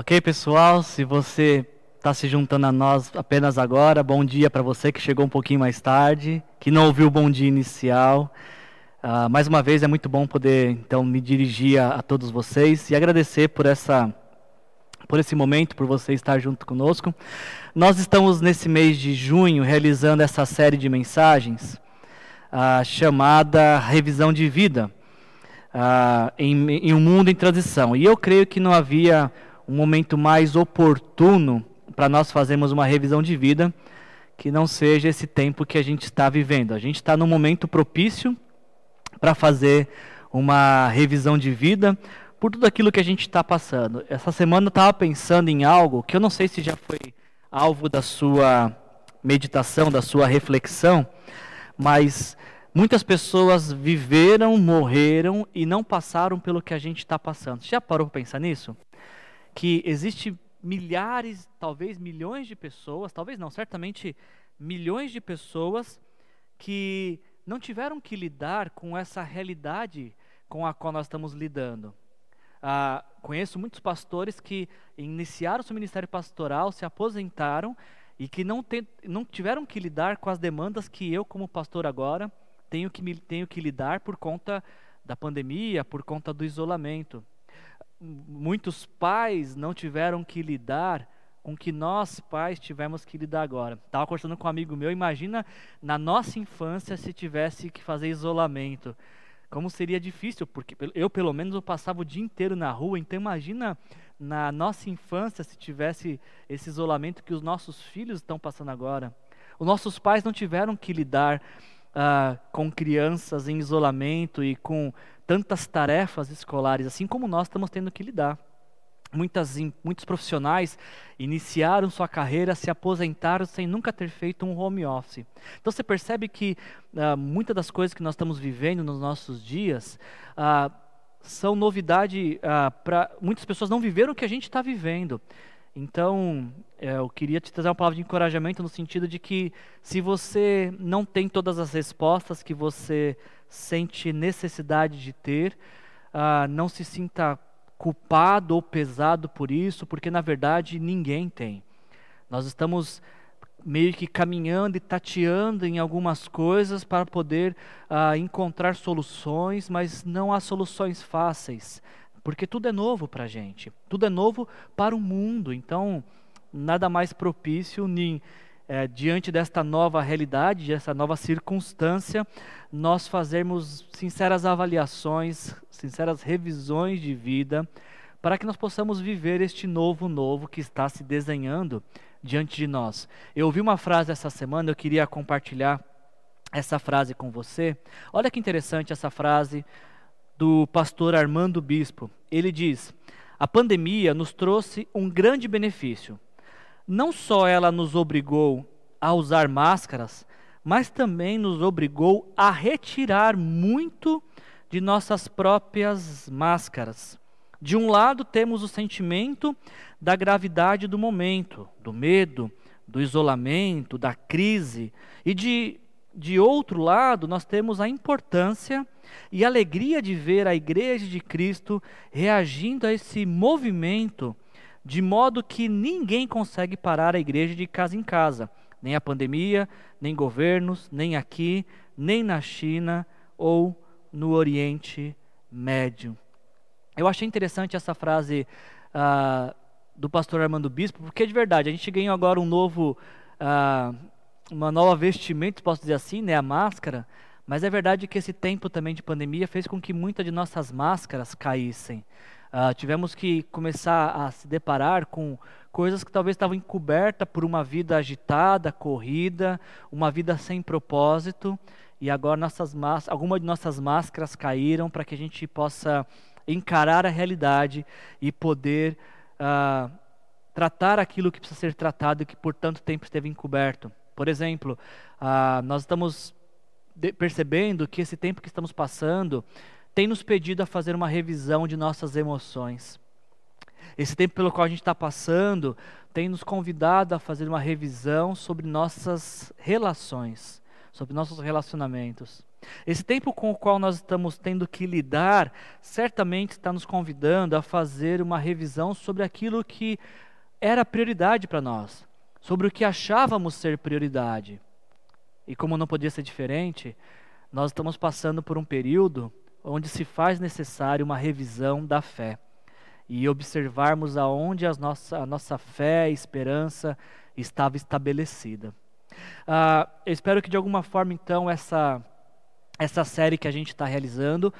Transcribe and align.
Ok, 0.00 0.18
pessoal? 0.22 0.82
Se 0.82 1.04
você 1.04 1.62
está 1.98 2.14
se 2.14 2.26
juntando 2.26 2.66
a 2.66 2.72
nós 2.72 3.12
apenas 3.14 3.58
agora, 3.58 4.02
bom 4.02 4.24
dia 4.24 4.48
para 4.48 4.62
você 4.62 4.90
que 4.90 4.98
chegou 4.98 5.26
um 5.26 5.28
pouquinho 5.28 5.60
mais 5.60 5.78
tarde, 5.78 6.42
que 6.58 6.70
não 6.70 6.86
ouviu 6.86 7.08
o 7.08 7.10
bom 7.10 7.30
dia 7.30 7.46
inicial. 7.46 8.32
Uh, 9.04 9.28
mais 9.28 9.46
uma 9.46 9.62
vez 9.62 9.82
é 9.82 9.86
muito 9.86 10.08
bom 10.08 10.26
poder 10.26 10.70
então 10.70 11.04
me 11.04 11.20
dirigir 11.20 11.78
a, 11.78 11.96
a, 11.96 12.02
todos 12.02 12.30
vocês 12.30 12.88
e 12.88 12.96
agradecer 12.96 13.48
por 13.48 13.66
essa 13.66 14.10
por 15.06 15.20
esse 15.20 15.34
momento, 15.34 15.76
por 15.76 15.86
você 15.86 16.14
estar 16.14 16.38
junto 16.38 16.64
conosco. 16.64 17.14
Nós 17.74 17.98
estamos 17.98 18.40
nesse 18.40 18.70
mês 18.70 18.96
de 18.96 19.12
junho 19.12 19.62
realizando 19.62 20.22
essa 20.22 20.46
série 20.46 20.78
de 20.78 20.88
mensagens 20.88 21.74
uh, 22.50 22.82
chamada 22.86 23.78
Revisão 23.78 24.32
de 24.32 24.48
Vida 24.48 24.90
uh, 25.74 26.32
em, 26.38 26.70
em 26.70 26.94
um 26.94 27.00
mundo 27.00 27.28
em 27.28 27.34
transição. 27.34 27.94
E 27.94 28.02
eu 28.02 28.16
creio 28.16 28.46
que 28.46 28.58
não 28.58 28.72
havia 28.72 29.30
um 29.70 29.76
momento 29.76 30.18
mais 30.18 30.56
oportuno 30.56 31.64
para 31.94 32.08
nós 32.08 32.32
fazermos 32.32 32.72
uma 32.72 32.84
revisão 32.84 33.22
de 33.22 33.36
vida 33.36 33.72
que 34.36 34.50
não 34.50 34.66
seja 34.66 35.08
esse 35.08 35.28
tempo 35.28 35.64
que 35.64 35.78
a 35.78 35.82
gente 35.82 36.02
está 36.04 36.28
vivendo. 36.28 36.74
A 36.74 36.78
gente 36.78 36.96
está 36.96 37.16
num 37.16 37.26
momento 37.26 37.68
propício 37.68 38.36
para 39.20 39.32
fazer 39.32 39.86
uma 40.32 40.88
revisão 40.88 41.38
de 41.38 41.52
vida 41.52 41.96
por 42.40 42.50
tudo 42.50 42.66
aquilo 42.66 42.90
que 42.90 42.98
a 42.98 43.04
gente 43.04 43.20
está 43.20 43.44
passando. 43.44 44.04
Essa 44.08 44.32
semana 44.32 44.66
eu 44.66 44.70
estava 44.70 44.92
pensando 44.92 45.50
em 45.50 45.62
algo 45.62 46.02
que 46.02 46.16
eu 46.16 46.20
não 46.20 46.30
sei 46.30 46.48
se 46.48 46.62
já 46.62 46.74
foi 46.74 46.98
alvo 47.48 47.88
da 47.88 48.02
sua 48.02 48.76
meditação, 49.22 49.88
da 49.88 50.02
sua 50.02 50.26
reflexão, 50.26 51.06
mas 51.78 52.36
muitas 52.74 53.04
pessoas 53.04 53.70
viveram, 53.70 54.56
morreram 54.56 55.46
e 55.54 55.64
não 55.64 55.84
passaram 55.84 56.40
pelo 56.40 56.60
que 56.60 56.74
a 56.74 56.78
gente 56.78 56.98
está 56.98 57.18
passando. 57.20 57.62
Você 57.62 57.68
já 57.68 57.80
parou 57.80 58.08
para 58.08 58.20
pensar 58.20 58.40
nisso? 58.40 58.76
Que 59.54 59.82
existe 59.84 60.38
milhares, 60.62 61.48
talvez 61.58 61.98
milhões 61.98 62.46
de 62.46 62.54
pessoas, 62.54 63.12
talvez 63.12 63.38
não, 63.38 63.50
certamente 63.50 64.16
milhões 64.58 65.10
de 65.10 65.20
pessoas 65.20 66.00
que 66.58 67.20
não 67.46 67.58
tiveram 67.58 68.00
que 68.00 68.14
lidar 68.14 68.70
com 68.70 68.96
essa 68.96 69.22
realidade 69.22 70.14
com 70.48 70.66
a 70.66 70.74
qual 70.74 70.92
nós 70.92 71.06
estamos 71.06 71.32
lidando. 71.32 71.94
Ah, 72.62 73.04
conheço 73.22 73.58
muitos 73.58 73.80
pastores 73.80 74.38
que 74.38 74.68
iniciaram 74.98 75.62
seu 75.62 75.74
ministério 75.74 76.08
pastoral, 76.08 76.70
se 76.70 76.84
aposentaram 76.84 77.74
e 78.18 78.28
que 78.28 78.44
não, 78.44 78.62
te, 78.62 78.86
não 79.02 79.24
tiveram 79.24 79.64
que 79.64 79.80
lidar 79.80 80.18
com 80.18 80.28
as 80.28 80.38
demandas 80.38 80.88
que 80.88 81.10
eu, 81.10 81.24
como 81.24 81.48
pastor 81.48 81.86
agora, 81.86 82.30
tenho 82.68 82.90
que, 82.90 83.14
tenho 83.14 83.46
que 83.46 83.60
lidar 83.60 84.00
por 84.00 84.16
conta 84.16 84.62
da 85.02 85.16
pandemia, 85.16 85.82
por 85.82 86.02
conta 86.02 86.34
do 86.34 86.44
isolamento 86.44 87.24
muitos 88.00 88.86
pais 88.86 89.54
não 89.54 89.74
tiveram 89.74 90.24
que 90.24 90.42
lidar 90.42 91.08
com 91.42 91.56
que 91.56 91.72
nós 91.72 92.20
pais 92.20 92.58
tivemos 92.58 93.04
que 93.04 93.18
lidar 93.18 93.42
agora. 93.42 93.78
Estava 93.86 94.06
conversando 94.06 94.36
com 94.36 94.46
um 94.46 94.50
amigo 94.50 94.76
meu, 94.76 94.90
imagina 94.90 95.44
na 95.82 95.98
nossa 95.98 96.38
infância 96.38 96.96
se 96.96 97.12
tivesse 97.12 97.70
que 97.70 97.82
fazer 97.82 98.08
isolamento. 98.08 98.96
Como 99.50 99.68
seria 99.68 99.98
difícil, 99.98 100.46
porque 100.46 100.76
eu 100.94 101.10
pelo 101.10 101.32
menos 101.32 101.54
eu 101.54 101.62
passava 101.62 102.02
o 102.02 102.04
dia 102.04 102.22
inteiro 102.22 102.54
na 102.54 102.70
rua, 102.70 102.98
então 102.98 103.18
imagina 103.18 103.76
na 104.18 104.52
nossa 104.52 104.88
infância 104.88 105.42
se 105.42 105.56
tivesse 105.56 106.20
esse 106.48 106.68
isolamento 106.68 107.24
que 107.24 107.34
os 107.34 107.42
nossos 107.42 107.82
filhos 107.82 108.20
estão 108.20 108.38
passando 108.38 108.70
agora. 108.70 109.14
Os 109.58 109.66
nossos 109.66 109.98
pais 109.98 110.22
não 110.22 110.32
tiveram 110.32 110.76
que 110.76 110.92
lidar 110.92 111.42
uh, 111.94 112.38
com 112.52 112.70
crianças 112.70 113.48
em 113.48 113.58
isolamento 113.58 114.42
e 114.42 114.56
com 114.56 114.92
tantas 115.26 115.66
tarefas 115.66 116.30
escolares, 116.30 116.86
assim 116.86 117.06
como 117.06 117.28
nós 117.28 117.46
estamos 117.46 117.70
tendo 117.70 117.90
que 117.90 118.02
lidar. 118.02 118.38
Muitas, 119.12 119.56
muitos 119.82 120.04
profissionais 120.04 120.78
iniciaram 121.18 121.90
sua 121.90 122.06
carreira, 122.06 122.54
se 122.54 122.70
aposentaram 122.70 123.44
sem 123.44 123.66
nunca 123.66 123.92
ter 123.92 124.08
feito 124.08 124.46
um 124.46 124.56
home 124.56 124.86
office. 124.86 125.26
Então 125.60 125.72
você 125.72 125.82
percebe 125.82 126.28
que 126.28 126.56
uh, 126.94 127.16
muitas 127.16 127.54
das 127.56 127.70
coisas 127.70 127.92
que 127.92 128.02
nós 128.02 128.14
estamos 128.14 128.38
vivendo 128.38 128.84
nos 128.84 129.00
nossos 129.00 129.44
dias 129.44 129.98
uh, 130.38 130.72
são 131.22 131.56
novidade 131.56 132.38
uh, 132.38 132.70
para 132.84 133.10
muitas 133.20 133.44
pessoas 133.44 133.68
não 133.68 133.80
viveram 133.80 134.12
o 134.12 134.14
que 134.14 134.24
a 134.24 134.28
gente 134.28 134.44
está 134.44 134.62
vivendo. 134.62 135.20
Então, 135.74 136.52
é, 136.78 136.96
eu 136.96 137.08
queria 137.08 137.40
te 137.40 137.52
trazer 137.52 137.68
uma 137.68 137.74
palavra 137.74 137.96
de 137.96 138.02
encorajamento 138.02 138.62
no 138.62 138.68
sentido 138.68 139.06
de 139.06 139.18
que 139.18 139.52
se 139.82 140.00
você 140.00 140.74
não 140.78 141.04
tem 141.04 141.28
todas 141.28 141.58
as 141.58 141.72
respostas 141.72 142.42
que 142.42 142.52
você 142.52 143.16
sente 143.48 144.12
necessidade 144.12 145.00
de 145.00 145.12
ter, 145.12 145.56
uh, 146.12 146.48
não 146.48 146.68
se 146.68 146.84
sinta 146.84 147.38
culpado 147.78 148.54
ou 148.54 148.62
pesado 148.62 149.28
por 149.28 149.50
isso, 149.50 149.86
porque 149.86 150.10
na 150.10 150.20
verdade 150.20 150.78
ninguém 150.78 151.28
tem. 151.28 151.62
Nós 152.28 152.46
estamos 152.46 153.00
meio 153.64 153.92
que 153.92 154.06
caminhando 154.06 154.76
e 154.76 154.80
tateando 154.80 155.66
em 155.66 155.78
algumas 155.78 156.26
coisas 156.28 156.84
para 156.84 157.06
poder 157.06 157.56
uh, 157.90 158.14
encontrar 158.16 158.74
soluções, 158.74 159.68
mas 159.68 160.04
não 160.04 160.32
há 160.32 160.40
soluções 160.40 161.02
fáceis, 161.02 161.82
porque 162.22 162.46
tudo 162.46 162.68
é 162.68 162.72
novo 162.72 163.08
para 163.08 163.24
a 163.24 163.28
gente, 163.28 163.72
tudo 163.88 164.06
é 164.06 164.08
novo 164.08 164.48
para 164.76 164.94
o 164.94 165.00
mundo, 165.00 165.52
então 165.52 166.02
nada 166.52 166.88
mais 166.88 167.12
propício 167.12 167.86
nem 167.86 168.20
é, 168.68 168.86
diante 168.86 169.32
desta 169.32 169.64
nova 169.64 170.00
realidade, 170.00 170.68
dessa 170.68 170.94
nova 170.94 171.16
circunstância, 171.16 172.26
nós 172.72 173.08
fazermos 173.08 173.84
sinceras 173.92 174.46
avaliações, 174.46 175.54
sinceras 175.70 176.22
revisões 176.22 177.00
de 177.00 177.14
vida, 177.14 177.68
para 178.22 178.38
que 178.38 178.46
nós 178.46 178.56
possamos 178.56 179.00
viver 179.00 179.40
este 179.40 179.66
novo 179.66 180.08
novo 180.08 180.46
que 180.46 180.60
está 180.60 180.88
se 180.88 181.02
desenhando 181.02 181.82
diante 182.22 182.56
de 182.56 182.66
nós. 182.66 183.08
Eu 183.34 183.46
ouvi 183.46 183.60
uma 183.60 183.76
frase 183.76 184.12
essa 184.12 184.30
semana, 184.30 184.70
eu 184.70 184.76
queria 184.76 185.06
compartilhar 185.06 185.82
essa 186.52 186.78
frase 186.78 187.14
com 187.14 187.30
você. 187.30 187.76
Olha 188.12 188.30
que 188.30 188.38
interessante 188.38 188.92
essa 188.92 189.10
frase 189.10 189.64
do 190.40 190.66
pastor 190.68 191.14
Armando 191.14 191.60
Bispo. 191.60 192.10
Ele 192.30 192.50
diz: 192.50 192.94
A 193.38 193.46
pandemia 193.46 194.14
nos 194.14 194.32
trouxe 194.32 194.88
um 194.94 195.08
grande 195.08 195.46
benefício 195.46 196.18
não 196.90 197.12
só 197.12 197.46
ela 197.46 197.70
nos 197.70 197.94
obrigou 197.94 198.68
a 199.00 199.12
usar 199.12 199.46
máscaras, 199.46 200.26
mas 200.64 200.90
também 200.90 201.38
nos 201.38 201.62
obrigou 201.62 202.32
a 202.36 202.50
retirar 202.50 203.36
muito 203.36 204.20
de 204.68 204.80
nossas 204.80 205.28
próprias 205.28 206.28
máscaras. 206.28 207.16
De 207.62 207.76
um 207.76 207.88
lado, 207.88 208.24
temos 208.24 208.64
o 208.64 208.68
sentimento 208.68 209.56
da 210.00 210.16
gravidade 210.16 210.88
do 210.88 210.98
momento, 210.98 211.68
do 211.80 211.92
medo, 211.92 212.50
do 212.88 213.00
isolamento, 213.00 213.96
da 213.96 214.12
crise, 214.12 214.92
e 215.24 215.32
de, 215.32 215.78
de 216.12 216.40
outro 216.40 216.82
lado, 216.82 217.28
nós 217.28 217.44
temos 217.44 217.80
a 217.80 217.88
importância 217.88 218.84
e 219.30 219.44
alegria 219.44 220.00
de 220.00 220.14
ver 220.14 220.46
a 220.46 220.54
Igreja 220.54 221.06
de 221.06 221.20
Cristo 221.20 221.82
reagindo 222.10 222.86
a 222.86 222.92
esse 222.92 223.24
movimento 223.24 224.36
de 224.84 225.02
modo 225.02 225.42
que 225.42 225.68
ninguém 225.68 226.26
consegue 226.26 226.76
parar 226.76 227.14
a 227.14 227.20
igreja 227.20 227.54
de 227.54 227.66
casa 227.66 227.96
em 227.96 228.02
casa, 228.02 228.50
nem 228.82 228.94
a 228.94 229.00
pandemia, 229.00 229.68
nem 230.00 230.14
governos, 230.14 230.88
nem 230.90 231.16
aqui, 231.16 231.66
nem 231.96 232.22
na 232.22 232.40
China 232.40 233.06
ou 233.36 233.76
no 234.12 234.30
Oriente 234.30 235.14
Médio. 235.50 236.16
Eu 236.96 237.06
achei 237.06 237.28
interessante 237.28 237.76
essa 237.76 237.94
frase 237.94 238.46
uh, 238.94 239.54
do 239.94 240.08
pastor 240.08 240.40
Armando 240.40 240.70
Bispo, 240.70 241.02
porque 241.02 241.26
de 241.26 241.32
verdade 241.32 241.68
a 241.68 241.72
gente 241.72 241.90
ganhou 241.90 242.14
agora 242.14 242.40
um 242.40 242.46
novo, 242.46 242.96
uh, 243.40 243.94
uma 244.50 244.72
nova 244.72 244.96
vestimenta, 244.96 245.62
posso 245.62 245.82
dizer 245.82 245.94
assim, 245.94 246.22
né, 246.22 246.34
a 246.34 246.42
máscara. 246.42 247.06
Mas 247.46 247.64
é 247.64 247.70
verdade 247.70 248.06
que 248.06 248.18
esse 248.18 248.32
tempo 248.32 248.70
também 248.70 248.94
de 248.94 249.02
pandemia 249.02 249.48
fez 249.48 249.66
com 249.66 249.80
que 249.80 249.92
muitas 249.92 250.24
de 250.24 250.30
nossas 250.30 250.70
máscaras 250.70 251.34
caíssem. 251.34 252.04
Uh, 252.52 252.74
tivemos 252.74 253.14
que 253.14 253.44
começar 253.44 254.10
a 254.10 254.30
se 254.30 254.48
deparar 254.48 255.06
com 255.06 255.38
coisas 255.70 256.02
que 256.02 256.10
talvez 256.10 256.34
estavam 256.34 256.54
encobertas 256.54 257.28
por 257.32 257.44
uma 257.44 257.62
vida 257.62 257.96
agitada, 257.96 258.72
corrida, 258.72 259.60
uma 259.90 260.10
vida 260.10 260.36
sem 260.36 260.60
propósito. 260.60 261.58
E 262.00 262.10
agora 262.10 262.36
nossas 262.36 262.74
algumas 263.08 263.40
de 263.40 263.46
nossas 263.46 263.78
máscaras 263.78 264.34
caíram 264.34 264.90
para 264.90 265.04
que 265.04 265.14
a 265.14 265.18
gente 265.18 265.46
possa 265.46 266.06
encarar 266.46 267.06
a 267.06 267.10
realidade 267.10 267.86
e 268.20 268.32
poder 268.32 268.96
uh, 269.38 269.90
tratar 270.52 270.98
aquilo 270.98 271.30
que 271.30 271.38
precisa 271.38 271.60
ser 271.60 271.74
tratado 271.74 272.22
e 272.22 272.26
que 272.26 272.34
por 272.34 272.54
tanto 272.54 272.82
tempo 272.82 273.04
esteve 273.04 273.28
encoberto. 273.28 273.92
Por 274.16 274.26
exemplo, 274.28 274.78
uh, 275.20 275.62
nós 275.62 275.82
estamos 275.82 276.34
percebendo 277.16 277.88
que 277.88 278.00
esse 278.00 278.16
tempo 278.16 278.40
que 278.40 278.48
estamos 278.48 278.72
passando 278.72 279.44
tem 279.94 280.06
nos 280.06 280.22
pedido 280.22 280.62
a 280.62 280.66
fazer 280.66 280.94
uma 280.94 281.08
revisão 281.08 281.66
de 281.66 281.76
nossas 281.76 282.16
emoções. 282.16 282.98
Esse 283.96 284.14
tempo 284.14 284.34
pelo 284.34 284.52
qual 284.52 284.64
a 284.64 284.68
gente 284.68 284.80
está 284.80 284.94
passando 284.94 285.76
tem 286.12 286.28
nos 286.28 286.42
convidado 286.42 287.14
a 287.14 287.18
fazer 287.18 287.48
uma 287.48 287.60
revisão 287.60 288.34
sobre 288.34 288.66
nossas 288.66 289.52
relações, 289.58 290.62
sobre 290.92 291.14
nossos 291.14 291.38
relacionamentos. 291.38 292.44
Esse 292.86 293.02
tempo 293.02 293.32
com 293.32 293.50
o 293.50 293.56
qual 293.56 293.78
nós 293.78 293.96
estamos 293.96 294.36
tendo 294.36 294.68
que 294.68 294.86
lidar, 294.86 295.52
certamente 295.80 296.52
está 296.52 296.72
nos 296.72 296.84
convidando 296.84 297.56
a 297.56 297.62
fazer 297.62 298.20
uma 298.20 298.38
revisão 298.38 298.92
sobre 298.92 299.22
aquilo 299.22 299.64
que 299.64 299.98
era 300.60 300.84
prioridade 300.84 301.48
para 301.48 301.60
nós, 301.60 302.06
sobre 302.40 302.66
o 302.66 302.70
que 302.70 302.84
achávamos 302.84 303.54
ser 303.54 303.78
prioridade. 303.78 304.60
E 305.50 305.56
como 305.56 305.76
não 305.76 305.84
podia 305.84 306.08
ser 306.12 306.22
diferente, 306.22 306.96
nós 307.52 307.72
estamos 307.72 307.96
passando 307.96 308.40
por 308.40 308.56
um 308.56 308.64
período 308.64 309.32
onde 309.64 309.88
se 309.88 310.04
faz 310.04 310.38
necessário 310.38 311.04
uma 311.04 311.16
revisão 311.16 311.84
da 311.84 312.00
fé 312.00 312.38
e 313.08 313.28
observarmos 313.28 314.16
aonde 314.16 314.64
a 314.64 314.72
nossa, 314.74 315.18
a 315.18 315.26
nossa 315.26 315.58
fé 315.58 316.08
e 316.08 316.12
esperança 316.12 316.96
estava 317.36 317.76
estabelecida. 317.76 318.72
Ah, 319.44 319.88
eu 320.06 320.12
espero 320.12 320.40
que 320.40 320.48
de 320.48 320.56
alguma 320.56 320.84
forma, 320.84 321.12
então, 321.12 321.50
essa, 321.50 322.00
essa 322.78 323.02
série 323.02 323.36
que 323.36 323.48
a 323.48 323.50
gente 323.50 323.70
está 323.70 323.86
realizando 323.86 324.54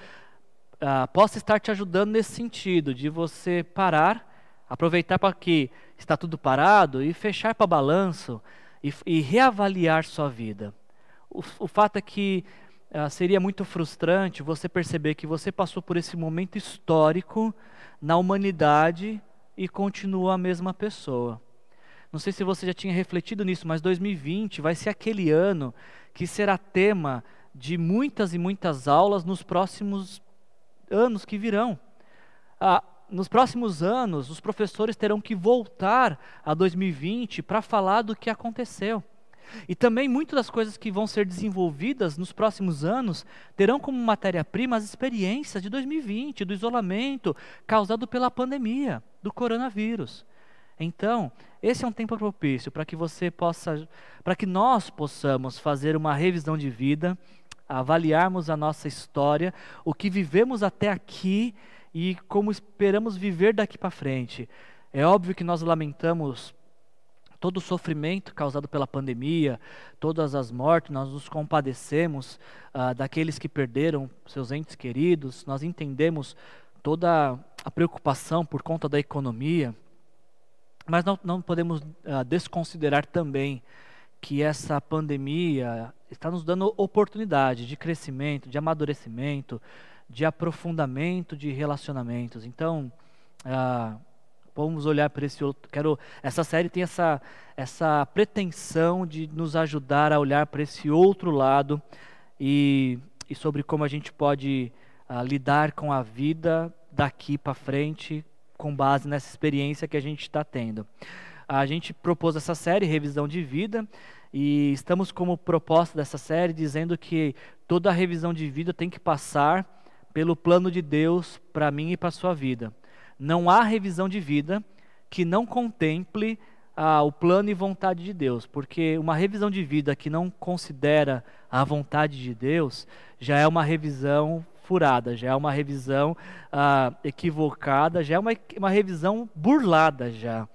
ah, 0.81 1.07
possa 1.07 1.39
estar 1.39 1.61
te 1.61 1.71
ajudando 1.71 2.11
nesse 2.11 2.33
sentido, 2.33 2.93
de 2.93 3.09
você 3.09 3.63
parar, 3.63 4.29
aproveitar 4.69 5.21
para 5.21 5.33
que 5.33 5.71
está 5.97 6.17
tudo 6.17 6.37
parado 6.37 7.01
e 7.01 7.15
fechar 7.15 7.55
para 7.55 7.65
balanço 7.65 8.43
e, 8.83 8.93
e, 9.07 9.21
reavaliar 9.21 10.05
sua 10.05 10.29
vida. 10.29 10.75
O, 11.31 11.43
o 11.61 11.69
fato 11.69 11.97
é 11.97 12.03
que 12.03 12.45
ah, 12.93 13.09
seria 13.09 13.39
muito 13.39 13.65
frustrante 13.65 14.43
você 14.43 14.69
perceber 14.69 15.15
que 15.15 15.27
você 15.27 15.53
passou 15.53 15.81
por 15.81 15.97
esse 15.97 16.17
momento 16.17 16.59
histórico 16.59 17.55
na 18.03 18.17
humanidade 18.17 19.23
e 19.57 19.69
continua 19.69 20.35
a 20.35 20.39
mesma 20.39 20.75
pessoa. 20.75 21.41
Não 22.13 22.19
sei 22.19 22.33
se 22.33 22.43
você 22.43 22.67
já 22.67 22.75
tinha 22.75 22.93
refletido 22.93 23.45
nisso, 23.45 23.69
mas 23.69 23.81
2020 23.81 24.61
vai 24.61 24.75
ser 24.75 24.89
aquele 24.89 25.31
ano 25.31 25.73
que 26.13 26.27
será 26.27 26.59
tema 26.59 27.23
de 27.55 27.79
muitas 27.79 28.35
e 28.35 28.39
muitas 28.39 28.89
aulas 28.89 29.25
nos 29.25 29.43
próximos 29.43 30.21
anos 30.91 31.25
que 31.25 31.39
virão. 31.39 31.79
Ah, 32.61 32.83
nos 33.09 33.29
próximos 33.29 33.83
anos, 33.83 34.31
os 34.31 34.41
professores 34.41 34.97
terão 34.97 35.21
que 35.21 35.37
voltar 35.37 36.19
a 36.45 36.55
2020 36.55 37.43
para 37.43 37.63
falar 37.63 38.03
do 38.03 38.17
que 38.17 38.29
aconteceu. 38.29 39.03
E 39.69 39.75
também 39.75 40.09
muitas 40.09 40.37
das 40.37 40.51
coisas 40.51 40.77
que 40.77 40.91
vão 40.91 41.07
ser 41.07 41.25
desenvolvidas 41.27 42.17
nos 42.19 42.33
próximos 42.33 42.85
anos 42.85 43.25
terão 43.57 43.79
como 43.79 43.99
matéria-prima 43.99 44.77
as 44.77 44.85
experiências 44.85 45.63
de 45.63 45.69
2020, 45.69 46.45
do 46.45 46.55
isolamento 46.55 47.35
causado 47.67 48.07
pela 48.07 48.31
pandemia, 48.31 49.03
do 49.23 49.33
coronavírus. 49.33 50.25
Então, 50.79 51.31
esse 51.63 51.85
é 51.85 51.89
um 51.89 51.93
tempo 51.93 52.17
propício 52.17 52.73
para 52.73 52.87
que 52.87 52.97
você 52.97 53.31
possa, 53.31 53.87
para 54.25 54.35
que 54.35 54.47
nós 54.47 54.89
possamos 54.89 55.59
fazer 55.59 55.95
uma 55.95 56.15
revisão 56.15 56.57
de 56.57 56.71
vida, 56.71 57.19
avaliarmos 57.69 58.49
a 58.49 58.57
nossa 58.57 58.89
história, 58.89 59.53
o 59.85 59.93
que 59.93 60.09
vivemos 60.09 60.63
até 60.63 60.89
aqui 60.89 61.55
e 61.95 62.17
como 62.27 62.51
esperamos 62.51 63.17
viver 63.17 63.53
daqui 63.53 63.77
para 63.77 63.91
frente. 63.91 64.49
É 64.93 65.05
óbvio 65.05 65.35
que 65.35 65.45
nós 65.45 65.61
lamentamos 65.63 66.55
todo 67.41 67.57
o 67.57 67.61
sofrimento 67.61 68.35
causado 68.35 68.69
pela 68.69 68.87
pandemia, 68.87 69.59
todas 69.99 70.35
as 70.35 70.53
mortes, 70.53 70.91
nós 70.91 71.09
nos 71.09 71.29
compadecemos 71.29 72.39
ah, 72.73 72.93
daqueles 72.93 73.39
que 73.39 73.49
perderam 73.49 74.11
seus 74.27 74.53
entes 74.53 74.77
queridos, 74.77 75.47
nós 75.47 75.63
entendemos 75.63 76.37
toda 76.83 77.39
a 77.65 77.71
preocupação 77.71 78.45
por 78.45 78.63
conta 78.63 78.89
da 78.89 78.99
economia, 78.99 79.75
mas 80.87 81.05
não, 81.05 81.19
não 81.25 81.41
podemos 81.41 81.81
ah, 82.05 82.23
desconsiderar 82.23 83.07
também 83.07 83.63
que 84.21 84.43
essa 84.43 84.79
pandemia 84.79 85.95
está 86.11 86.31
nos 86.31 86.45
dando 86.45 86.75
oportunidade 86.77 87.67
de 87.67 87.77
crescimento, 87.77 88.51
de 88.51 88.59
amadurecimento, 88.59 89.61
de 90.11 90.27
aprofundamento 90.27 91.35
de 91.35 91.51
relacionamentos. 91.53 92.45
Então, 92.45 92.93
ah, 93.47 93.97
Vamos 94.61 94.85
olhar 94.85 95.09
para 95.09 95.25
esse 95.25 95.43
outro. 95.43 95.71
Quero, 95.71 95.99
essa 96.23 96.45
série 96.45 96.69
tem 96.69 96.83
essa, 96.83 97.21
essa 97.57 98.05
pretensão 98.07 99.07
de 99.07 99.27
nos 99.33 99.57
ajudar 99.57 100.13
a 100.13 100.19
olhar 100.19 100.47
para 100.47 100.63
esse 100.63 100.91
outro 100.91 101.31
lado 101.31 101.81
e, 102.39 102.99
e 103.29 103.35
sobre 103.35 103.63
como 103.63 103.85
a 103.85 103.89
gente 103.89 104.13
pode 104.13 104.71
uh, 105.09 105.25
lidar 105.25 105.73
com 105.73 105.91
a 105.91 106.03
vida 106.03 106.73
daqui 106.93 107.39
para 107.39 107.55
frente, 107.55 108.23
com 108.59 108.75
base 108.77 109.09
nessa 109.09 109.31
experiência 109.31 109.89
que 109.89 109.97
a 109.97 110.03
gente 110.03 110.21
está 110.21 110.45
tendo. 110.45 110.87
A 111.49 111.65
gente 111.65 111.95
propôs 111.95 112.37
essa 112.37 112.55
série, 112.55 112.85
Revisão 112.85 113.27
de 113.27 113.43
Vida, 113.43 113.89
e 114.33 114.73
estamos 114.73 115.11
como 115.11 115.39
proposta 115.39 115.97
dessa 115.97 116.19
série 116.19 116.53
dizendo 116.53 116.99
que 116.99 117.35
toda 117.67 117.91
revisão 117.91 118.35
de 118.35 118.49
vida 118.51 118.75
tem 118.75 118.91
que 118.91 119.01
passar 119.01 119.83
pelo 120.13 120.37
plano 120.37 120.71
de 120.71 120.83
Deus 120.83 121.41
para 121.51 121.71
mim 121.71 121.93
e 121.93 121.97
para 121.97 122.11
sua 122.11 122.35
vida 122.35 122.73
não 123.21 123.51
há 123.51 123.63
revisão 123.63 124.09
de 124.09 124.19
vida 124.19 124.65
que 125.11 125.27
não 125.27 125.45
contemple 125.45 126.39
ah, 126.75 127.03
o 127.03 127.13
plano 127.13 127.51
e 127.51 127.55
vontade 127.55 128.03
de 128.03 128.15
Deus, 128.15 128.47
porque 128.47 128.97
uma 128.97 129.15
revisão 129.15 129.51
de 129.51 129.63
vida 129.63 129.95
que 129.95 130.09
não 130.09 130.31
considera 130.31 131.23
a 131.51 131.63
vontade 131.63 132.21
de 132.21 132.35
Deus 132.35 132.89
já 133.19 133.39
é 133.39 133.47
uma 133.47 133.63
revisão 133.63 134.45
furada, 134.63 135.15
já 135.15 135.29
é 135.29 135.37
uma 135.37 135.53
revisão 135.53 136.17
ah, 136.51 136.95
equivocada, 137.05 138.03
já 138.03 138.15
é 138.15 138.19
uma, 138.19 138.31
uma 138.57 138.71
revisão 138.71 139.29
burlada 139.35 140.11
já. 140.11 140.49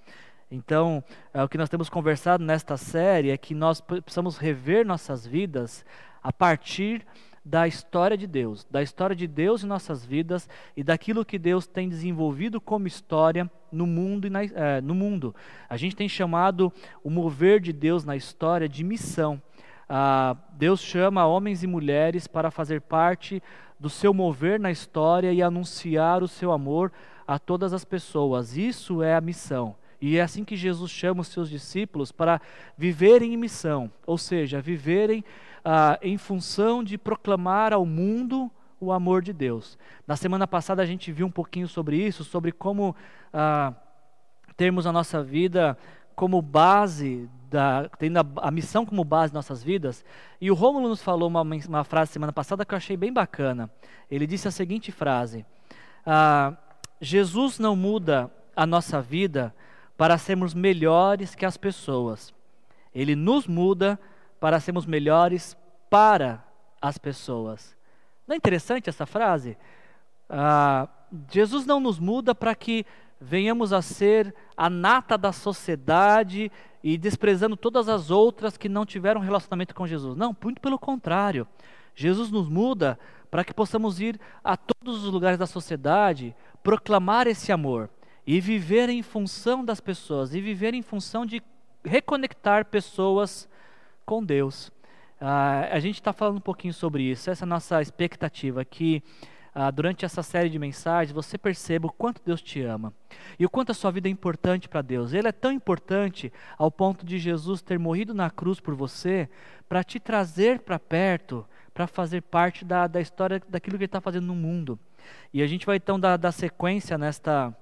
Então, 0.50 1.02
é, 1.34 1.42
o 1.42 1.48
que 1.48 1.58
nós 1.58 1.68
temos 1.68 1.88
conversado 1.88 2.44
nesta 2.44 2.76
série 2.76 3.30
é 3.30 3.36
que 3.36 3.54
nós 3.54 3.80
precisamos 3.80 4.38
rever 4.38 4.86
nossas 4.86 5.26
vidas 5.26 5.84
a 6.22 6.32
partir 6.32 7.06
da 7.46 7.68
história 7.68 8.16
de 8.16 8.26
Deus, 8.26 8.66
da 8.68 8.82
história 8.82 9.14
de 9.14 9.28
Deus 9.28 9.62
em 9.62 9.68
nossas 9.68 10.04
vidas 10.04 10.48
e 10.76 10.82
daquilo 10.82 11.24
que 11.24 11.38
Deus 11.38 11.64
tem 11.64 11.88
desenvolvido 11.88 12.60
como 12.60 12.88
história 12.88 13.48
no 13.70 13.86
mundo. 13.86 14.28
Na, 14.28 14.42
é, 14.42 14.80
no 14.80 14.96
mundo. 14.96 15.32
A 15.68 15.76
gente 15.76 15.94
tem 15.94 16.08
chamado 16.08 16.72
o 17.04 17.08
mover 17.08 17.60
de 17.60 17.72
Deus 17.72 18.04
na 18.04 18.16
história 18.16 18.68
de 18.68 18.82
missão. 18.82 19.40
Ah, 19.88 20.36
Deus 20.54 20.80
chama 20.80 21.24
homens 21.24 21.62
e 21.62 21.68
mulheres 21.68 22.26
para 22.26 22.50
fazer 22.50 22.80
parte 22.80 23.40
do 23.78 23.88
seu 23.88 24.12
mover 24.12 24.58
na 24.58 24.72
história 24.72 25.32
e 25.32 25.40
anunciar 25.40 26.24
o 26.24 26.28
seu 26.28 26.50
amor 26.50 26.90
a 27.28 27.38
todas 27.38 27.72
as 27.72 27.84
pessoas. 27.84 28.56
Isso 28.56 29.04
é 29.04 29.14
a 29.14 29.20
missão. 29.20 29.76
E 30.00 30.18
é 30.18 30.22
assim 30.22 30.42
que 30.44 30.56
Jesus 30.56 30.90
chama 30.90 31.20
os 31.20 31.28
seus 31.28 31.48
discípulos 31.48 32.10
para 32.10 32.40
viverem 32.76 33.34
em 33.34 33.36
missão, 33.36 33.90
ou 34.04 34.18
seja, 34.18 34.60
viverem 34.60 35.24
ah, 35.68 35.98
em 36.00 36.16
função 36.16 36.84
de 36.84 36.96
proclamar 36.96 37.72
ao 37.72 37.84
mundo 37.84 38.48
o 38.78 38.92
amor 38.92 39.20
de 39.20 39.32
Deus. 39.32 39.76
Na 40.06 40.14
semana 40.14 40.46
passada 40.46 40.80
a 40.80 40.86
gente 40.86 41.10
viu 41.10 41.26
um 41.26 41.30
pouquinho 41.30 41.66
sobre 41.66 41.96
isso, 41.96 42.22
sobre 42.22 42.52
como 42.52 42.94
ah, 43.32 43.74
termos 44.56 44.86
a 44.86 44.92
nossa 44.92 45.24
vida 45.24 45.76
como 46.14 46.40
base, 46.40 47.28
da, 47.50 47.88
tendo 47.98 48.18
a, 48.18 48.24
a, 48.42 48.50
missão 48.52 48.86
como 48.86 49.02
base 49.02 49.32
de 49.32 49.34
nossas 49.34 49.60
vidas. 49.60 50.04
E 50.40 50.52
o 50.52 50.54
Rômulo 50.54 50.88
nos 50.88 51.02
falou 51.02 51.28
uma, 51.28 51.42
uma 51.42 51.84
frase 51.84 52.12
semana 52.12 52.32
passada 52.32 52.64
que 52.64 52.72
eu 52.72 52.76
achei 52.76 52.96
bem 52.96 53.12
bacana. 53.12 53.68
Ele 54.08 54.24
disse 54.24 54.46
a 54.46 54.52
seguinte 54.52 54.92
frase: 54.92 55.44
ah, 56.06 56.56
Jesus 57.00 57.58
não 57.58 57.74
muda 57.74 58.30
a 58.54 58.64
nossa 58.64 59.02
vida 59.02 59.52
para 59.96 60.16
sermos 60.16 60.54
melhores 60.54 61.34
que 61.34 61.44
as 61.44 61.56
pessoas. 61.56 62.32
Ele 62.94 63.16
nos 63.16 63.48
muda 63.48 63.98
para 63.98 64.15
sermos 64.60 64.86
melhores 64.86 65.56
para 65.88 66.44
as 66.80 66.98
pessoas. 66.98 67.76
Não 68.26 68.34
é 68.34 68.36
interessante 68.36 68.88
essa 68.88 69.06
frase? 69.06 69.56
Ah, 70.28 70.88
Jesus 71.30 71.64
não 71.64 71.80
nos 71.80 71.98
muda 71.98 72.34
para 72.34 72.54
que 72.54 72.84
venhamos 73.20 73.72
a 73.72 73.80
ser 73.80 74.34
a 74.56 74.68
nata 74.68 75.16
da 75.16 75.32
sociedade 75.32 76.50
e 76.82 76.98
desprezando 76.98 77.56
todas 77.56 77.88
as 77.88 78.10
outras 78.10 78.56
que 78.56 78.68
não 78.68 78.84
tiveram 78.84 79.20
relacionamento 79.20 79.74
com 79.74 79.86
Jesus. 79.86 80.16
Não, 80.16 80.36
muito 80.42 80.60
pelo 80.60 80.78
contrário. 80.78 81.46
Jesus 81.94 82.30
nos 82.30 82.48
muda 82.48 82.98
para 83.30 83.44
que 83.44 83.54
possamos 83.54 84.00
ir 84.00 84.20
a 84.44 84.56
todos 84.56 85.04
os 85.04 85.12
lugares 85.12 85.38
da 85.38 85.46
sociedade, 85.46 86.34
proclamar 86.62 87.26
esse 87.26 87.50
amor 87.50 87.90
e 88.26 88.40
viver 88.40 88.88
em 88.88 89.02
função 89.02 89.64
das 89.64 89.80
pessoas, 89.80 90.34
e 90.34 90.40
viver 90.40 90.74
em 90.74 90.82
função 90.82 91.24
de 91.24 91.42
reconectar 91.84 92.66
pessoas 92.66 93.48
com 94.06 94.24
Deus. 94.24 94.68
Uh, 95.20 95.66
a 95.72 95.80
gente 95.80 95.96
está 95.96 96.12
falando 96.12 96.36
um 96.36 96.40
pouquinho 96.40 96.72
sobre 96.72 97.02
isso, 97.02 97.28
essa 97.28 97.44
é 97.44 97.46
a 97.46 97.48
nossa 97.48 97.82
expectativa, 97.82 98.64
que 98.64 99.02
uh, 99.54 99.72
durante 99.72 100.04
essa 100.04 100.22
série 100.22 100.48
de 100.48 100.58
mensagens 100.58 101.12
você 101.12 101.36
perceba 101.36 101.88
o 101.88 101.92
quanto 101.92 102.22
Deus 102.24 102.40
te 102.40 102.60
ama 102.62 102.94
e 103.38 103.44
o 103.44 103.50
quanto 103.50 103.72
a 103.72 103.74
sua 103.74 103.90
vida 103.90 104.08
é 104.08 104.10
importante 104.10 104.68
para 104.68 104.80
Deus. 104.80 105.12
Ele 105.12 105.26
é 105.26 105.32
tão 105.32 105.50
importante 105.50 106.32
ao 106.56 106.70
ponto 106.70 107.04
de 107.04 107.18
Jesus 107.18 107.60
ter 107.62 107.78
morrido 107.78 108.14
na 108.14 108.30
cruz 108.30 108.60
por 108.60 108.74
você 108.74 109.28
para 109.68 109.82
te 109.82 109.98
trazer 109.98 110.60
para 110.60 110.78
perto, 110.78 111.44
para 111.74 111.86
fazer 111.86 112.22
parte 112.22 112.64
da, 112.64 112.86
da 112.86 113.00
história 113.00 113.42
daquilo 113.48 113.76
que 113.76 113.84
Ele 113.84 113.88
está 113.88 114.00
fazendo 114.00 114.26
no 114.26 114.36
mundo. 114.36 114.78
E 115.32 115.42
a 115.42 115.46
gente 115.46 115.66
vai 115.66 115.76
então 115.76 115.98
dar, 115.98 116.16
dar 116.16 116.32
sequência 116.32 116.96
nesta 116.96 117.54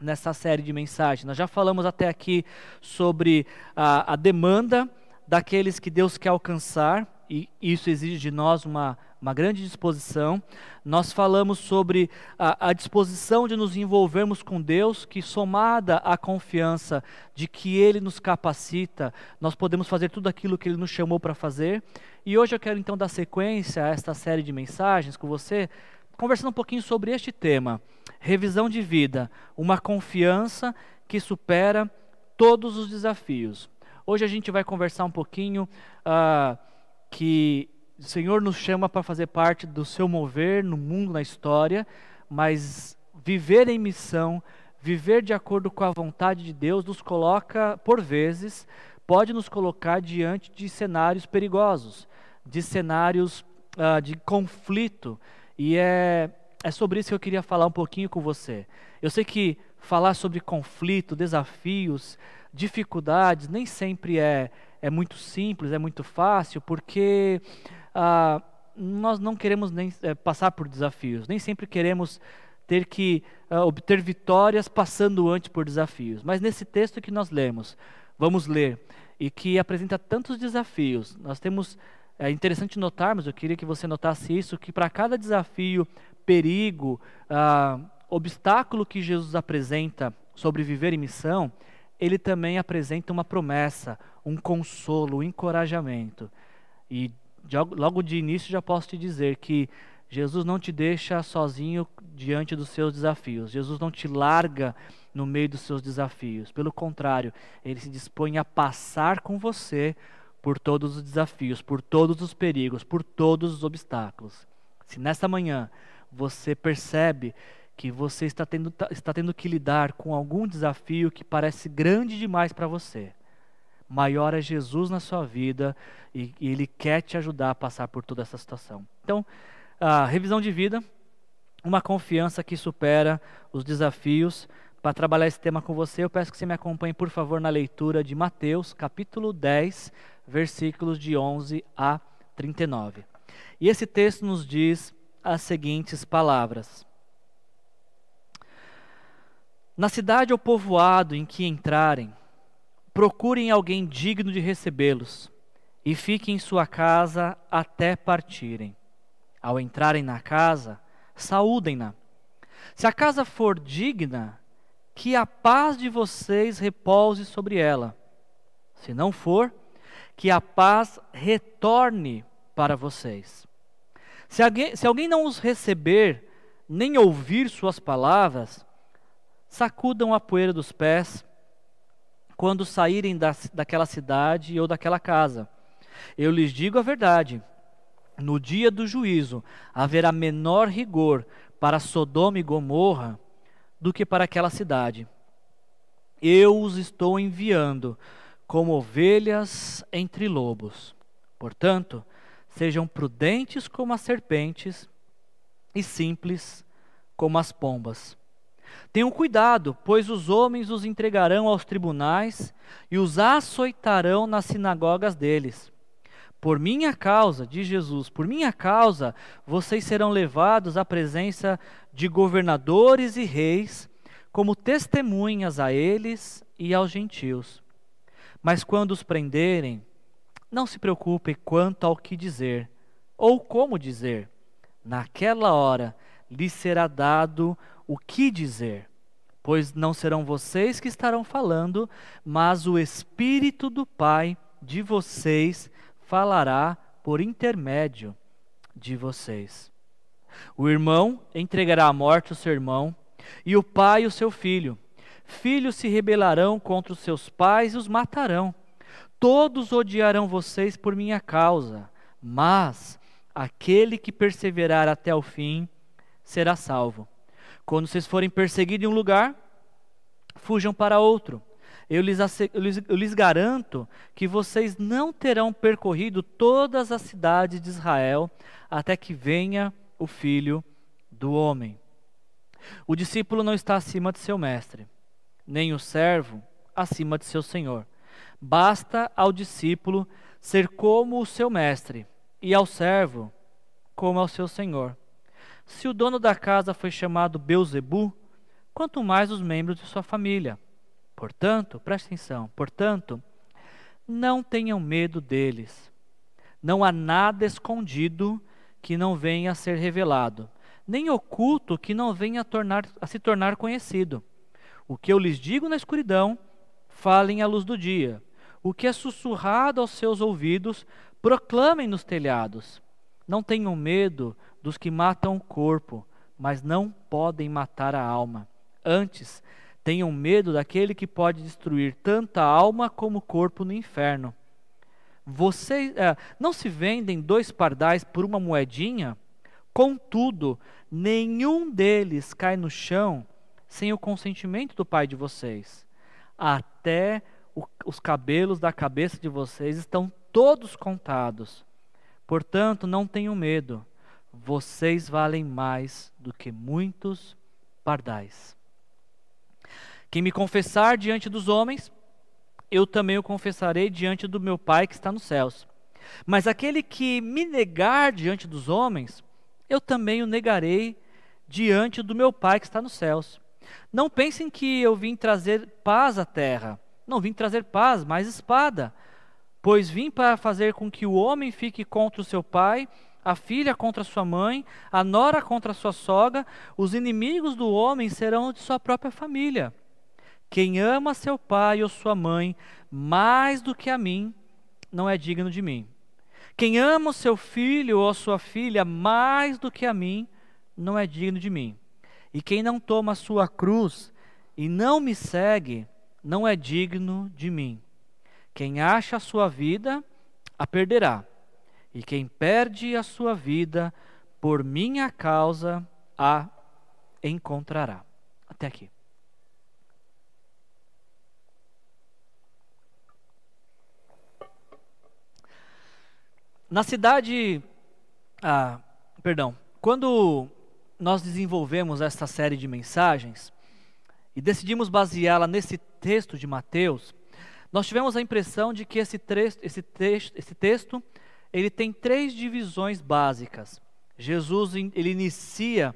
nessa 0.00 0.32
série 0.32 0.62
de 0.62 0.72
mensagens. 0.72 1.24
Nós 1.24 1.36
já 1.36 1.48
falamos 1.48 1.84
até 1.84 2.06
aqui 2.06 2.44
sobre 2.80 3.44
a, 3.74 4.12
a 4.12 4.16
demanda 4.16 4.88
daqueles 5.28 5.78
que 5.78 5.90
Deus 5.90 6.16
quer 6.18 6.30
alcançar 6.30 7.06
e 7.30 7.48
isso 7.60 7.90
exige 7.90 8.16
de 8.18 8.30
nós 8.30 8.64
uma, 8.64 8.96
uma 9.20 9.34
grande 9.34 9.62
disposição. 9.62 10.42
Nós 10.82 11.12
falamos 11.12 11.58
sobre 11.58 12.08
a, 12.38 12.68
a, 12.68 12.72
disposição 12.72 13.46
de 13.46 13.54
nos 13.54 13.76
envolvermos 13.76 14.42
com 14.42 14.60
Deus, 14.60 15.04
que 15.04 15.20
somada 15.20 15.98
à 15.98 16.16
confiança 16.16 17.04
de 17.34 17.46
que 17.46 17.76
Ele 17.76 18.00
nos 18.00 18.18
capacita, 18.18 19.12
nós 19.38 19.54
podemos 19.54 19.86
fazer 19.86 20.08
tudo 20.08 20.28
aquilo 20.28 20.56
que 20.56 20.70
Ele 20.70 20.78
nos 20.78 20.90
chamou 20.90 21.20
para 21.20 21.34
fazer. 21.34 21.82
E 22.24 22.38
hoje 22.38 22.54
eu 22.54 22.60
quero 22.60 22.78
então 22.78 22.96
dar 22.96 23.08
sequência 23.08 23.84
a 23.84 23.88
esta 23.88 24.14
série 24.14 24.42
de 24.42 24.52
mensagens 24.52 25.16
com 25.16 25.28
você, 25.28 25.68
conversando 26.16 26.48
um 26.48 26.52
pouquinho 26.52 26.82
sobre 26.82 27.10
este 27.10 27.30
tema: 27.30 27.78
revisão 28.18 28.70
de 28.70 28.80
vida, 28.80 29.30
uma 29.54 29.78
confiança 29.78 30.74
que 31.06 31.20
supera 31.20 31.90
todos 32.38 32.78
os 32.78 32.88
desafios. 32.88 33.68
Hoje 34.10 34.24
a 34.24 34.28
gente 34.28 34.50
vai 34.50 34.64
conversar 34.64 35.04
um 35.04 35.10
pouquinho 35.10 35.68
uh, 35.98 36.56
que 37.10 37.68
o 37.98 38.02
Senhor 38.02 38.40
nos 38.40 38.56
chama 38.56 38.88
para 38.88 39.02
fazer 39.02 39.26
parte 39.26 39.66
do 39.66 39.84
seu 39.84 40.08
mover 40.08 40.64
no 40.64 40.78
mundo, 40.78 41.12
na 41.12 41.20
história, 41.20 41.86
mas 42.26 42.96
viver 43.22 43.68
em 43.68 43.78
missão, 43.78 44.42
viver 44.80 45.20
de 45.20 45.34
acordo 45.34 45.70
com 45.70 45.84
a 45.84 45.90
vontade 45.90 46.42
de 46.42 46.54
Deus, 46.54 46.86
nos 46.86 47.02
coloca, 47.02 47.76
por 47.84 48.00
vezes, 48.00 48.66
pode 49.06 49.34
nos 49.34 49.46
colocar 49.46 50.00
diante 50.00 50.50
de 50.52 50.70
cenários 50.70 51.26
perigosos, 51.26 52.08
de 52.46 52.62
cenários 52.62 53.44
uh, 53.76 54.00
de 54.00 54.16
conflito. 54.16 55.20
E 55.58 55.76
é, 55.76 56.30
é 56.64 56.70
sobre 56.70 57.00
isso 57.00 57.10
que 57.10 57.14
eu 57.14 57.20
queria 57.20 57.42
falar 57.42 57.66
um 57.66 57.70
pouquinho 57.70 58.08
com 58.08 58.22
você. 58.22 58.66
Eu 59.02 59.10
sei 59.10 59.22
que 59.22 59.58
falar 59.76 60.14
sobre 60.14 60.40
conflito, 60.40 61.14
desafios, 61.14 62.18
dificuldades, 62.52 63.48
nem 63.48 63.66
sempre 63.66 64.18
é, 64.18 64.50
é 64.80 64.90
muito 64.90 65.16
simples, 65.16 65.72
é 65.72 65.78
muito 65.78 66.02
fácil, 66.02 66.60
porque 66.60 67.40
ah, 67.94 68.42
nós 68.76 69.18
não 69.18 69.34
queremos 69.36 69.70
nem 69.70 69.92
é, 70.02 70.14
passar 70.14 70.52
por 70.52 70.68
desafios, 70.68 71.26
nem 71.28 71.38
sempre 71.38 71.66
queremos 71.66 72.20
ter 72.66 72.86
que 72.86 73.22
ah, 73.50 73.64
obter 73.64 74.00
vitórias 74.00 74.68
passando 74.68 75.28
antes 75.28 75.48
por 75.48 75.64
desafios. 75.64 76.22
Mas 76.22 76.40
nesse 76.40 76.64
texto 76.64 77.00
que 77.00 77.10
nós 77.10 77.30
lemos, 77.30 77.76
vamos 78.18 78.46
ler, 78.46 78.78
e 79.18 79.30
que 79.30 79.58
apresenta 79.58 79.98
tantos 79.98 80.38
desafios, 80.38 81.16
nós 81.16 81.40
temos, 81.40 81.76
é 82.18 82.30
interessante 82.30 82.78
notarmos, 82.78 83.26
eu 83.26 83.32
queria 83.32 83.56
que 83.56 83.64
você 83.64 83.86
notasse 83.86 84.36
isso, 84.36 84.56
que 84.56 84.70
para 84.70 84.88
cada 84.88 85.18
desafio, 85.18 85.86
perigo, 86.24 87.00
ah, 87.28 87.80
obstáculo 88.08 88.86
que 88.86 89.02
Jesus 89.02 89.34
apresenta 89.34 90.14
sobre 90.34 90.62
viver 90.62 90.92
em 90.92 90.98
missão, 90.98 91.50
ele 92.00 92.18
também 92.18 92.58
apresenta 92.58 93.12
uma 93.12 93.24
promessa, 93.24 93.98
um 94.24 94.36
consolo, 94.36 95.18
um 95.18 95.22
encorajamento. 95.22 96.30
E 96.90 97.10
logo 97.76 98.02
de 98.02 98.16
início 98.16 98.50
já 98.50 98.62
posso 98.62 98.88
te 98.88 98.98
dizer 98.98 99.36
que 99.36 99.68
Jesus 100.08 100.44
não 100.44 100.58
te 100.58 100.72
deixa 100.72 101.22
sozinho 101.22 101.86
diante 102.14 102.56
dos 102.56 102.70
seus 102.70 102.92
desafios. 102.92 103.50
Jesus 103.50 103.78
não 103.78 103.90
te 103.90 104.08
larga 104.08 104.74
no 105.14 105.26
meio 105.26 105.48
dos 105.48 105.60
seus 105.60 105.82
desafios. 105.82 106.50
Pelo 106.52 106.72
contrário, 106.72 107.32
ele 107.64 107.80
se 107.80 107.90
dispõe 107.90 108.38
a 108.38 108.44
passar 108.44 109.20
com 109.20 109.38
você 109.38 109.94
por 110.40 110.58
todos 110.58 110.96
os 110.96 111.02
desafios, 111.02 111.60
por 111.60 111.82
todos 111.82 112.22
os 112.22 112.32
perigos, 112.32 112.84
por 112.84 113.02
todos 113.02 113.52
os 113.52 113.64
obstáculos. 113.64 114.46
Se 114.86 114.98
nesta 114.98 115.28
manhã 115.28 115.70
você 116.10 116.54
percebe 116.54 117.34
que 117.78 117.92
você 117.92 118.26
está 118.26 118.44
tendo, 118.44 118.72
tá, 118.72 118.88
está 118.90 119.14
tendo 119.14 119.32
que 119.32 119.46
lidar 119.46 119.92
com 119.92 120.12
algum 120.12 120.48
desafio 120.48 121.12
que 121.12 121.22
parece 121.22 121.68
grande 121.68 122.18
demais 122.18 122.52
para 122.52 122.66
você. 122.66 123.12
Maior 123.88 124.34
é 124.34 124.40
Jesus 124.40 124.90
na 124.90 124.98
sua 124.98 125.24
vida 125.24 125.76
e, 126.12 126.34
e, 126.40 126.48
Ele 126.50 126.66
quer 126.66 127.02
te 127.02 127.16
ajudar 127.16 127.50
a 127.50 127.54
passar 127.54 127.86
por 127.86 128.04
toda 128.04 128.22
essa 128.22 128.36
situação. 128.36 128.84
Então, 129.04 129.24
a 129.80 130.04
revisão 130.04 130.40
de 130.40 130.50
vida, 130.50 130.82
uma 131.62 131.80
confiança 131.80 132.42
que 132.42 132.56
supera 132.56 133.20
os 133.52 133.62
desafios. 133.62 134.48
Para 134.82 134.92
trabalhar 134.92 135.28
esse 135.28 135.38
tema 135.38 135.62
com 135.62 135.72
você, 135.72 136.02
eu 136.02 136.10
peço 136.10 136.32
que 136.32 136.36
você 136.36 136.46
me 136.46 136.54
acompanhe, 136.54 136.92
por 136.92 137.10
favor, 137.10 137.40
na 137.40 137.48
leitura 137.48 138.02
de 138.02 138.12
Mateus, 138.12 138.72
capítulo 138.72 139.32
10, 139.32 139.92
versículos 140.26 140.98
de 140.98 141.16
11 141.16 141.64
a 141.76 142.00
39. 142.34 143.04
E 143.60 143.68
esse 143.68 143.86
texto 143.86 144.26
nos 144.26 144.44
diz 144.44 144.92
as 145.22 145.42
seguintes 145.42 146.04
palavras. 146.04 146.87
Na 149.78 149.88
cidade 149.88 150.32
ou 150.32 150.38
povoado 150.38 151.14
em 151.14 151.24
que 151.24 151.46
entrarem, 151.46 152.12
procurem 152.92 153.48
alguém 153.48 153.86
digno 153.86 154.32
de 154.32 154.40
recebê-los 154.40 155.30
e 155.84 155.94
fiquem 155.94 156.34
em 156.34 156.38
sua 156.40 156.66
casa 156.66 157.38
até 157.48 157.94
partirem. 157.94 158.76
Ao 159.40 159.60
entrarem 159.60 160.02
na 160.02 160.18
casa, 160.18 160.80
saúdem-na. 161.14 161.94
Se 162.74 162.88
a 162.88 162.92
casa 162.92 163.24
for 163.24 163.56
digna, 163.56 164.40
que 164.96 165.14
a 165.14 165.24
paz 165.24 165.78
de 165.78 165.88
vocês 165.88 166.58
repouse 166.58 167.24
sobre 167.24 167.56
ela. 167.56 167.96
Se 168.74 168.92
não 168.92 169.12
for, 169.12 169.54
que 170.16 170.28
a 170.28 170.40
paz 170.40 170.98
retorne 171.12 172.24
para 172.52 172.74
vocês. 172.74 173.46
Se 174.28 174.42
alguém, 174.42 174.74
se 174.74 174.88
alguém 174.88 175.06
não 175.06 175.24
os 175.24 175.38
receber, 175.38 176.28
nem 176.68 176.98
ouvir 176.98 177.48
suas 177.48 177.78
palavras, 177.78 178.66
sacudam 179.48 180.12
a 180.12 180.20
poeira 180.20 180.52
dos 180.52 180.70
pés 180.72 181.24
quando 182.36 182.64
saírem 182.64 183.16
da, 183.16 183.34
daquela 183.52 183.86
cidade 183.86 184.60
ou 184.60 184.66
daquela 184.66 185.00
casa. 185.00 185.48
Eu 186.16 186.30
lhes 186.30 186.52
digo 186.52 186.78
a 186.78 186.82
verdade: 186.82 187.42
no 188.16 188.38
dia 188.38 188.70
do 188.70 188.86
juízo 188.86 189.42
haverá 189.74 190.12
menor 190.12 190.68
rigor 190.68 191.26
para 191.58 191.80
Sodoma 191.80 192.38
e 192.38 192.42
Gomorra 192.42 193.18
do 193.80 193.92
que 193.92 194.06
para 194.06 194.24
aquela 194.24 194.50
cidade. 194.50 195.06
Eu 196.20 196.60
os 196.60 196.76
estou 196.76 197.18
enviando 197.18 197.96
como 198.46 198.72
ovelhas 198.72 199.84
entre 199.92 200.26
lobos. 200.26 200.94
Portanto, 201.38 202.04
sejam 202.50 202.86
prudentes 202.86 203.68
como 203.68 203.92
as 203.92 204.00
serpentes 204.00 204.88
e 205.74 205.82
simples 205.82 206.64
como 207.16 207.38
as 207.38 207.52
pombas. 207.52 208.16
Tenham 208.92 209.10
cuidado, 209.10 209.76
pois 209.84 210.08
os 210.10 210.28
homens 210.28 210.70
os 210.70 210.84
entregarão 210.84 211.46
aos 211.46 211.64
tribunais 211.64 212.54
e 212.90 212.98
os 212.98 213.18
açoitarão 213.18 214.26
nas 214.26 214.46
sinagogas 214.46 215.14
deles. 215.14 215.72
Por 216.40 216.58
minha 216.58 216.94
causa, 216.94 217.46
diz 217.46 217.66
Jesus, 217.66 218.08
por 218.08 218.26
minha 218.26 218.52
causa, 218.52 219.14
vocês 219.46 219.84
serão 219.84 220.10
levados 220.10 220.76
à 220.76 220.84
presença 220.84 221.58
de 221.92 222.06
governadores 222.06 223.16
e 223.16 223.24
reis, 223.24 223.88
como 224.30 224.54
testemunhas 224.54 225.58
a 225.58 225.72
eles 225.72 226.44
e 226.58 226.72
aos 226.72 226.90
gentios. 226.90 227.60
Mas 228.40 228.62
quando 228.62 228.92
os 228.92 229.02
prenderem, 229.02 229.82
não 230.50 230.64
se 230.66 230.78
preocupem 230.78 231.36
quanto 231.44 231.84
ao 231.84 231.96
que 231.96 232.16
dizer, 232.16 232.70
ou 233.16 233.40
como 233.40 233.78
dizer. 233.78 234.28
Naquela 234.84 235.52
hora 235.52 235.94
lhes 236.30 236.52
será 236.52 236.86
dado 236.86 237.58
o 237.88 237.96
que 237.96 238.30
dizer, 238.30 238.88
pois 239.42 239.72
não 239.72 239.94
serão 239.94 240.24
vocês 240.24 240.78
que 240.78 240.88
estarão 240.88 241.24
falando, 241.24 241.88
mas 242.22 242.66
o 242.66 242.78
Espírito 242.78 243.70
do 243.70 243.86
Pai 243.86 244.36
de 244.60 244.82
vocês 244.82 245.70
falará 246.02 246.76
por 247.02 247.20
intermédio 247.20 248.14
de 248.76 248.94
vocês. 248.94 249.72
O 250.54 250.68
irmão 250.68 251.22
entregará 251.34 251.86
à 251.86 251.92
morte 251.92 252.32
o 252.32 252.34
seu 252.34 252.52
irmão, 252.52 252.94
e 253.44 253.56
o 253.56 253.62
pai 253.62 254.04
o 254.06 254.10
seu 254.10 254.30
filho. 254.30 254.78
Filhos 255.24 255.76
se 255.76 255.88
rebelarão 255.88 256.60
contra 256.60 256.92
os 256.92 256.98
seus 256.98 257.28
pais 257.28 257.74
e 257.74 257.76
os 257.76 257.88
matarão. 257.88 258.54
Todos 259.18 259.72
odiarão 259.72 260.28
vocês 260.28 260.76
por 260.76 260.94
minha 260.94 261.20
causa, 261.20 261.90
mas 262.22 262.98
aquele 263.34 263.98
que 263.98 264.12
perseverar 264.12 264.88
até 264.88 265.14
o 265.14 265.22
fim 265.22 265.68
será 266.22 266.54
salvo. 266.54 267.08
Quando 267.68 267.86
vocês 267.86 268.06
forem 268.06 268.30
perseguidos 268.30 268.86
em 268.86 268.90
um 268.90 268.94
lugar, 268.94 269.34
fujam 270.36 270.72
para 270.72 271.00
outro. 271.00 271.42
Eu 271.90 272.00
lhes, 272.00 272.18
eu, 272.54 272.96
lhes, 272.96 273.12
garanto 273.12 273.86
que 274.14 274.26
vocês 274.26 274.78
não 274.78 275.12
terão 275.12 275.52
percorrido 275.52 276.22
todas 276.22 276.90
as 276.90 277.02
cidades 277.02 277.60
de 277.60 277.68
Israel 277.68 278.30
até 278.70 278.96
que 278.96 279.12
venha 279.12 279.70
o 279.98 280.06
filho 280.06 280.64
do 281.12 281.34
homem. 281.34 281.78
O 282.86 282.96
discípulo 282.96 283.42
não 283.42 283.52
está 283.52 283.76
acima 283.76 284.12
de 284.12 284.18
seu 284.18 284.38
mestre, 284.38 284.88
nem 285.46 285.74
o 285.74 285.78
servo 285.78 286.42
acima 286.74 287.18
de 287.18 287.26
seu 287.26 287.42
senhor. 287.42 287.86
Basta 288.40 289.12
ao 289.14 289.30
discípulo 289.30 290.08
ser 290.40 290.68
como 290.68 291.20
o 291.20 291.26
seu 291.26 291.50
mestre, 291.50 292.06
e 292.40 292.54
ao 292.54 292.64
servo 292.64 293.30
como 293.94 294.18
ao 294.18 294.26
seu 294.26 294.48
senhor. 294.48 294.96
Se 295.68 295.86
o 295.86 295.92
dono 295.92 296.18
da 296.18 296.34
casa 296.34 296.72
foi 296.72 296.90
chamado 296.90 297.38
Beuzebu, 297.38 298.12
quanto 298.72 299.04
mais 299.04 299.30
os 299.30 299.42
membros 299.42 299.78
de 299.78 299.86
sua 299.86 300.02
família. 300.02 300.58
Portanto, 301.14 301.78
preste 301.78 302.06
atenção, 302.06 302.50
portanto, 302.56 303.22
não 304.06 304.42
tenham 304.42 304.80
medo 304.80 305.20
deles. 305.20 305.92
Não 306.62 306.82
há 306.82 306.90
nada 306.90 307.44
escondido 307.44 308.42
que 308.80 308.96
não 308.96 309.14
venha 309.14 309.50
a 309.50 309.54
ser 309.54 309.76
revelado, 309.76 310.50
nem 310.86 311.10
oculto 311.10 311.76
que 311.76 311.92
não 311.92 312.14
venha 312.14 312.40
a, 312.40 312.44
tornar, 312.44 312.88
a 312.98 313.06
se 313.06 313.18
tornar 313.18 313.54
conhecido. 313.54 314.24
O 314.88 314.96
que 314.96 315.12
eu 315.12 315.18
lhes 315.18 315.38
digo 315.38 315.68
na 315.68 315.76
escuridão, 315.76 316.38
falem 316.88 317.42
à 317.42 317.46
luz 317.46 317.62
do 317.62 317.76
dia. 317.76 318.22
O 318.62 318.72
que 318.72 318.86
é 318.86 318.92
sussurrado 318.92 319.82
aos 319.82 319.90
seus 319.90 320.22
ouvidos, 320.22 320.86
proclamem 321.20 321.86
nos 321.86 322.04
telhados. 322.04 322.80
Não 323.26 323.42
tenham 323.42 323.76
medo 323.76 324.34
dos 324.62 324.76
que 324.76 324.90
matam 324.90 325.36
o 325.36 325.40
corpo, 325.40 326.06
mas 326.38 326.62
não 326.62 326.90
podem 327.10 327.48
matar 327.48 327.94
a 327.94 328.02
alma. 328.02 328.48
Antes, 328.84 329.42
tenham 329.82 330.12
medo 330.12 330.52
daquele 330.52 330.94
que 330.94 331.06
pode 331.06 331.42
destruir 331.42 331.94
tanto 332.02 332.38
a 332.38 332.44
alma 332.44 332.90
como 332.90 333.18
o 333.18 333.22
corpo 333.22 333.64
no 333.64 333.72
inferno. 333.72 334.34
Vocês 335.24 335.94
é, 335.96 336.16
não 336.38 336.52
se 336.52 336.68
vendem 336.68 337.20
dois 337.20 337.50
pardais 337.50 338.04
por 338.04 338.24
uma 338.24 338.40
moedinha? 338.40 339.16
Contudo, 339.72 340.58
nenhum 340.90 341.70
deles 341.70 342.32
cai 342.32 342.56
no 342.56 342.70
chão 342.70 343.26
sem 343.66 343.92
o 343.92 343.98
consentimento 343.98 344.74
do 344.74 344.84
Pai 344.84 345.06
de 345.06 345.14
vocês. 345.14 345.86
Até 346.36 347.22
o, 347.54 347.64
os 347.84 348.00
cabelos 348.00 348.58
da 348.58 348.72
cabeça 348.72 349.18
de 349.18 349.28
vocês 349.28 349.76
estão 349.76 350.10
todos 350.32 350.74
contados. 350.76 351.64
Portanto, 352.26 352.86
não 352.86 353.06
tenham 353.06 353.34
medo. 353.34 353.84
Vocês 354.32 355.08
valem 355.08 355.44
mais 355.44 356.12
do 356.18 356.32
que 356.32 356.52
muitos 356.52 357.36
pardais. 357.82 358.56
Quem 360.10 360.22
me 360.22 360.32
confessar 360.32 360.96
diante 360.96 361.28
dos 361.28 361.48
homens, 361.48 361.92
eu 362.70 362.86
também 362.86 363.18
o 363.18 363.22
confessarei 363.22 363.90
diante 363.90 364.26
do 364.26 364.40
meu 364.40 364.58
Pai 364.58 364.86
que 364.86 364.94
está 364.94 365.12
nos 365.12 365.22
céus. 365.22 365.66
Mas 366.24 366.46
aquele 366.46 366.82
que 366.82 367.20
me 367.20 367.44
negar 367.44 368.12
diante 368.12 368.46
dos 368.46 368.68
homens, 368.68 369.22
eu 369.68 369.80
também 369.80 370.22
o 370.22 370.26
negarei 370.26 370.96
diante 371.46 372.02
do 372.02 372.14
meu 372.14 372.32
Pai 372.32 372.58
que 372.60 372.66
está 372.66 372.80
nos 372.80 372.92
céus. 372.92 373.40
Não 373.92 374.08
pensem 374.08 374.48
que 374.48 374.80
eu 374.80 374.94
vim 374.94 375.16
trazer 375.16 375.66
paz 375.82 376.18
à 376.18 376.24
terra. 376.24 376.80
Não 377.06 377.20
vim 377.20 377.32
trazer 377.32 377.64
paz, 377.64 378.04
mas 378.04 378.26
espada. 378.26 378.94
Pois 379.60 379.90
vim 379.90 380.10
para 380.10 380.36
fazer 380.36 380.74
com 380.74 380.90
que 380.90 381.06
o 381.06 381.12
homem 381.12 381.50
fique 381.50 381.84
contra 381.84 382.20
o 382.20 382.24
seu 382.24 382.42
pai, 382.42 382.88
a 383.24 383.34
filha 383.34 383.74
contra 383.74 384.04
sua 384.04 384.24
mãe, 384.24 384.64
a 384.90 385.04
nora 385.04 385.42
contra 385.42 385.74
sua 385.74 385.92
sogra, 385.92 386.46
os 386.76 386.94
inimigos 386.94 387.54
do 387.54 387.68
homem 387.68 388.08
serão 388.08 388.52
de 388.52 388.60
sua 388.60 388.78
própria 388.80 389.10
família. 389.10 389.72
Quem 390.50 390.80
ama 390.80 391.14
seu 391.14 391.38
pai 391.38 391.82
ou 391.82 391.88
sua 391.88 392.14
mãe 392.14 392.56
mais 392.90 393.60
do 393.60 393.74
que 393.74 393.90
a 393.90 393.98
mim, 393.98 394.34
não 394.90 395.08
é 395.08 395.18
digno 395.18 395.50
de 395.50 395.60
mim. 395.60 395.86
Quem 396.56 396.78
ama 396.78 397.10
o 397.10 397.12
seu 397.12 397.36
filho 397.36 397.98
ou 397.98 398.12
sua 398.14 398.38
filha 398.38 398.84
mais 398.84 399.58
do 399.58 399.70
que 399.70 399.84
a 399.84 399.92
mim, 399.92 400.26
não 400.76 400.98
é 400.98 401.06
digno 401.06 401.38
de 401.38 401.50
mim. 401.50 401.76
E 402.32 402.40
quem 402.40 402.62
não 402.62 402.80
toma 402.80 403.12
a 403.12 403.16
sua 403.16 403.46
cruz 403.46 404.12
e 404.56 404.68
não 404.68 405.00
me 405.00 405.14
segue, 405.14 405.86
não 406.22 406.46
é 406.48 406.56
digno 406.56 407.30
de 407.36 407.50
mim. 407.50 407.80
Quem 408.54 408.80
acha 408.80 409.16
a 409.16 409.20
sua 409.20 409.48
vida, 409.48 410.02
a 410.58 410.66
perderá. 410.66 411.24
E 411.94 412.02
quem 412.02 412.26
perde 412.26 412.94
a 412.94 413.02
sua 413.02 413.34
vida, 413.34 413.92
por 414.40 414.62
minha 414.62 415.10
causa, 415.10 415.86
a 416.16 416.48
encontrará. 417.22 418.04
Até 418.48 418.66
aqui. 418.66 418.90
Na 426.70 426.82
cidade. 426.82 427.62
Ah, 428.42 428.78
perdão. 429.22 429.56
Quando 429.80 430.48
nós 430.98 431.22
desenvolvemos 431.22 432.00
esta 432.00 432.26
série 432.26 432.56
de 432.56 432.68
mensagens 432.68 433.52
e 434.36 434.40
decidimos 434.40 434.88
baseá-la 434.88 435.46
nesse 435.46 435.78
texto 435.78 436.36
de 436.36 436.46
Mateus, 436.46 437.14
nós 437.72 437.86
tivemos 437.86 438.16
a 438.16 438.20
impressão 438.20 438.72
de 438.72 438.84
que 438.84 438.98
esse, 438.98 439.18
texto, 439.18 439.60
esse, 439.62 439.80
texto, 439.82 440.36
esse 440.36 440.54
texto 440.54 441.02
ele 441.52 441.70
tem 441.70 441.92
três 441.92 442.32
divisões 442.32 443.00
básicas. 443.00 443.80
Jesus 444.16 444.74
ele 444.74 445.10
inicia, 445.10 445.94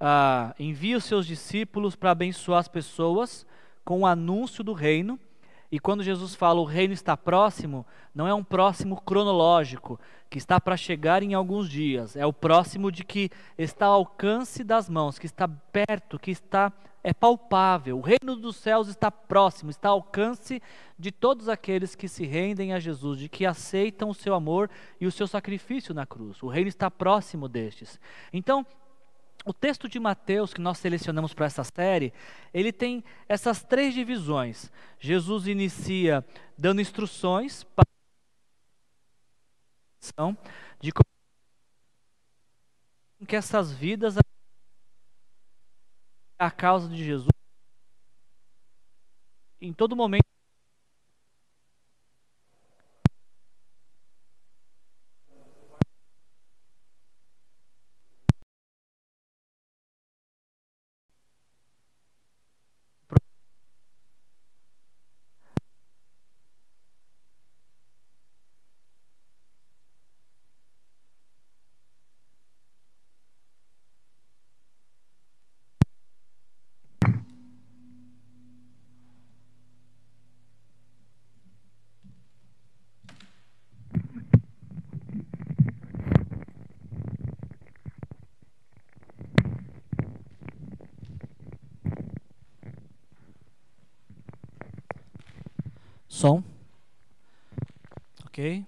ah, 0.00 0.54
envia 0.58 0.96
os 0.96 1.04
seus 1.04 1.26
discípulos 1.26 1.94
para 1.94 2.10
abençoar 2.10 2.60
as 2.60 2.68
pessoas 2.68 3.46
com 3.84 4.00
o 4.00 4.06
anúncio 4.06 4.64
do 4.64 4.72
reino. 4.72 5.18
E 5.70 5.78
quando 5.78 6.02
Jesus 6.02 6.34
fala 6.34 6.60
o 6.60 6.64
reino 6.64 6.94
está 6.94 7.16
próximo, 7.16 7.84
não 8.14 8.26
é 8.26 8.32
um 8.32 8.42
próximo 8.42 9.00
cronológico, 9.00 10.00
que 10.30 10.38
está 10.38 10.60
para 10.60 10.76
chegar 10.76 11.22
em 11.22 11.34
alguns 11.34 11.68
dias. 11.68 12.16
É 12.16 12.24
o 12.24 12.32
próximo 12.32 12.90
de 12.90 13.04
que 13.04 13.30
está 13.56 13.86
ao 13.86 13.94
alcance 13.94 14.64
das 14.64 14.88
mãos, 14.88 15.18
que 15.18 15.26
está 15.26 15.48
perto, 15.48 16.18
que 16.18 16.30
está 16.30 16.72
é 17.02 17.12
palpável. 17.14 17.98
O 17.98 18.02
reino 18.02 18.36
dos 18.36 18.56
céus 18.56 18.88
está 18.88 19.10
próximo, 19.10 19.70
está 19.70 19.88
ao 19.88 19.96
alcance 19.96 20.60
de 20.98 21.12
todos 21.12 21.48
aqueles 21.48 21.94
que 21.94 22.08
se 22.08 22.26
rendem 22.26 22.72
a 22.72 22.80
Jesus, 22.80 23.18
de 23.18 23.28
que 23.28 23.46
aceitam 23.46 24.10
o 24.10 24.14
seu 24.14 24.34
amor 24.34 24.68
e 25.00 25.06
o 25.06 25.12
seu 25.12 25.26
sacrifício 25.26 25.94
na 25.94 26.04
cruz. 26.04 26.42
O 26.42 26.48
reino 26.48 26.68
está 26.68 26.90
próximo 26.90 27.48
destes. 27.48 28.00
Então, 28.32 28.66
o 29.44 29.52
texto 29.52 29.88
de 29.88 29.98
Mateus 29.98 30.52
que 30.52 30.60
nós 30.60 30.78
selecionamos 30.78 31.32
para 31.32 31.46
essa 31.46 31.64
série, 31.64 32.12
ele 32.52 32.72
tem 32.72 33.04
essas 33.28 33.62
três 33.62 33.94
divisões. 33.94 34.70
Jesus 34.98 35.46
inicia 35.46 36.24
dando 36.56 36.80
instruções 36.80 37.64
para 37.64 37.84
de 40.80 40.92
que 43.26 43.36
essas 43.36 43.72
vidas 43.72 44.16
a 46.38 46.50
causa 46.50 46.88
de 46.88 47.04
Jesus 47.04 47.28
em 49.60 49.72
todo 49.72 49.96
momento 49.96 50.24
Som. 96.18 96.42
Ok. 98.26 98.66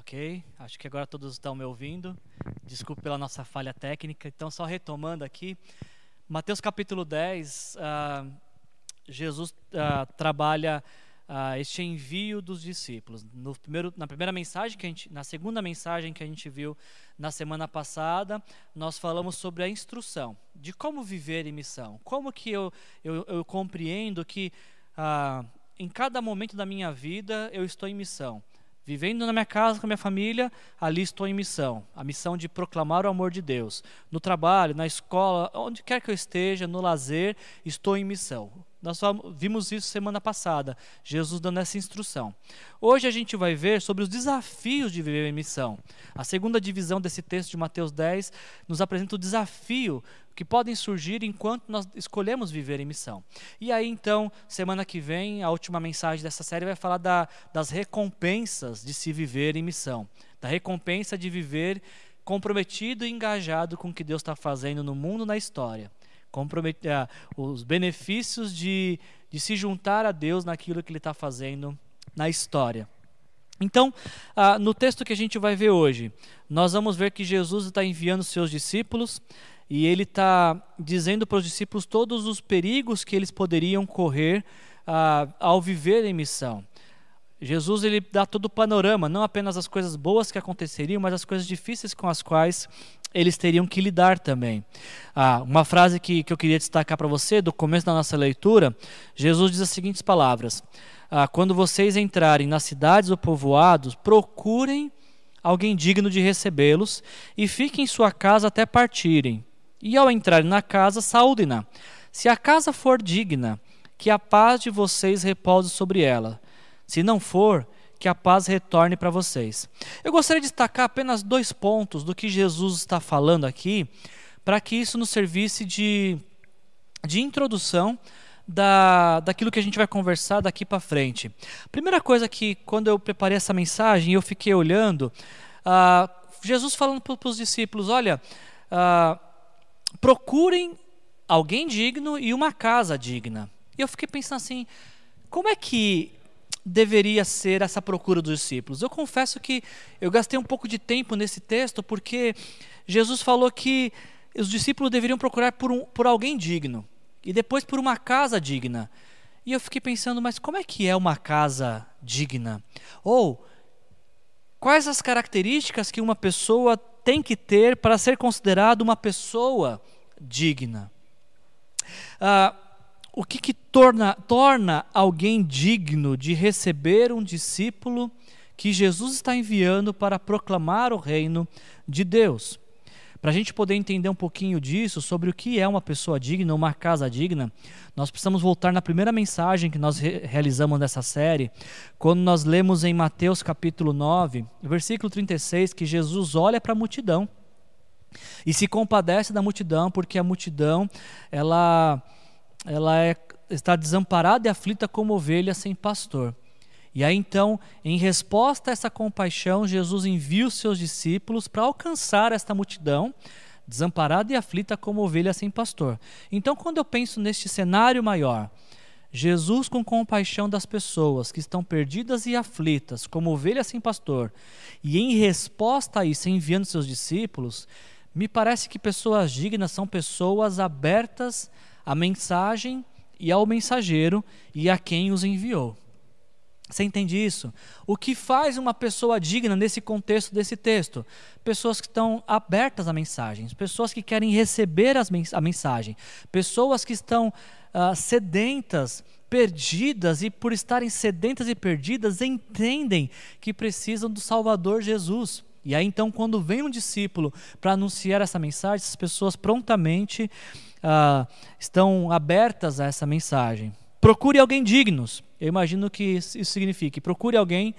Ok, 0.00 0.42
acho 0.58 0.78
que 0.78 0.86
agora 0.86 1.06
todos 1.06 1.34
estão 1.34 1.54
me 1.54 1.62
ouvindo. 1.62 2.16
Desculpe 2.64 3.02
pela 3.02 3.18
nossa 3.18 3.44
falha 3.44 3.74
técnica. 3.74 4.28
Então, 4.28 4.50
só 4.50 4.64
retomando 4.64 5.24
aqui, 5.24 5.58
Mateus 6.26 6.58
capítulo 6.58 7.04
10, 7.04 7.74
uh, 7.74 7.78
ah, 7.82 8.26
Jesus 9.06 9.50
uh, 9.50 10.10
trabalha 10.16 10.82
uh, 11.28 11.58
este 11.58 11.82
envio 11.82 12.40
dos 12.42 12.62
discípulos. 12.62 13.24
No 13.32 13.54
primeiro, 13.58 13.92
na 13.96 14.06
primeira 14.06 14.32
mensagem 14.32 14.76
que 14.76 14.86
a 14.86 14.88
gente, 14.88 15.12
na 15.12 15.24
segunda 15.24 15.62
mensagem 15.62 16.12
que 16.12 16.22
a 16.22 16.26
gente 16.26 16.48
viu 16.48 16.76
na 17.18 17.30
semana 17.30 17.66
passada, 17.66 18.42
nós 18.74 18.98
falamos 18.98 19.36
sobre 19.36 19.62
a 19.62 19.68
instrução 19.68 20.36
de 20.54 20.72
como 20.72 21.02
viver 21.02 21.46
em 21.46 21.52
missão. 21.52 22.00
Como 22.04 22.32
que 22.32 22.50
eu, 22.50 22.72
eu, 23.02 23.24
eu 23.28 23.44
compreendo 23.44 24.24
que 24.24 24.52
uh, 24.96 25.46
em 25.78 25.88
cada 25.88 26.20
momento 26.22 26.56
da 26.56 26.66
minha 26.66 26.92
vida 26.92 27.50
eu 27.52 27.64
estou 27.64 27.88
em 27.88 27.94
missão. 27.94 28.42
Vivendo 28.84 29.24
na 29.24 29.32
minha 29.32 29.46
casa 29.46 29.78
com 29.78 29.86
a 29.86 29.88
minha 29.88 29.96
família, 29.96 30.50
ali 30.80 31.02
estou 31.02 31.28
em 31.28 31.34
missão. 31.34 31.86
A 31.94 32.02
missão 32.02 32.36
de 32.36 32.48
proclamar 32.48 33.06
o 33.06 33.08
amor 33.08 33.30
de 33.30 33.40
Deus. 33.40 33.82
No 34.10 34.18
trabalho, 34.18 34.74
na 34.74 34.84
escola, 34.84 35.50
onde 35.54 35.84
quer 35.84 36.00
que 36.00 36.10
eu 36.10 36.14
esteja, 36.14 36.66
no 36.66 36.80
lazer, 36.80 37.36
estou 37.64 37.96
em 37.96 38.04
missão. 38.04 38.50
Nós 38.82 39.00
vimos 39.36 39.70
isso 39.70 39.86
semana 39.86 40.20
passada, 40.20 40.76
Jesus 41.04 41.40
dando 41.40 41.60
essa 41.60 41.78
instrução. 41.78 42.34
Hoje 42.80 43.06
a 43.06 43.12
gente 43.12 43.36
vai 43.36 43.54
ver 43.54 43.80
sobre 43.80 44.02
os 44.02 44.08
desafios 44.08 44.90
de 44.92 45.00
viver 45.00 45.28
em 45.28 45.32
missão. 45.32 45.78
A 46.12 46.24
segunda 46.24 46.60
divisão 46.60 47.00
desse 47.00 47.22
texto 47.22 47.52
de 47.52 47.56
Mateus 47.56 47.92
10 47.92 48.32
nos 48.66 48.80
apresenta 48.80 49.14
o 49.14 49.18
desafio 49.18 50.02
que 50.34 50.44
podem 50.44 50.74
surgir 50.74 51.22
enquanto 51.22 51.62
nós 51.68 51.88
escolhemos 51.94 52.50
viver 52.50 52.80
em 52.80 52.84
missão. 52.84 53.22
E 53.60 53.70
aí, 53.70 53.86
então, 53.86 54.32
semana 54.48 54.84
que 54.84 54.98
vem, 54.98 55.44
a 55.44 55.50
última 55.50 55.78
mensagem 55.78 56.24
dessa 56.24 56.42
série 56.42 56.64
vai 56.64 56.74
falar 56.74 56.98
da, 56.98 57.28
das 57.52 57.70
recompensas 57.70 58.84
de 58.84 58.92
se 58.92 59.12
viver 59.12 59.54
em 59.54 59.62
missão, 59.62 60.08
da 60.40 60.48
recompensa 60.48 61.16
de 61.16 61.30
viver 61.30 61.80
comprometido 62.24 63.06
e 63.06 63.10
engajado 63.10 63.76
com 63.76 63.90
o 63.90 63.94
que 63.94 64.02
Deus 64.02 64.22
está 64.22 64.34
fazendo 64.34 64.82
no 64.82 64.94
mundo, 64.94 65.24
na 65.24 65.36
história 65.36 65.88
comprometer 66.32 67.08
os 67.36 67.62
benefícios 67.62 68.52
de, 68.56 68.98
de 69.30 69.38
se 69.38 69.54
juntar 69.54 70.04
a 70.04 70.10
Deus 70.10 70.44
naquilo 70.44 70.82
que 70.82 70.90
Ele 70.90 70.98
está 70.98 71.14
fazendo 71.14 71.78
na 72.16 72.28
história. 72.28 72.88
Então, 73.60 73.94
ah, 74.34 74.58
no 74.58 74.74
texto 74.74 75.04
que 75.04 75.12
a 75.12 75.16
gente 75.16 75.38
vai 75.38 75.54
ver 75.54 75.70
hoje, 75.70 76.10
nós 76.50 76.72
vamos 76.72 76.96
ver 76.96 77.12
que 77.12 77.22
Jesus 77.22 77.66
está 77.66 77.84
enviando 77.84 78.24
seus 78.24 78.50
discípulos 78.50 79.22
e 79.70 79.86
ele 79.86 80.02
está 80.02 80.60
dizendo 80.78 81.26
para 81.26 81.38
os 81.38 81.44
discípulos 81.44 81.86
todos 81.86 82.26
os 82.26 82.40
perigos 82.40 83.04
que 83.04 83.14
eles 83.14 83.30
poderiam 83.30 83.86
correr 83.86 84.44
ah, 84.86 85.28
ao 85.38 85.62
viver 85.62 86.04
em 86.04 86.12
missão. 86.12 86.64
Jesus 87.40 87.82
ele 87.82 88.00
dá 88.00 88.24
todo 88.24 88.46
o 88.46 88.50
panorama, 88.50 89.08
não 89.08 89.22
apenas 89.22 89.56
as 89.56 89.66
coisas 89.66 89.96
boas 89.96 90.30
que 90.30 90.38
aconteceriam, 90.38 91.00
mas 91.00 91.12
as 91.12 91.24
coisas 91.24 91.46
difíceis 91.46 91.92
com 91.92 92.08
as 92.08 92.22
quais 92.22 92.68
eles 93.14 93.36
teriam 93.36 93.66
que 93.66 93.80
lidar 93.80 94.18
também. 94.18 94.64
Ah, 95.14 95.42
uma 95.42 95.64
frase 95.64 96.00
que, 96.00 96.22
que 96.22 96.32
eu 96.32 96.36
queria 96.36 96.58
destacar 96.58 96.96
para 96.96 97.08
você, 97.08 97.42
do 97.42 97.52
começo 97.52 97.86
da 97.86 97.92
nossa 97.92 98.16
leitura, 98.16 98.76
Jesus 99.14 99.50
diz 99.52 99.60
as 99.60 99.70
seguintes 99.70 100.02
palavras: 100.02 100.62
ah, 101.10 101.28
Quando 101.28 101.54
vocês 101.54 101.96
entrarem 101.96 102.46
nas 102.46 102.62
cidades 102.62 103.10
ou 103.10 103.16
povoados, 103.16 103.94
procurem 103.94 104.90
alguém 105.42 105.74
digno 105.74 106.08
de 106.08 106.20
recebê-los 106.20 107.02
e 107.36 107.48
fiquem 107.48 107.84
em 107.84 107.86
sua 107.86 108.12
casa 108.12 108.48
até 108.48 108.64
partirem. 108.64 109.44
E 109.80 109.96
ao 109.96 110.10
entrarem 110.10 110.48
na 110.48 110.62
casa, 110.62 111.00
saúdem-na. 111.00 111.66
Se 112.12 112.28
a 112.28 112.36
casa 112.36 112.72
for 112.72 113.02
digna, 113.02 113.60
que 113.98 114.10
a 114.10 114.18
paz 114.18 114.60
de 114.60 114.70
vocês 114.70 115.22
repouse 115.22 115.70
sobre 115.70 116.02
ela. 116.02 116.40
Se 116.86 117.02
não 117.02 117.18
for, 117.18 117.66
que 118.02 118.08
a 118.08 118.16
paz 118.16 118.48
retorne 118.48 118.96
para 118.96 119.10
vocês. 119.10 119.68
Eu 120.02 120.10
gostaria 120.10 120.40
de 120.40 120.48
destacar 120.48 120.86
apenas 120.86 121.22
dois 121.22 121.52
pontos 121.52 122.02
do 122.02 122.16
que 122.16 122.28
Jesus 122.28 122.78
está 122.78 122.98
falando 122.98 123.44
aqui, 123.44 123.88
para 124.44 124.60
que 124.60 124.74
isso 124.74 124.98
nos 124.98 125.08
servisse 125.08 125.64
de, 125.64 126.18
de 127.06 127.20
introdução 127.20 127.96
da, 128.46 129.20
daquilo 129.20 129.52
que 129.52 129.60
a 129.60 129.62
gente 129.62 129.78
vai 129.78 129.86
conversar 129.86 130.40
daqui 130.40 130.64
para 130.64 130.80
frente. 130.80 131.30
Primeira 131.70 132.00
coisa 132.00 132.28
que, 132.28 132.56
quando 132.66 132.88
eu 132.88 132.98
preparei 132.98 133.36
essa 133.36 133.52
mensagem, 133.52 134.14
eu 134.14 134.20
fiquei 134.20 134.52
olhando, 134.52 135.12
ah, 135.64 136.10
Jesus 136.42 136.74
falando 136.74 137.00
para 137.00 137.28
os 137.28 137.36
discípulos: 137.36 137.88
olha, 137.88 138.20
ah, 138.68 139.16
procurem 140.00 140.76
alguém 141.28 141.68
digno 141.68 142.18
e 142.18 142.34
uma 142.34 142.52
casa 142.52 142.98
digna. 142.98 143.48
E 143.78 143.82
eu 143.82 143.86
fiquei 143.86 144.08
pensando 144.08 144.38
assim: 144.38 144.66
como 145.30 145.48
é 145.48 145.54
que 145.54 146.10
deveria 146.64 147.24
ser 147.24 147.62
essa 147.62 147.82
procura 147.82 148.22
dos 148.22 148.40
discípulos? 148.40 148.82
Eu 148.82 148.90
confesso 148.90 149.40
que 149.40 149.62
eu 150.00 150.10
gastei 150.10 150.38
um 150.38 150.44
pouco 150.44 150.68
de 150.68 150.78
tempo 150.78 151.16
nesse 151.16 151.40
texto 151.40 151.82
porque 151.82 152.34
Jesus 152.86 153.22
falou 153.22 153.50
que 153.50 153.92
os 154.36 154.48
discípulos 154.48 154.90
deveriam 154.90 155.18
procurar 155.18 155.52
por, 155.52 155.70
um, 155.70 155.84
por 155.84 156.06
alguém 156.06 156.36
digno 156.36 156.86
e 157.24 157.32
depois 157.32 157.64
por 157.64 157.78
uma 157.78 157.96
casa 157.96 158.40
digna. 158.40 158.90
E 159.44 159.52
eu 159.52 159.60
fiquei 159.60 159.80
pensando, 159.80 160.22
mas 160.22 160.38
como 160.38 160.56
é 160.56 160.64
que 160.64 160.86
é 160.86 160.94
uma 160.94 161.16
casa 161.16 161.86
digna? 162.00 162.62
Ou 163.02 163.44
quais 164.60 164.86
as 164.86 165.02
características 165.02 165.90
que 165.90 166.00
uma 166.00 166.14
pessoa 166.14 166.76
tem 166.76 167.22
que 167.22 167.36
ter 167.36 167.76
para 167.76 167.98
ser 167.98 168.16
considerada 168.16 168.84
uma 168.84 168.96
pessoa 168.96 169.82
digna? 170.20 170.90
Ah, 172.20 172.54
o 173.12 173.24
que, 173.24 173.38
que 173.38 173.52
torna, 173.52 174.14
torna 174.14 174.86
alguém 174.94 175.42
digno 175.42 176.16
de 176.16 176.32
receber 176.32 177.12
um 177.12 177.22
discípulo 177.22 178.10
que 178.56 178.72
Jesus 178.72 179.12
está 179.12 179.36
enviando 179.36 179.92
para 179.92 180.18
proclamar 180.18 180.92
o 180.92 180.96
reino 180.96 181.46
de 181.86 182.04
Deus? 182.04 182.58
Para 183.20 183.30
a 183.30 183.34
gente 183.34 183.54
poder 183.54 183.74
entender 183.74 184.08
um 184.08 184.14
pouquinho 184.14 184.60
disso, 184.60 185.00
sobre 185.00 185.30
o 185.30 185.34
que 185.34 185.60
é 185.60 185.68
uma 185.68 185.80
pessoa 185.80 186.18
digna, 186.18 186.54
uma 186.54 186.74
casa 186.74 187.08
digna, 187.08 187.52
nós 187.94 188.10
precisamos 188.10 188.42
voltar 188.42 188.72
na 188.72 188.82
primeira 188.82 189.12
mensagem 189.12 189.70
que 189.70 189.78
nós 189.78 189.98
re 189.98 190.22
realizamos 190.24 190.80
nessa 190.80 191.02
série, 191.02 191.50
quando 191.98 192.18
nós 192.20 192.44
lemos 192.44 192.82
em 192.82 192.92
Mateus 192.92 193.42
capítulo 193.42 193.92
9, 193.92 194.44
versículo 194.62 195.08
36, 195.08 195.72
que 195.72 195.86
Jesus 195.86 196.34
olha 196.34 196.60
para 196.60 196.72
a 196.72 196.74
multidão 196.74 197.28
e 198.44 198.52
se 198.52 198.66
compadece 198.66 199.32
da 199.32 199.40
multidão, 199.40 199.90
porque 199.90 200.18
a 200.18 200.24
multidão, 200.24 200.90
ela 201.30 202.02
ela 202.64 202.98
é, 202.98 203.16
está 203.50 203.76
desamparada 203.76 204.46
e 204.46 204.50
aflita 204.50 204.86
como 204.86 205.14
ovelha 205.14 205.54
sem 205.54 205.74
pastor. 205.74 206.34
E 206.94 207.02
aí 207.02 207.16
então, 207.16 207.58
em 207.84 207.96
resposta 207.96 208.70
a 208.70 208.72
essa 208.72 208.90
compaixão, 208.90 209.66
Jesus 209.66 210.04
envia 210.04 210.46
os 210.46 210.54
seus 210.54 210.78
discípulos 210.78 211.48
para 211.48 211.62
alcançar 211.62 212.32
esta 212.32 212.54
multidão, 212.54 213.14
desamparada 213.66 214.32
e 214.32 214.36
aflita 214.36 214.76
como 214.76 215.02
ovelha 215.02 215.32
sem 215.32 215.50
pastor. 215.50 215.98
Então, 216.30 216.54
quando 216.54 216.78
eu 216.78 216.84
penso 216.84 217.18
neste 217.18 217.48
cenário 217.48 218.02
maior, 218.02 218.50
Jesus 219.10 219.68
com 219.68 219.84
compaixão 219.84 220.48
das 220.48 220.66
pessoas 220.66 221.32
que 221.32 221.40
estão 221.40 221.62
perdidas 221.62 222.26
e 222.26 222.34
aflitas, 222.36 223.06
como 223.06 223.30
ovelhas 223.30 223.66
sem 223.66 223.80
pastor, 223.80 224.32
e 224.82 224.98
em 224.98 225.16
resposta 225.16 226.00
a 226.00 226.04
isso 226.04 226.28
enviando 226.28 226.64
seus 226.64 226.86
discípulos, 226.86 227.66
me 228.14 228.28
parece 228.28 228.68
que 228.68 228.78
pessoas 228.78 229.32
dignas 229.32 229.72
são 229.72 229.86
pessoas 229.86 230.58
abertas 230.58 231.50
mensagem 231.94 232.84
e 233.18 233.30
ao 233.30 233.46
mensageiro 233.46 234.24
e 234.54 234.68
a 234.68 234.78
quem 234.78 235.12
os 235.12 235.24
enviou. 235.24 235.76
Você 236.72 236.84
entende 236.84 237.16
isso? 237.16 237.52
O 237.86 237.96
que 237.96 238.14
faz 238.14 238.56
uma 238.56 238.72
pessoa 238.72 239.20
digna 239.20 239.54
nesse 239.54 239.80
contexto 239.80 240.34
desse 240.34 240.56
texto? 240.56 241.04
Pessoas 241.44 241.80
que 241.80 241.86
estão 241.86 242.24
abertas 242.26 242.88
a 242.88 242.92
mensagens, 242.92 243.52
pessoas 243.52 243.92
que 243.92 244.02
querem 244.02 244.30
receber 244.30 244.96
mens 245.10 245.34
a 245.34 245.40
mensagem, 245.40 245.96
pessoas 246.30 246.84
que 246.84 246.94
estão 246.94 247.28
uh, 247.28 247.94
sedentas, 247.94 249.04
perdidas 249.28 250.22
e, 250.22 250.30
por 250.30 250.52
estarem 250.52 250.88
sedentas 250.88 251.48
e 251.48 251.54
perdidas, 251.54 252.20
entendem 252.20 253.10
que 253.40 253.52
precisam 253.52 254.10
do 254.10 254.20
Salvador 254.20 254.82
Jesus. 254.82 255.44
E 255.64 255.74
aí, 255.74 255.86
então, 255.86 256.10
quando 256.10 256.40
vem 256.40 256.62
um 256.62 256.70
discípulo 256.70 257.32
para 257.60 257.72
anunciar 257.72 258.20
essa 258.20 258.38
mensagem, 258.38 258.76
essas 258.82 258.96
pessoas 258.96 259.36
prontamente 259.36 260.30
ah, 260.82 261.26
estão 261.58 262.10
abertas 262.10 262.80
a 262.80 262.86
essa 262.86 263.06
mensagem. 263.06 263.72
Procure 264.00 264.38
alguém 264.38 264.62
dignos. 264.64 265.22
Eu 265.40 265.48
imagino 265.48 265.88
que 265.88 266.02
isso 266.02 266.44
signifique 266.44 267.00
procure 267.00 267.36
alguém 267.36 267.74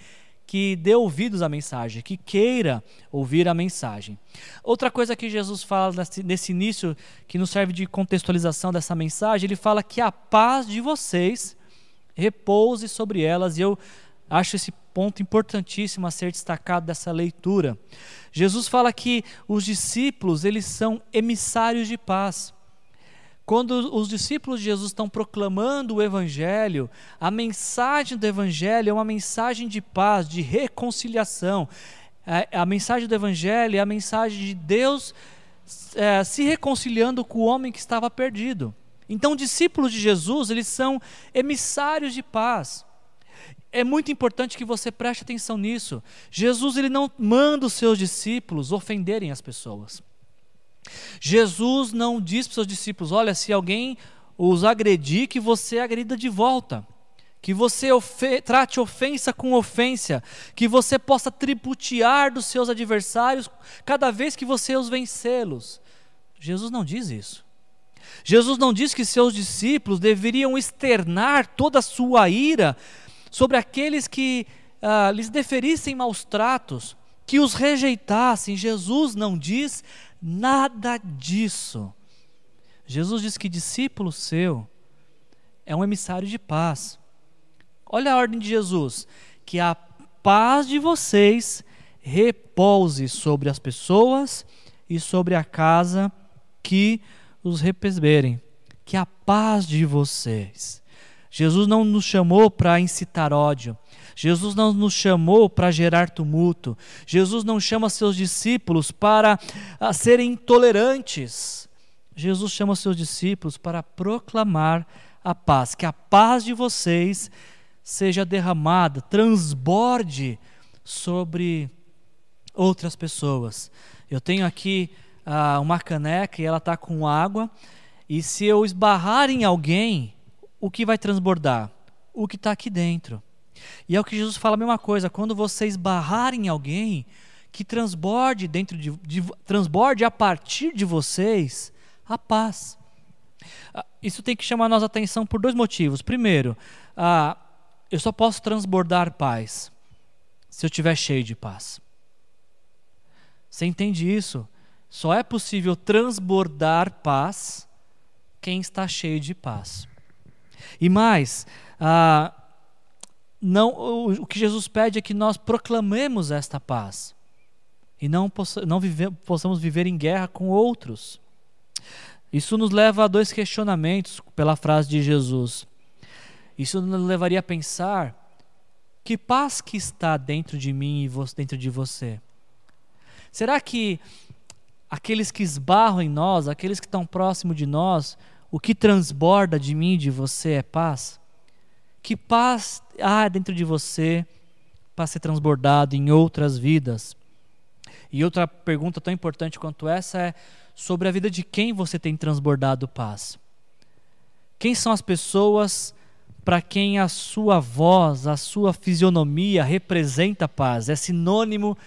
que 0.45 0.75
dê 0.75 0.93
ouvidos 0.93 1.41
à 1.41 1.49
mensagem, 1.49 2.01
que 2.01 2.17
queira 2.17 2.83
ouvir 3.11 3.47
a 3.47 3.53
mensagem. 3.53 4.17
Outra 4.63 4.91
coisa 4.91 5.15
que 5.15 5.29
Jesus 5.29 5.63
fala 5.63 5.93
nesse, 6.23 6.51
início, 6.51 6.95
que 7.27 7.37
nos 7.37 7.49
serve 7.49 7.73
de 7.73 7.85
contextualização 7.85 8.71
dessa 8.71 8.93
mensagem, 8.93 9.47
ele 9.47 9.55
fala 9.55 9.81
que 9.81 10.01
a 10.01 10.11
paz 10.11 10.67
de 10.67 10.81
vocês 10.81 11.57
repouse 12.13 12.87
sobre 12.87 13.23
elas, 13.23 13.57
e 13.57 13.61
eu 13.61 13.77
acho 14.29 14.55
esse 14.55 14.71
ponto 14.93 15.21
importantíssimo 15.21 16.05
a 16.05 16.11
ser 16.11 16.31
destacado 16.31 16.85
dessa 16.85 17.11
leitura. 17.11 17.77
Jesus 18.31 18.67
fala 18.67 18.93
que 18.93 19.23
os 19.47 19.65
discípulos, 19.65 20.45
eles 20.45 20.65
são 20.65 21.01
emissários 21.11 21.87
de 21.87 21.97
paz. 21.97 22.52
Quando 23.45 23.93
os 23.93 24.08
discípulos 24.08 24.60
de 24.60 24.65
Jesus 24.65 24.91
estão 24.91 25.10
proclamando 25.10 25.95
o 25.95 26.01
Evangelho, 26.01 26.89
a 27.19 27.29
mensagem 27.29 28.17
do 28.17 28.25
Evangelho 28.25 28.89
é 28.89 28.93
uma 28.93 29.03
mensagem 29.03 29.67
de 29.67 29.82
paz, 29.82 30.29
de 30.29 30.41
reconciliação. 30.41 31.67
É, 32.25 32.47
a 32.58 32.65
mensagem 32.65 33.08
do 33.08 33.13
Evangelho 33.13 33.75
é 33.75 33.79
a 33.79 33.86
mensagem 33.86 34.39
de 34.39 34.53
Deus 34.53 35.13
é, 35.95 36.23
se 36.23 36.43
reconciliando 36.43 37.25
com 37.25 37.39
o 37.39 37.45
homem 37.45 37.71
que 37.71 37.79
estava 37.79 38.10
perdido. 38.10 38.73
Então, 39.10 39.36
discípulos 39.36 39.91
de 39.91 39.99
Jesus, 39.99 40.49
eles 40.49 40.67
são 40.67 41.01
emissários 41.34 42.13
de 42.13 42.23
paz. 42.23 42.86
É 43.73 43.84
muito 43.84 44.10
importante 44.10 44.58
que 44.58 44.63
você 44.63 44.89
preste 44.89 45.23
atenção 45.23 45.58
nisso. 45.58 46.01
Jesus 46.32 46.77
ele 46.77 46.89
não 46.89 47.12
manda 47.17 47.65
os 47.65 47.73
seus 47.73 47.97
discípulos 47.97 48.71
ofenderem 48.71 49.32
as 49.32 49.41
pessoas. 49.41 50.01
Jesus 51.19 51.93
não 51.93 52.19
diz 52.19 52.48
para 52.48 52.52
os 52.52 52.56
seus 52.56 52.67
discípulos: 52.67 53.12
olha, 53.12 53.34
se 53.34 53.52
alguém 53.54 53.98
os 54.38 54.63
agredir, 54.63 55.28
que 55.28 55.39
você 55.39 55.80
agrida 55.80 56.17
de 56.17 56.30
volta. 56.30 56.86
Que 57.41 57.54
você 57.54 57.91
ofe 57.91 58.41
trate 58.41 58.80
ofensa 58.80 59.34
com 59.34 59.54
ofensa, 59.54 60.24
que 60.56 60.65
você 60.65 60.98
possa 60.98 61.30
tributear 61.30 62.32
dos 62.32 62.46
seus 62.46 62.69
adversários 62.69 63.50
cada 63.86 64.12
vez 64.12 64.34
que 64.36 64.46
você 64.46 64.78
os 64.78 64.88
vencê-los. 64.88 65.82
Jesus 66.39 66.72
não 66.72 66.86
diz 66.86 67.10
isso. 67.10 67.43
Jesus 68.24 68.58
não 68.58 68.72
diz 68.72 68.93
que 68.93 69.04
seus 69.04 69.34
discípulos 69.34 70.00
deveriam 70.00 70.58
externar 70.58 71.48
toda 71.48 71.80
a 71.80 71.82
sua 71.82 72.30
ira 72.30 72.78
sobre 73.30 73.58
aqueles 73.58 74.08
que 74.08 74.48
ah, 74.82 75.12
lhes 75.12 75.30
deferissem 75.30 75.96
maus 75.96 76.24
tratos, 76.24 76.96
que 77.26 77.39
os 77.39 77.54
rejeitassem. 77.54 78.56
Jesus 78.56 79.15
não 79.15 79.38
diz 79.38 79.84
nada 80.23 80.97
disso. 80.97 81.93
Jesus 82.86 83.21
diz 83.21 83.38
que 83.38 83.49
discípulo 83.49 84.12
seu 84.12 84.65
é 85.65 85.75
um 85.75 85.83
emissário 85.83 86.27
de 86.27 86.39
paz. 86.39 86.97
Olha 87.86 88.13
a 88.13 88.17
ordem 88.17 88.39
de 88.39 88.47
Jesus: 88.47 89.05
que 89.45 89.59
a 89.59 89.75
paz 89.75 90.67
de 90.67 90.79
vocês 90.79 91.63
repouse 91.99 93.09
sobre 93.09 93.49
as 93.49 93.59
pessoas 93.59 94.45
e 94.89 94.99
sobre 94.99 95.36
a 95.36 95.43
casa 95.43 96.12
que 96.62 97.01
os 97.43 97.59
receberem. 97.59 98.41
Que 98.86 98.97
a 98.97 99.05
paz 99.05 99.67
de 99.67 99.86
vocês. 99.86 100.81
Jesus 101.29 101.67
não 101.67 101.83
nos 101.83 102.03
chamou 102.03 102.51
para 102.51 102.79
incitar 102.79 103.33
ódio. 103.33 103.77
Jesus 104.15 104.56
não 104.56 104.73
nos 104.73 104.93
chamou 104.93 105.49
para 105.49 105.71
gerar 105.71 106.10
tumulto. 106.10 106.78
Jesus 107.06 107.43
não 107.43 107.60
chama 107.60 107.89
seus 107.89 108.15
discípulos 108.15 108.91
para 108.91 109.39
ah, 109.80 109.93
serem 109.93 110.34
intolerantes. 110.34 111.67
Jesus 112.15 112.52
chama 112.52 112.76
seus 112.76 112.95
discípulos 112.95 113.58
para 113.58 113.82
proclamar 113.82 114.88
a 115.23 115.34
paz. 115.34 115.76
Que 115.76 115.86
a 115.86 115.93
paz 115.93 116.43
de 116.43 116.54
vocês 116.54 117.32
seja 117.84 118.23
derramada, 118.23 119.02
transborde 119.02 120.39
sobre 120.84 121.69
outras 122.54 122.95
pessoas. 122.95 123.71
Eu 124.10 124.21
tenho 124.21 124.45
aqui 124.45 124.91
ah, 125.26 125.60
uma 125.60 125.80
caneca 125.80 126.41
e 126.41 126.45
ela 126.45 126.58
está 126.58 126.78
com 126.78 127.08
água, 127.08 127.49
e 128.08 128.21
se 128.21 128.45
eu 128.45 128.65
esbarrar 128.65 129.30
em 129.30 129.43
alguém, 129.43 130.13
o 130.60 130.69
que 130.69 130.86
vai 130.86 130.97
transbordar? 130.97 131.71
O 132.13 132.28
que 132.28 132.36
está 132.36 132.52
aqui 132.52 132.69
dentro. 132.69 133.21
E 133.88 133.95
é 133.95 133.99
o 133.99 134.04
que 134.04 134.17
Jesus 134.17 134.38
fala 134.38 134.56
a 134.56 134.58
mesma 134.58 134.78
coisa, 134.78 135.10
quando 135.10 135.36
você 135.36 135.65
esbarrar 135.65 136.34
em 136.34 136.47
alguém, 136.47 137.06
que 137.52 137.63
transborde 137.63 138.47
dentro 138.47 138.78
de, 138.78 138.89
de 139.04 139.23
transborde 139.45 140.04
a 140.04 140.12
partir 140.12 140.73
de 140.73 140.84
vocês 140.84 141.71
a 142.08 142.17
paz. 142.17 142.78
Ah, 143.73 143.86
isso 144.02 144.23
tem 144.23 144.36
que 144.36 144.43
chamar 144.43 144.65
a 144.65 144.69
nossa 144.69 144.88
atenção 144.88 145.26
por 145.26 145.39
dois 145.39 145.54
motivos. 145.54 146.02
Primeiro, 146.02 146.58
ah, 146.97 147.38
eu 147.91 147.99
só 147.99 148.12
posso 148.12 148.41
transbordar 148.41 149.13
paz 149.13 149.71
se 150.49 150.65
eu 150.65 150.67
estiver 150.67 150.95
cheio 150.95 151.23
de 151.23 151.36
paz. 151.36 151.80
Você 153.49 153.67
entende 153.67 154.12
isso? 154.12 154.47
Só 154.89 155.13
é 155.13 155.21
possível 155.21 155.76
transbordar 155.76 156.91
paz 157.02 157.67
quem 158.41 158.60
está 158.60 158.88
cheio 158.88 159.19
de 159.19 159.36
paz. 159.36 159.88
E 160.82 160.89
mais, 160.89 161.45
ah, 161.80 162.34
não, 163.45 163.73
o, 163.73 164.12
o, 164.21 164.25
que 164.25 164.39
Jesus 164.39 164.69
pede 164.69 164.97
é 164.97 165.01
que 165.01 165.13
nós 165.13 165.36
proclamemos 165.36 166.32
esta 166.32 166.62
paz 166.62 167.13
e 168.01 168.08
não, 168.08 168.29
possa, 168.29 168.65
não 168.65 168.79
vive, 168.79 169.12
possamos 169.12 169.60
viver 169.60 169.86
em 169.86 169.97
guerra 169.97 170.29
com 170.29 170.47
outros. 170.47 171.19
Isso 172.32 172.58
nos 172.58 172.71
leva 172.71 173.03
a 173.03 173.08
dois 173.10 173.34
questionamentos 173.34 174.21
pela 174.34 174.56
frase 174.56 174.88
de 174.88 175.03
Jesus. 175.03 175.67
Isso 176.58 176.82
nos 176.82 177.06
levaria 177.06 177.39
a 177.39 177.43
pensar 177.43 178.15
que 179.03 179.17
paz 179.17 179.60
que 179.60 179.75
está 179.75 180.15
dentro 180.15 180.58
de 180.58 180.71
mim 180.71 181.03
e 181.03 181.36
dentro 181.36 181.58
de 181.58 181.69
você. 181.69 182.21
Será 183.29 183.60
que 183.60 183.99
aqueles 184.89 185.32
que 185.32 185.43
esbarram 185.43 186.01
em 186.01 186.10
nós, 186.10 186.47
aqueles 186.47 186.79
que 186.79 186.88
estão 186.88 187.06
próximo 187.06 187.53
de 187.53 187.65
nós, 187.65 188.17
o 188.49 188.58
que 188.58 188.73
transborda 188.73 189.60
de 189.60 189.75
mim 189.75 189.95
e 189.95 189.97
de 189.97 190.10
você 190.10 190.51
é 190.51 190.63
paz? 190.63 191.19
Que 192.03 192.17
paz 192.17 192.83
há 193.01 193.29
dentro 193.29 193.55
de 193.55 193.63
você 193.63 194.25
para 194.93 195.07
ser 195.07 195.21
transbordado 195.21 195.95
em 195.95 196.11
outras 196.11 196.57
vidas? 196.57 197.15
E 198.11 198.25
outra 198.25 198.45
pergunta 198.45 198.99
tão 198.99 199.13
importante 199.13 199.57
quanto 199.57 199.87
essa 199.87 200.19
é 200.19 200.33
sobre 200.75 201.07
a 201.07 201.11
vida 201.11 201.31
de 201.31 201.43
quem 201.43 201.71
você 201.71 201.97
tem 201.97 202.17
transbordado 202.17 202.89
paz. 202.89 203.39
Quem 204.59 204.75
são 204.75 204.91
as 204.91 205.01
pessoas 205.01 205.95
para 206.43 206.61
quem 206.61 206.99
a 206.99 207.07
sua 207.07 207.61
voz, 207.61 208.27
a 208.27 208.35
sua 208.35 208.73
fisionomia 208.73 209.63
representa 209.63 210.47
paz, 210.47 210.89
é 210.89 210.95
sinônimo 210.95 211.77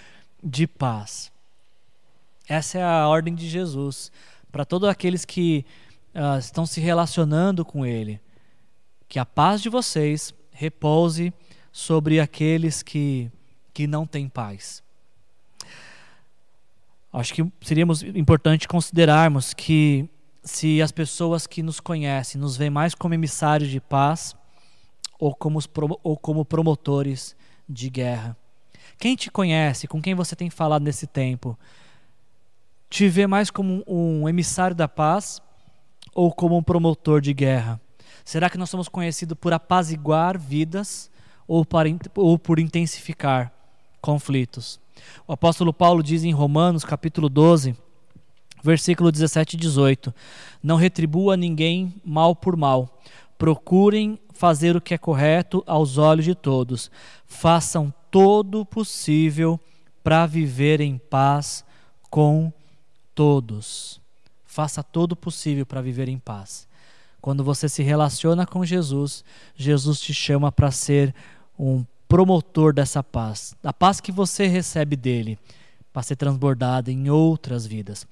de 0.42 0.66
paz? 0.66 1.30
Essa 2.48 2.78
é 2.78 2.82
a 2.82 3.06
ordem 3.06 3.34
de 3.34 3.48
Jesus 3.48 4.10
para 4.50 4.64
todos 4.64 4.88
aqueles 4.88 5.26
que 5.26 5.66
uh, 6.14 6.38
estão 6.38 6.64
se 6.64 6.80
relacionando 6.80 7.66
com 7.66 7.84
Ele. 7.84 8.18
Que 9.08 9.18
a 9.18 9.24
paz 9.24 9.62
de 9.62 9.68
vocês 9.68 10.34
repouse 10.50 11.32
sobre 11.72 12.20
aqueles 12.20 12.82
que, 12.82 13.30
que 13.72 13.86
não 13.86 14.06
têm 14.06 14.28
paz. 14.28 14.82
Acho 17.12 17.34
que 17.34 17.46
seria 17.62 17.84
importante 18.14 18.68
considerarmos 18.68 19.54
que 19.54 20.08
se 20.42 20.80
as 20.80 20.92
pessoas 20.92 21.46
que 21.46 21.62
nos 21.62 21.80
conhecem 21.80 22.40
nos 22.40 22.56
veem 22.56 22.70
mais 22.70 22.94
como 22.94 23.14
emissários 23.14 23.70
de 23.70 23.80
paz 23.80 24.34
ou 25.18 25.34
como, 25.34 25.58
ou 26.02 26.16
como 26.16 26.44
promotores 26.44 27.34
de 27.68 27.90
guerra. 27.90 28.36
Quem 28.98 29.16
te 29.16 29.30
conhece, 29.30 29.88
com 29.88 30.00
quem 30.00 30.14
você 30.14 30.36
tem 30.36 30.48
falado 30.48 30.82
nesse 30.82 31.06
tempo, 31.06 31.58
te 32.88 33.08
vê 33.08 33.26
mais 33.26 33.50
como 33.50 33.82
um 33.86 34.28
emissário 34.28 34.76
da 34.76 34.88
paz 34.88 35.40
ou 36.14 36.32
como 36.32 36.56
um 36.56 36.62
promotor 36.62 37.20
de 37.20 37.34
guerra? 37.34 37.80
Será 38.26 38.50
que 38.50 38.58
nós 38.58 38.68
somos 38.68 38.88
conhecidos 38.88 39.38
por 39.40 39.52
apaziguar 39.52 40.36
vidas 40.36 41.08
ou, 41.46 41.64
para, 41.64 41.88
ou 42.16 42.36
por 42.36 42.58
intensificar 42.58 43.52
conflitos? 44.00 44.80
O 45.28 45.32
apóstolo 45.32 45.72
Paulo 45.72 46.02
diz 46.02 46.24
em 46.24 46.32
Romanos, 46.32 46.84
capítulo 46.84 47.28
12, 47.28 47.76
versículo 48.64 49.12
17 49.12 49.54
e 49.54 49.60
18: 49.60 50.12
Não 50.60 50.74
retribua 50.74 51.36
ninguém 51.36 51.94
mal 52.04 52.34
por 52.34 52.56
mal. 52.56 53.00
Procurem 53.38 54.18
fazer 54.32 54.74
o 54.74 54.80
que 54.80 54.92
é 54.92 54.98
correto 54.98 55.62
aos 55.64 55.96
olhos 55.96 56.24
de 56.24 56.34
todos. 56.34 56.90
Façam 57.28 57.94
todo 58.10 58.62
o 58.62 58.66
possível 58.66 59.60
para 60.02 60.26
viver 60.26 60.80
em 60.80 60.98
paz 60.98 61.64
com 62.10 62.52
todos. 63.14 64.00
Faça 64.44 64.82
todo 64.82 65.12
o 65.12 65.16
possível 65.16 65.64
para 65.64 65.80
viver 65.80 66.08
em 66.08 66.18
paz. 66.18 66.65
Quando 67.26 67.42
você 67.42 67.68
se 67.68 67.82
relaciona 67.82 68.46
com 68.46 68.64
Jesus, 68.64 69.24
Jesus 69.56 69.98
te 69.98 70.14
chama 70.14 70.52
para 70.52 70.70
ser 70.70 71.12
um 71.58 71.84
promotor 72.06 72.72
dessa 72.72 73.02
paz, 73.02 73.52
da 73.60 73.72
paz 73.72 74.00
que 74.00 74.12
você 74.12 74.46
recebe 74.46 74.94
dele, 74.94 75.36
para 75.92 76.04
ser 76.04 76.14
transbordada 76.14 76.88
em 76.88 77.10
outras 77.10 77.66
vidas. 77.66 78.06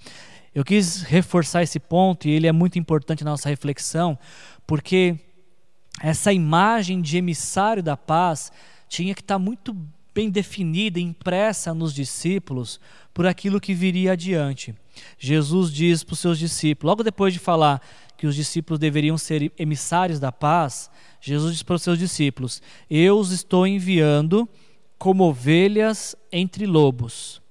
Eu 0.53 0.65
quis 0.65 1.03
reforçar 1.03 1.63
esse 1.63 1.79
ponto 1.79 2.27
e 2.27 2.33
ele 2.33 2.49
é 2.49 2.53
muito 2.53 2.77
importante 2.77 3.23
na 3.23 3.31
nossa 3.31 3.49
reflexão, 3.49 4.19
porque 4.67 5.17
essa 6.03 6.33
imagem 6.33 7.01
de 7.01 7.17
emissário 7.17 7.85
da 7.85 7.97
paz 7.97 8.51
tinha 8.89 9.15
que 9.15 9.21
estar 9.21 9.39
muito 9.39 9.77
bem 10.13 10.29
definida, 10.29 10.99
impressa 10.99 11.73
nos 11.73 11.95
discípulos 11.95 12.81
por 13.13 13.29
aquilo 13.29 13.61
que 13.61 13.75
viria 13.75 14.15
adiante. 14.15 14.75
Jesus 15.19 15.73
diz 15.73 16.03
para 16.03 16.15
os 16.15 16.21
seus 16.21 16.37
discípulos, 16.37 16.91
logo 16.91 17.05
depois 17.05 17.33
de 17.33 17.39
falar 17.39 17.81
que 18.17 18.27
os 18.27 18.35
discípulos 18.35 18.79
deveriam 18.79 19.19
ser 19.19 19.53
emissários 19.59 20.21
da 20.21 20.31
paz, 20.31 20.91
Jesus 21.21 21.53
diz 21.53 21.63
para 21.63 21.77
os 21.77 21.83
seus 21.83 21.99
discípulos: 21.99 22.63
Eu 22.89 23.19
os 23.19 23.31
estou 23.31 23.67
enviando 23.67 24.49
como 24.99 25.25
ovelhas 25.25 26.17
entre 26.33 26.67
lobos. 26.67 27.43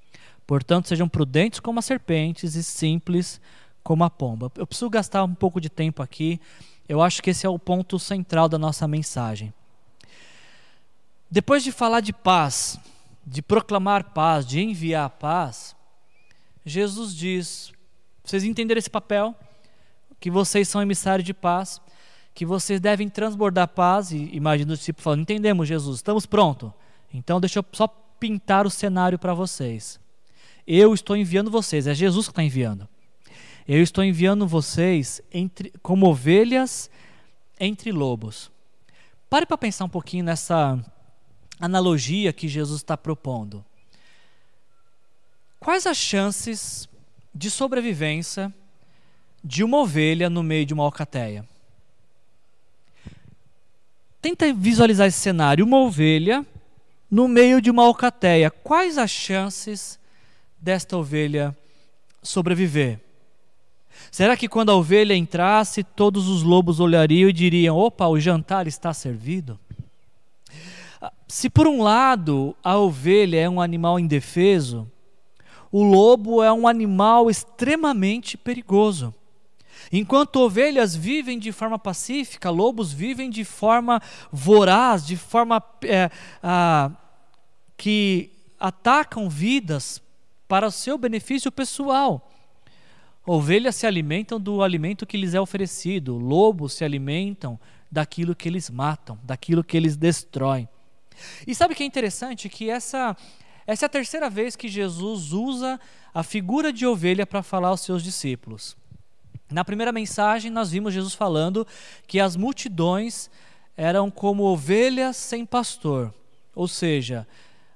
Portanto, 0.45 0.87
sejam 0.87 1.07
prudentes 1.07 1.59
como 1.59 1.79
as 1.79 1.85
serpentes 1.85 2.55
e 2.55 2.63
simples 2.63 3.39
como 3.83 4.03
a 4.03 4.09
pomba. 4.09 4.51
Eu 4.55 4.67
preciso 4.67 4.89
gastar 4.89 5.23
um 5.23 5.33
pouco 5.33 5.59
de 5.59 5.69
tempo 5.69 6.01
aqui. 6.01 6.39
Eu 6.87 7.01
acho 7.01 7.21
que 7.21 7.29
esse 7.29 7.45
é 7.45 7.49
o 7.49 7.59
ponto 7.59 7.97
central 7.97 8.49
da 8.49 8.57
nossa 8.57 8.87
mensagem. 8.87 9.53
Depois 11.29 11.63
de 11.63 11.71
falar 11.71 12.01
de 12.01 12.13
paz, 12.13 12.79
de 13.25 13.41
proclamar 13.41 14.13
paz, 14.13 14.45
de 14.45 14.61
enviar 14.61 15.09
paz, 15.09 15.75
Jesus 16.65 17.15
diz: 17.15 17.73
vocês 18.23 18.45
entenderam 18.45 18.79
esse 18.79 18.89
papel? 18.89 19.35
Que 20.23 20.31
vocês 20.31 20.69
são 20.69 20.81
emissários 20.81 21.25
de 21.25 21.33
paz, 21.33 21.81
que 22.33 22.45
vocês 22.45 22.79
devem 22.79 23.09
transbordar 23.09 23.67
paz. 23.67 24.13
E 24.13 24.29
imagina 24.31 24.71
o 24.71 24.77
discípulo 24.77 25.03
falando: 25.03 25.19
entendemos, 25.19 25.67
Jesus, 25.67 25.97
estamos 25.97 26.25
prontos. 26.25 26.71
Então 27.13 27.41
deixa 27.41 27.59
eu 27.59 27.65
só 27.73 27.89
pintar 27.89 28.65
o 28.65 28.69
cenário 28.69 29.19
para 29.19 29.33
vocês. 29.33 29.99
Eu 30.65 30.93
estou 30.93 31.17
enviando 31.17 31.51
vocês, 31.51 31.87
é 31.87 31.93
Jesus 31.93 32.27
que 32.27 32.31
está 32.31 32.41
enviando. 32.41 32.87
Eu 33.67 33.83
estou 33.83 34.01
enviando 34.01 34.47
vocês 34.47 35.21
entre, 35.29 35.73
como 35.81 36.07
ovelhas 36.07 36.89
entre 37.59 37.91
lobos. 37.91 38.49
Pare 39.29 39.45
para 39.45 39.57
pensar 39.57 39.83
um 39.83 39.89
pouquinho 39.89 40.23
nessa 40.23 40.81
analogia 41.59 42.31
que 42.31 42.47
Jesus 42.47 42.79
está 42.79 42.95
propondo. 42.95 43.61
Quais 45.59 45.85
as 45.85 45.97
chances 45.97 46.87
de 47.35 47.51
sobrevivência 47.51 48.53
de 49.43 49.63
uma 49.63 49.79
ovelha 49.79 50.29
no 50.29 50.41
meio 50.41 50.65
de 50.65 50.73
uma 50.73 50.83
alcateia. 50.83 51.45
Tenta 54.21 54.53
visualizar 54.53 55.07
esse 55.07 55.19
cenário: 55.19 55.65
uma 55.65 55.79
ovelha 55.79 56.45
no 57.11 57.27
meio 57.27 57.61
de 57.61 57.69
uma 57.69 57.83
alcateia. 57.83 58.49
Quais 58.49 58.97
as 58.97 59.11
chances 59.11 59.99
desta 60.59 60.97
ovelha 60.97 61.55
sobreviver? 62.21 62.99
Será 64.09 64.37
que 64.37 64.47
quando 64.47 64.71
a 64.71 64.75
ovelha 64.75 65.15
entrasse, 65.15 65.83
todos 65.83 66.27
os 66.27 66.41
lobos 66.41 66.79
olhariam 66.79 67.29
e 67.29 67.33
diriam: 67.33 67.77
opa, 67.77 68.07
o 68.07 68.19
jantar 68.19 68.65
está 68.65 68.93
servido? 68.93 69.59
Se 71.27 71.49
por 71.49 71.67
um 71.67 71.81
lado 71.81 72.55
a 72.63 72.77
ovelha 72.77 73.39
é 73.39 73.49
um 73.49 73.59
animal 73.59 73.99
indefeso, 73.99 74.89
o 75.71 75.83
lobo 75.83 76.41
é 76.41 76.53
um 76.53 76.67
animal 76.67 77.29
extremamente 77.29 78.37
perigoso. 78.37 79.13
Enquanto 79.95 80.37
ovelhas 80.37 80.95
vivem 80.95 81.37
de 81.37 81.51
forma 81.51 81.77
pacífica, 81.77 82.49
lobos 82.49 82.91
vivem 82.91 83.29
de 83.29 83.45
forma 83.45 84.01
voraz, 84.31 85.05
de 85.05 85.15
forma 85.15 85.63
é, 85.83 86.09
a, 86.41 86.89
que 87.77 88.31
atacam 88.59 89.29
vidas 89.29 90.01
para 90.47 90.65
o 90.65 90.71
seu 90.71 90.97
benefício 90.97 91.51
pessoal. 91.51 92.27
Ovelhas 93.23 93.75
se 93.75 93.85
alimentam 93.85 94.39
do 94.39 94.63
alimento 94.63 95.05
que 95.05 95.15
lhes 95.15 95.35
é 95.35 95.39
oferecido, 95.39 96.17
lobos 96.17 96.73
se 96.73 96.83
alimentam 96.83 97.59
daquilo 97.91 98.35
que 98.35 98.49
eles 98.49 98.71
matam, 98.71 99.19
daquilo 99.23 99.63
que 99.63 99.77
eles 99.77 99.95
destroem. 99.95 100.67
E 101.45 101.53
sabe 101.53 101.75
o 101.75 101.77
que 101.77 101.83
é 101.83 101.85
interessante? 101.85 102.49
Que 102.49 102.67
essa, 102.67 103.15
essa 103.67 103.85
é 103.85 103.87
a 103.87 103.89
terceira 103.89 104.27
vez 104.27 104.55
que 104.55 104.67
Jesus 104.67 105.33
usa 105.33 105.79
a 106.11 106.23
figura 106.23 106.73
de 106.73 106.83
ovelha 106.83 107.27
para 107.27 107.43
falar 107.43 107.67
aos 107.67 107.81
seus 107.81 108.03
discípulos. 108.03 108.75
Na 109.53 109.63
primeira 109.63 109.91
mensagem, 109.91 110.49
nós 110.49 110.71
vimos 110.71 110.95
Jesus 110.95 111.13
falando 111.13 111.65
que 112.07 112.19
as 112.19 112.35
multidões 112.35 113.29
eram 113.77 114.09
como 114.09 114.43
ovelhas 114.43 115.15
sem 115.15 115.45
pastor, 115.45 116.11
ou 116.55 116.67
seja, 116.67 117.27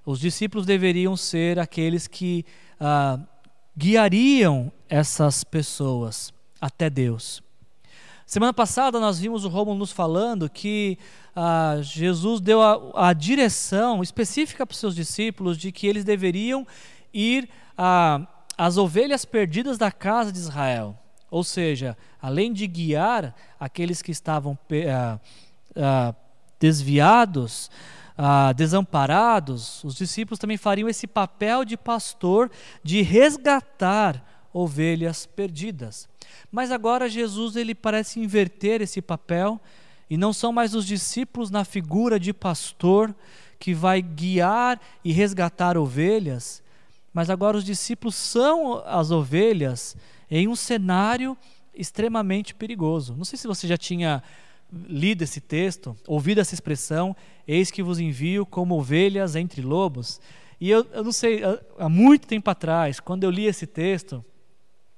os 0.04 0.20
discípulos 0.20 0.66
deveriam 0.66 1.16
ser 1.16 1.60
aqueles 1.60 2.08
que 2.08 2.44
ah, 2.80 3.20
guiariam 3.78 4.72
essas 4.90 5.44
pessoas 5.44 6.34
até 6.60 6.90
Deus. 6.90 7.44
Semana 8.26 8.54
passada 8.54 9.00
nós 9.00 9.20
vimos 9.20 9.46
o 9.46 9.48
Romulo 9.48 9.78
nos 9.78 9.92
falando 9.92 10.50
que 10.50 10.98
ah, 11.36 11.78
Jesus 11.82 12.42
deu 12.42 12.60
a, 12.60 13.10
a, 13.10 13.14
direção 13.14 14.02
específica 14.02 14.66
para 14.66 14.74
os 14.74 14.80
seus 14.80 14.96
discípulos 14.96 15.60
de 15.60 15.72
que 15.72 15.86
eles 15.86 16.04
deveriam 16.04 16.66
ir 17.14 17.48
às 18.58 18.78
ovelhas 18.78 19.26
perdidas 19.26 19.78
da 19.78 19.92
casa 19.92 20.32
de 20.32 20.40
Israel. 20.40 20.98
Ou 21.30 21.44
seja, 21.44 21.98
além 22.22 22.54
de 22.54 22.66
guiar 22.68 23.36
aqueles 23.60 24.02
que 24.02 24.12
estavam 24.12 24.58
ah, 24.90 25.20
ah, 25.76 26.16
desviados, 26.60 27.70
ah, 28.18 28.54
desamparados, 28.54 29.84
os 29.84 29.96
discípulos 29.96 30.40
também 30.40 30.58
fariam 30.58 30.90
esse 30.90 31.06
papel 31.06 31.66
de 31.66 31.78
pastor 31.78 32.50
de 32.84 33.02
resgatar 33.02 34.24
ovelhas 34.54 35.26
perdidas. 35.26 36.08
Mas 36.52 36.72
agora 36.72 37.10
Jesus 37.10 37.56
ele 37.56 37.76
parece 37.76 38.20
inverter 38.20 38.82
esse 38.82 39.02
papel 39.02 39.60
e 40.10 40.18
não 40.18 40.32
são 40.32 40.54
mais 40.54 40.74
os 40.74 40.86
discípulos 40.86 41.52
na 41.52 41.66
figura 41.66 42.20
de 42.20 42.34
pastor 42.34 43.14
que 43.60 43.74
vai 43.74 44.02
guiar 44.02 44.80
e 45.04 45.12
resgatar 45.12 45.78
ovelhas, 45.78 46.64
mas 47.14 47.30
agora 47.30 47.58
os 47.58 47.64
discípulos 47.64 48.16
são 48.16 48.84
as 48.86 49.12
ovelhas 49.12 49.98
em 50.30 50.48
um 50.48 50.56
cenário 50.56 51.38
extremamente 51.74 52.56
perigoso. 52.56 53.16
Não 53.16 53.26
sei 53.26 53.38
se 53.38 53.48
você 53.48 53.68
já 53.68 53.78
tinha 53.78 54.24
lido 54.72 55.24
esse 55.24 55.40
texto, 55.40 55.96
ouvido 56.06 56.42
essa 56.42 56.54
expressão, 56.54 57.16
eis 57.48 57.72
que 57.72 57.84
vos 57.84 58.00
envio 58.00 58.46
como 58.46 58.78
ovelhas 58.78 59.36
entre 59.36 59.62
lobos. 59.62 60.20
E 60.60 60.70
eu, 60.70 60.86
eu 60.92 61.04
não 61.04 61.12
sei, 61.12 61.42
há 61.78 61.88
muito 61.88 62.28
tempo 62.28 62.50
atrás, 62.50 63.00
quando 63.00 63.24
eu 63.24 63.30
li 63.30 63.46
esse 63.46 63.66
texto, 63.66 64.24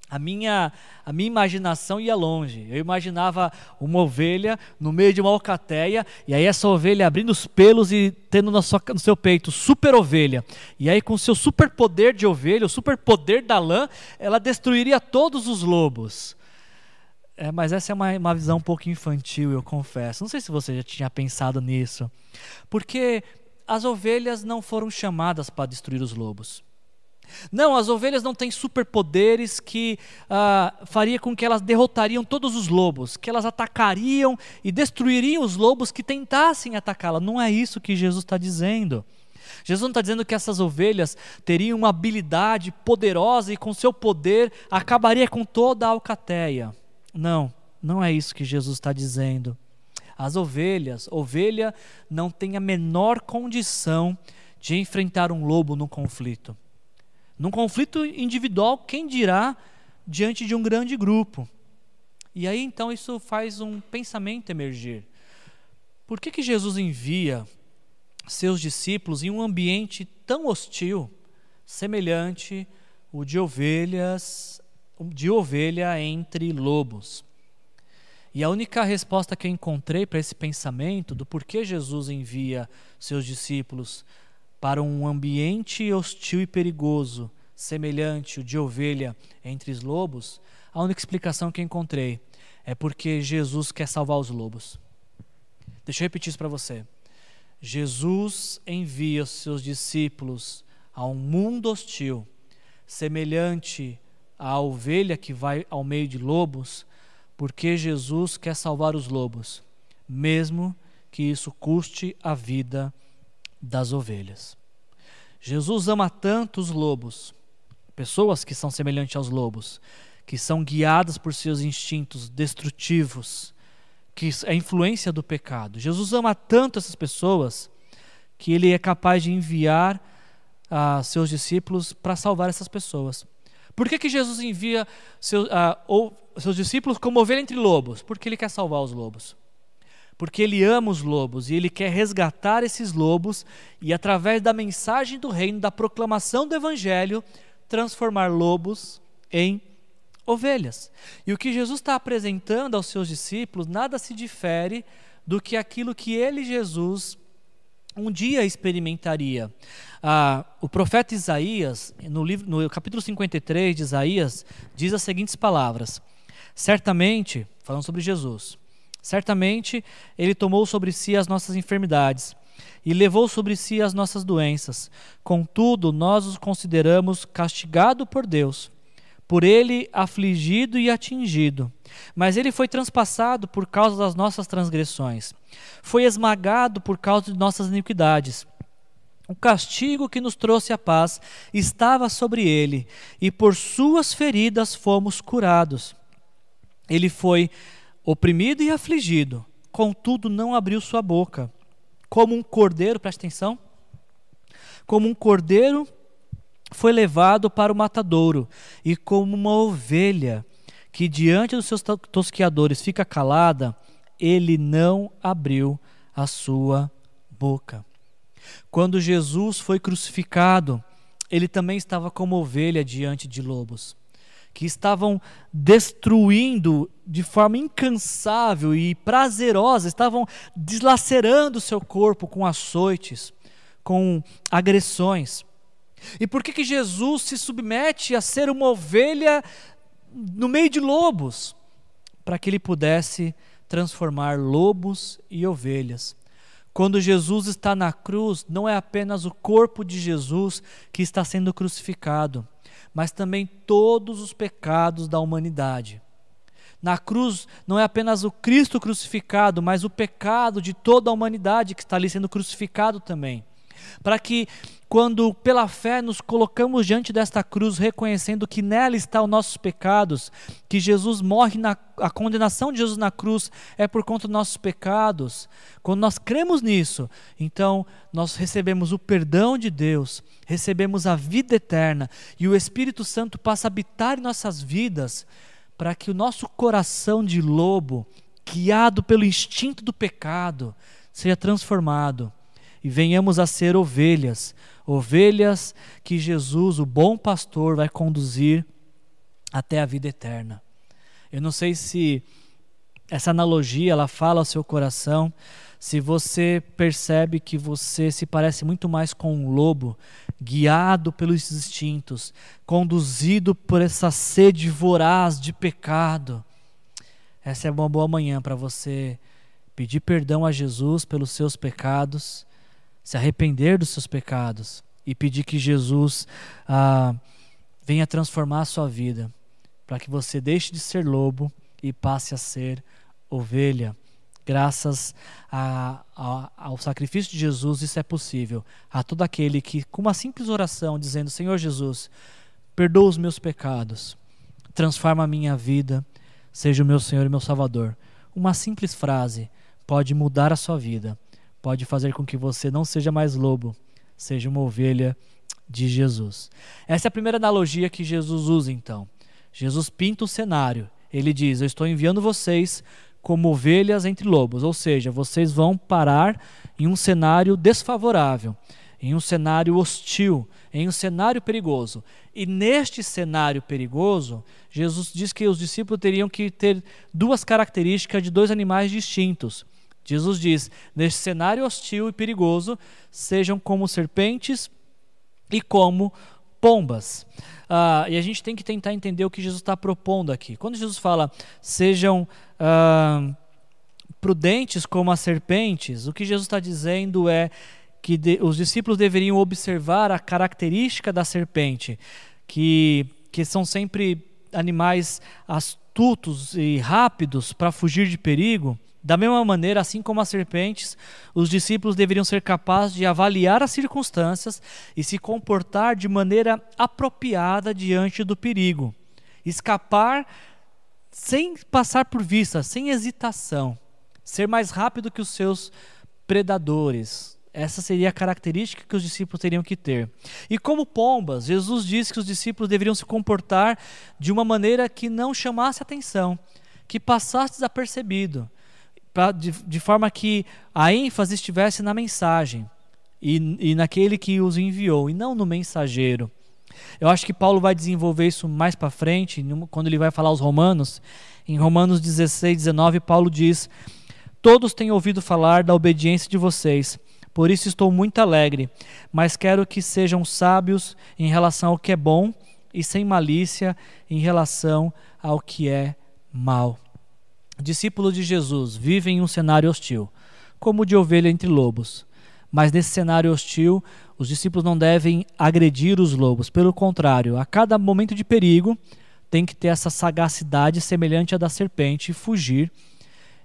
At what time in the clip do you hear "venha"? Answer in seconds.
327.83-328.05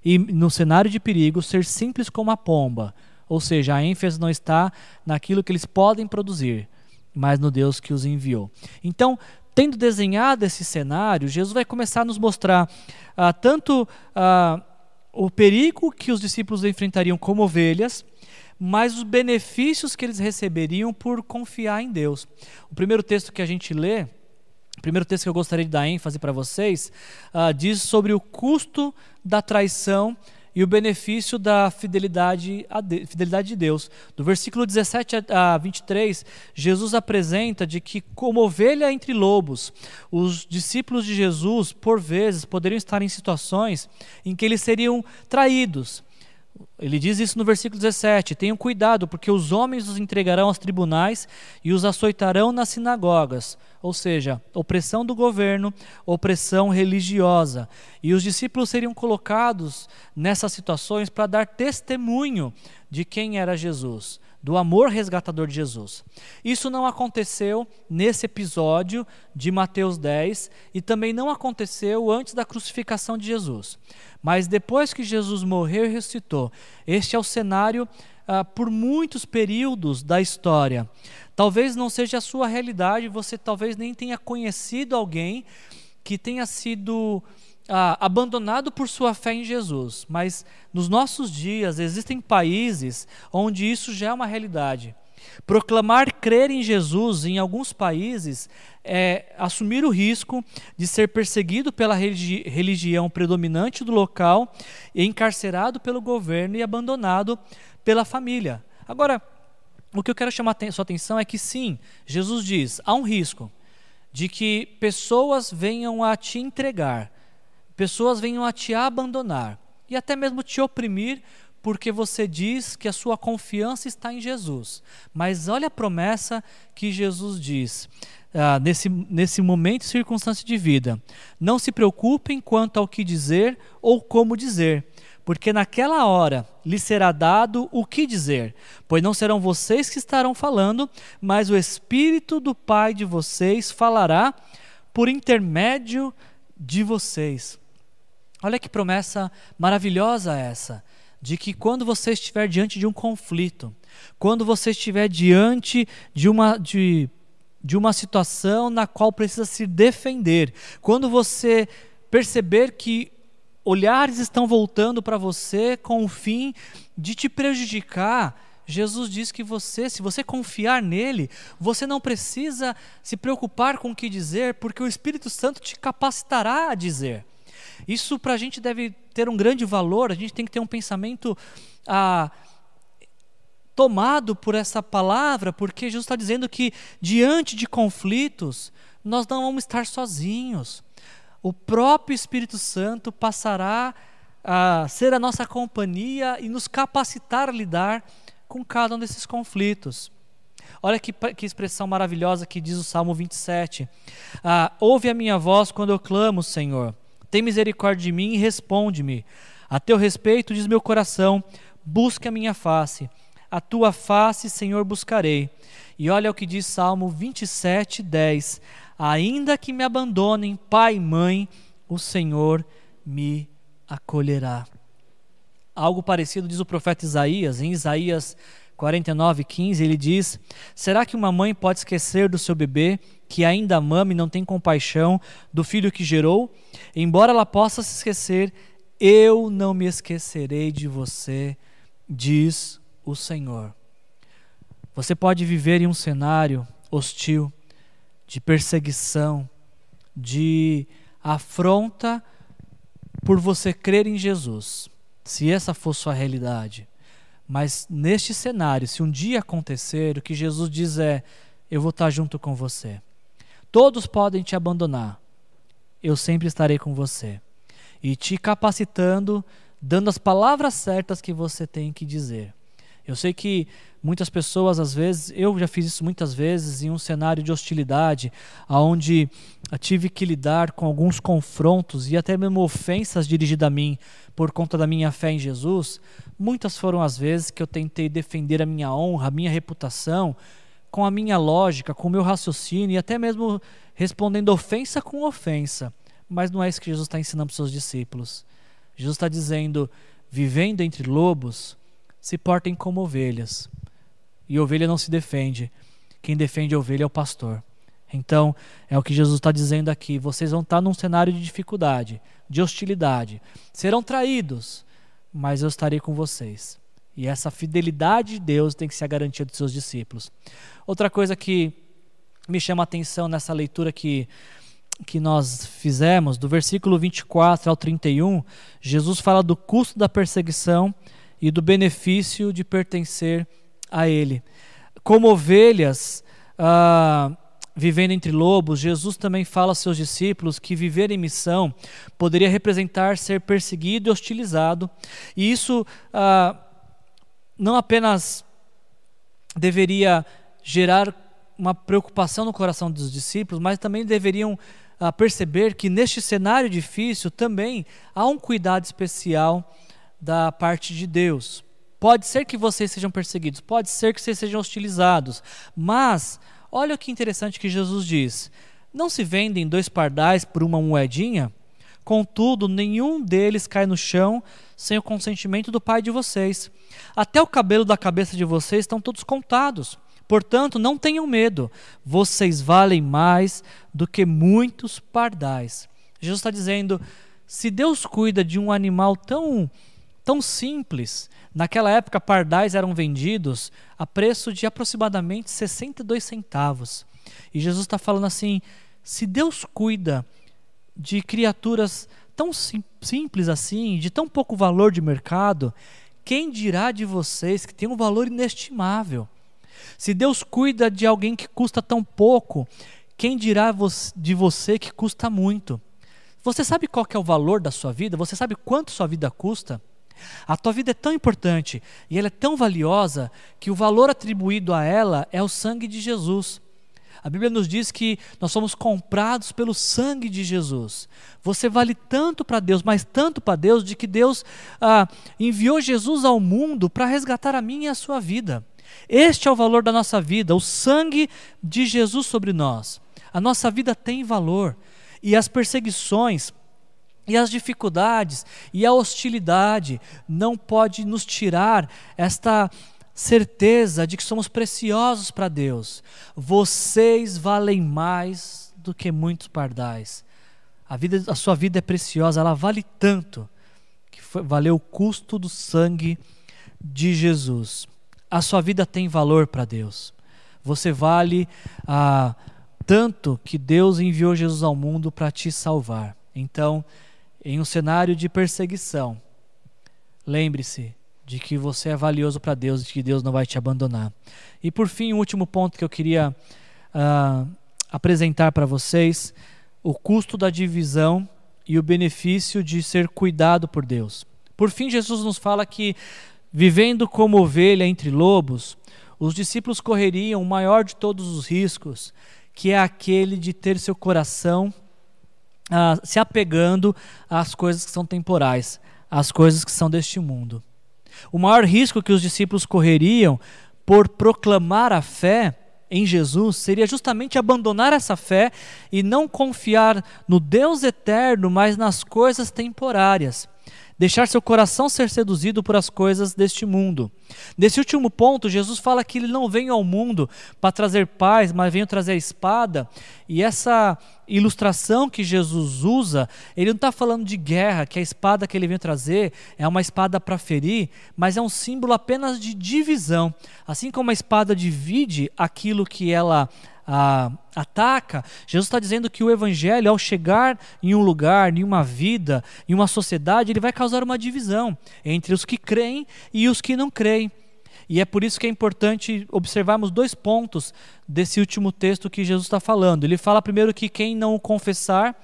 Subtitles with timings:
[0.05, 2.95] E no cenário de perigo, ser simples como a pomba.
[3.29, 4.73] Ou seja, a ênfase não está
[5.05, 6.69] naquilo que eles podem produzir,
[7.15, 8.51] mas no Deus que os enviou.
[8.83, 9.19] Então,
[9.55, 12.69] tendo desenhado esse cenário, Jesus vai começar a nos mostrar
[13.17, 14.61] ah, tanto ah,
[15.13, 18.05] o perigo que os discípulos enfrentariam como ovelhas,
[18.59, 22.27] mas os benefícios que eles receberiam por confiar em Deus.
[22.71, 24.03] O primeiro texto que a gente lê,
[24.77, 26.91] o primeiro texto que eu gostaria de dar ênfase para vocês,
[27.33, 28.93] ah, diz sobre o custo
[29.25, 30.17] da traição
[30.55, 33.91] e o benefício da fidelidade, de, fidelidade de Deus.
[34.17, 36.25] Do versículo 17 a 23,
[36.55, 39.73] Jesus apresenta de que, como ovelha entre lobos,
[40.11, 43.89] os discípulos de Jesus, por vezes, poderiam estar em situações
[44.25, 46.03] em que eles seriam traídos.
[46.85, 51.27] Ele diz isso no versículo 17: Tenham cuidado, porque os homens os entregarão aos tribunais
[51.65, 55.71] e os açoitarão nas sinagogas ou seja, opressão do governo,
[56.07, 57.69] opressão religiosa.
[58.03, 62.51] E os discípulos seriam colocados nessas situações para dar testemunho
[62.91, 66.05] de quem era Jesus, do amor resgatador de Jesus.
[66.45, 73.17] Isso não aconteceu nesse episódio de Mateus 10 e também não aconteceu antes da crucificação
[73.17, 73.79] de Jesus.
[74.23, 76.53] Mas depois que Jesus morreu e ressuscitou,
[76.87, 77.89] este é o cenário
[78.29, 80.87] ah, por muitos períodos da história.
[81.35, 85.47] Talvez não seja a sua realidade, você talvez nem tenha conhecido alguém
[86.05, 87.23] que tenha sido
[87.69, 93.93] ah, abandonado por sua fé em Jesus, mas nos nossos dias existem países onde isso
[93.93, 94.95] já é uma realidade.
[95.47, 98.49] Proclamar crer em Jesus em alguns países
[98.85, 100.45] é assumir o risco
[100.77, 104.53] de ser perseguido pela religi religião predominante do local,
[104.95, 107.39] encarcerado pelo governo e abandonado
[107.85, 108.63] pela família.
[108.87, 109.21] Agora,
[109.95, 113.03] o que eu quero chamar a sua atenção é que sim, Jesus diz: há um
[113.03, 113.51] risco
[114.13, 117.11] de que pessoas venham a te entregar,
[117.77, 119.59] pessoas venham a te abandonar
[119.89, 121.23] e até mesmo te oprimir
[121.63, 124.83] porque você diz que a sua confiança está em Jesus.
[125.15, 126.45] Mas olha a promessa
[126.75, 127.89] que Jesus diz
[128.35, 131.01] ah, nesse, nesse momento e circunstância de vida:
[131.41, 134.87] não se preocupem quanto ao que dizer ou como dizer
[135.25, 138.55] porque naquela hora lhe será dado o que dizer,
[138.87, 140.89] pois não serão vocês que estarão falando,
[141.21, 144.35] mas o Espírito do Pai de vocês falará
[144.93, 146.13] por intermédio
[146.57, 147.59] de vocês.
[148.45, 150.85] Olha que promessa maravilhosa essa,
[151.19, 153.75] de que quando você estiver diante de um conflito,
[154.19, 157.09] quando você estiver diante de uma de,
[157.65, 161.67] de uma situação na qual precisa se defender, quando você
[162.11, 163.11] perceber que
[163.65, 166.53] olhares estão voltando para você com o fim
[166.99, 168.39] de te prejudicar.
[168.67, 173.97] Jesus diz que você, se você confiar nele, você não precisa se preocupar com o
[173.97, 177.25] que dizer, porque o Espírito Santo te capacitará a dizer.
[177.87, 180.67] Isso para a gente deve ter um grande valor, a gente tem que ter um
[180.67, 181.37] pensamento
[181.87, 182.31] ah,
[183.75, 188.73] tomado por essa palavra, porque Jesus está dizendo que diante de conflitos,
[189.05, 190.83] nós não vamos estar sozinhos
[191.45, 193.95] o próprio Espírito Santo passará
[194.43, 198.03] a ser a nossa companhia e nos capacitar a lidar
[198.49, 200.11] com cada um desses conflitos.
[200.83, 203.87] Olha que, que expressão maravilhosa que diz o Salmo 27.
[204.43, 206.95] Ah, Ouve a minha voz quando eu clamo, Senhor.
[207.35, 209.27] Tem misericórdia de mim e responde-me.
[209.69, 211.43] A teu respeito, diz meu coração,
[211.85, 213.11] busca a minha face.
[213.51, 215.51] A tua face, Senhor, buscarei.
[215.99, 218.61] E olha o que diz Salmo 27, 10
[218.97, 221.49] ainda que me abandonem pai e mãe,
[221.89, 222.65] o Senhor
[223.05, 223.49] me
[223.89, 224.65] acolherá.
[225.75, 228.37] Algo parecido diz o profeta Isaías, em Isaías
[228.77, 230.39] 49, 15, ele diz:
[230.75, 232.99] Será que uma mãe pode esquecer do seu bebê,
[233.29, 235.21] que ainda mama e não tem compaixão
[235.53, 236.53] do filho que gerou?
[236.95, 238.53] Embora ela possa se esquecer,
[238.99, 241.57] eu não me esquecerei de você,
[242.09, 243.75] diz o Senhor.
[244.95, 247.53] Você pode viver em um cenário hostil,
[248.27, 249.49] de perseguição,
[250.17, 250.87] de
[251.23, 252.23] afronta
[253.25, 254.89] por você crer em Jesus,
[255.25, 256.89] se essa for sua realidade.
[257.47, 261.23] Mas neste cenário, se um dia acontecer, o que Jesus diz é:
[261.71, 263.01] Eu vou estar junto com você.
[263.71, 265.21] Todos podem te abandonar,
[266.03, 267.41] eu sempre estarei com você.
[268.03, 269.45] E te capacitando,
[269.81, 272.55] dando as palavras certas que você tem que dizer.
[273.07, 273.69] Eu sei que
[274.03, 278.33] muitas pessoas, às vezes, eu já fiz isso muitas vezes em um cenário de hostilidade,
[278.69, 279.29] onde
[279.79, 283.99] tive que lidar com alguns confrontos e até mesmo ofensas dirigidas a mim
[284.35, 286.01] por conta da minha fé em Jesus.
[286.39, 290.37] Muitas foram as vezes que eu tentei defender a minha honra, a minha reputação,
[290.91, 293.61] com a minha lógica, com o meu raciocínio e até mesmo
[293.95, 295.93] respondendo ofensa com ofensa.
[296.29, 298.45] Mas não é isso que Jesus está ensinando para os seus discípulos.
[298.97, 299.91] Jesus está dizendo:
[300.31, 301.77] vivendo entre lobos,
[302.21, 303.69] se portem como ovelhas.
[304.49, 305.71] E ovelha não se defende.
[306.23, 307.63] Quem defende a ovelha é o pastor.
[308.13, 308.55] Então,
[308.89, 310.19] é o que Jesus está dizendo aqui.
[310.19, 313.43] Vocês vão estar num cenário de dificuldade, de hostilidade.
[313.73, 314.84] Serão traídos,
[315.35, 316.79] mas eu estarei com vocês.
[317.17, 320.31] E essa fidelidade de Deus tem que ser a garantia dos seus discípulos.
[320.87, 321.73] Outra coisa que
[322.49, 324.29] me chama a atenção nessa leitura que,
[325.05, 328.45] que nós fizemos, do versículo 24 ao 31,
[328.81, 330.95] Jesus fala do custo da perseguição
[331.43, 333.47] e do benefício de pertencer
[333.91, 334.43] a Ele.
[335.03, 336.23] Como ovelhas
[336.57, 337.37] ah,
[337.75, 341.75] vivendo entre lobos, Jesus também fala aos seus discípulos que viver em missão
[342.17, 344.89] poderia representar ser perseguido e hostilizado,
[345.37, 346.57] e isso ah,
[347.59, 348.45] não apenas
[349.57, 350.25] deveria
[350.63, 351.15] gerar
[351.59, 354.59] uma preocupação no coração dos discípulos, mas também deveriam
[354.99, 359.75] ah, perceber que neste cenário difícil também há um cuidado especial
[360.21, 361.65] da parte de Deus.
[361.99, 365.43] Pode ser que vocês sejam perseguidos, pode ser que vocês sejam hostilizados,
[365.77, 366.39] mas
[366.75, 368.51] olha que interessante que Jesus diz:
[368.93, 371.53] Não se vendem dois pardais por uma moedinha?
[372.05, 374.43] Contudo, nenhum deles cai no chão
[374.77, 376.71] sem o consentimento do Pai de vocês.
[377.17, 379.99] Até o cabelo da cabeça de vocês estão todos contados.
[380.29, 381.71] Portanto, não tenham medo,
[382.05, 383.63] vocês valem mais
[383.93, 385.89] do que muitos pardais.
[386.21, 387.01] Jesus está dizendo:
[387.47, 389.71] se Deus cuida de um animal tão,
[390.25, 397.07] tão simples, naquela época pardais eram vendidos a preço de aproximadamente 62 centavos.
[397.53, 398.61] E Jesus está falando assim:
[399.03, 400.27] se Deus cuida
[400.97, 405.73] de criaturas tão sim, simples assim, de tão pouco valor de mercado,
[406.25, 409.29] quem dirá de vocês que tem um valor inestimável?
[409.99, 412.67] Se Deus cuida de alguém que custa tão pouco,
[413.17, 413.75] quem dirá
[414.17, 415.81] de você que custa muito?
[416.43, 418.17] Você sabe qual é o valor da sua vida?
[418.17, 419.81] Você sabe quanto sua vida custa?
[420.47, 424.73] A tua vida é tão importante e ela é tão valiosa que o valor atribuído
[424.73, 426.61] a ela é o sangue de Jesus.
[427.23, 431.09] A Bíblia nos diz que nós somos comprados pelo sangue de Jesus.
[431.43, 434.45] Você vale tanto para Deus, mas tanto para Deus, de que Deus
[434.79, 435.09] ah,
[435.41, 438.63] enviou Jesus ao mundo para resgatar a minha e a sua vida.
[439.09, 441.31] Este é o valor da nossa vida, o sangue
[441.63, 443.01] de Jesus sobre nós.
[443.33, 444.77] A nossa vida tem valor
[445.23, 446.53] e as perseguições
[447.27, 452.71] e as dificuldades e a hostilidade não pode nos tirar esta
[453.15, 456.03] certeza de que somos preciosos para Deus.
[456.37, 460.25] Vocês valem mais do que muitos pardais.
[460.89, 463.49] A, vida, a sua vida é preciosa, ela vale tanto
[464.11, 466.19] que foi, valeu o custo do sangue
[466.81, 467.87] de Jesus
[468.35, 470.13] a sua vida tem valor para Deus.
[470.65, 471.47] Você vale
[471.87, 472.35] ah,
[472.85, 476.17] tanto que Deus enviou Jesus ao mundo para te salvar.
[476.35, 476.85] Então,
[477.45, 479.21] em um cenário de perseguição,
[480.27, 480.95] lembre-se
[481.27, 484.13] de que você é valioso para Deus e que Deus não vai te abandonar.
[484.63, 486.35] E por fim, o último ponto que eu queria
[486.93, 487.47] ah,
[487.91, 489.35] apresentar para vocês:
[489.83, 491.29] o custo da divisão
[491.67, 494.27] e o benefício de ser cuidado por Deus.
[494.57, 495.97] Por fim, Jesus nos fala que
[496.57, 498.79] Vivendo como ovelha entre lobos,
[499.19, 502.15] os discípulos correriam o maior de todos os riscos,
[502.55, 504.73] que é aquele de ter seu coração
[506.03, 506.95] se apegando
[507.29, 510.63] às coisas que são temporais, às coisas que são deste mundo.
[511.31, 513.39] O maior risco que os discípulos correriam
[513.87, 515.57] por proclamar a fé
[515.91, 518.51] em Jesus seria justamente abandonar essa fé
[518.91, 523.49] e não confiar no Deus eterno, mas nas coisas temporárias
[523.99, 527.11] deixar seu coração ser seduzido por as coisas deste mundo.
[527.57, 530.29] Nesse último ponto, Jesus fala que ele não veio ao mundo
[530.61, 532.89] para trazer paz, mas veio trazer a espada.
[533.29, 538.47] E essa ilustração que Jesus usa, ele não está falando de guerra, que a espada
[538.47, 542.55] que ele veio trazer é uma espada para ferir, mas é um símbolo apenas de
[542.55, 543.35] divisão.
[543.67, 546.49] Assim como a espada divide aquilo que ela
[546.87, 552.45] ataca, Jesus está dizendo que o evangelho, ao chegar em um lugar, em uma vida,
[552.69, 556.77] em uma sociedade, ele vai causar uma divisão entre os que creem e os que
[556.77, 557.31] não creem.
[557.89, 560.73] E é por isso que é importante observarmos dois pontos
[561.07, 563.05] desse último texto que Jesus está falando.
[563.05, 565.15] Ele fala primeiro que quem não o confessar,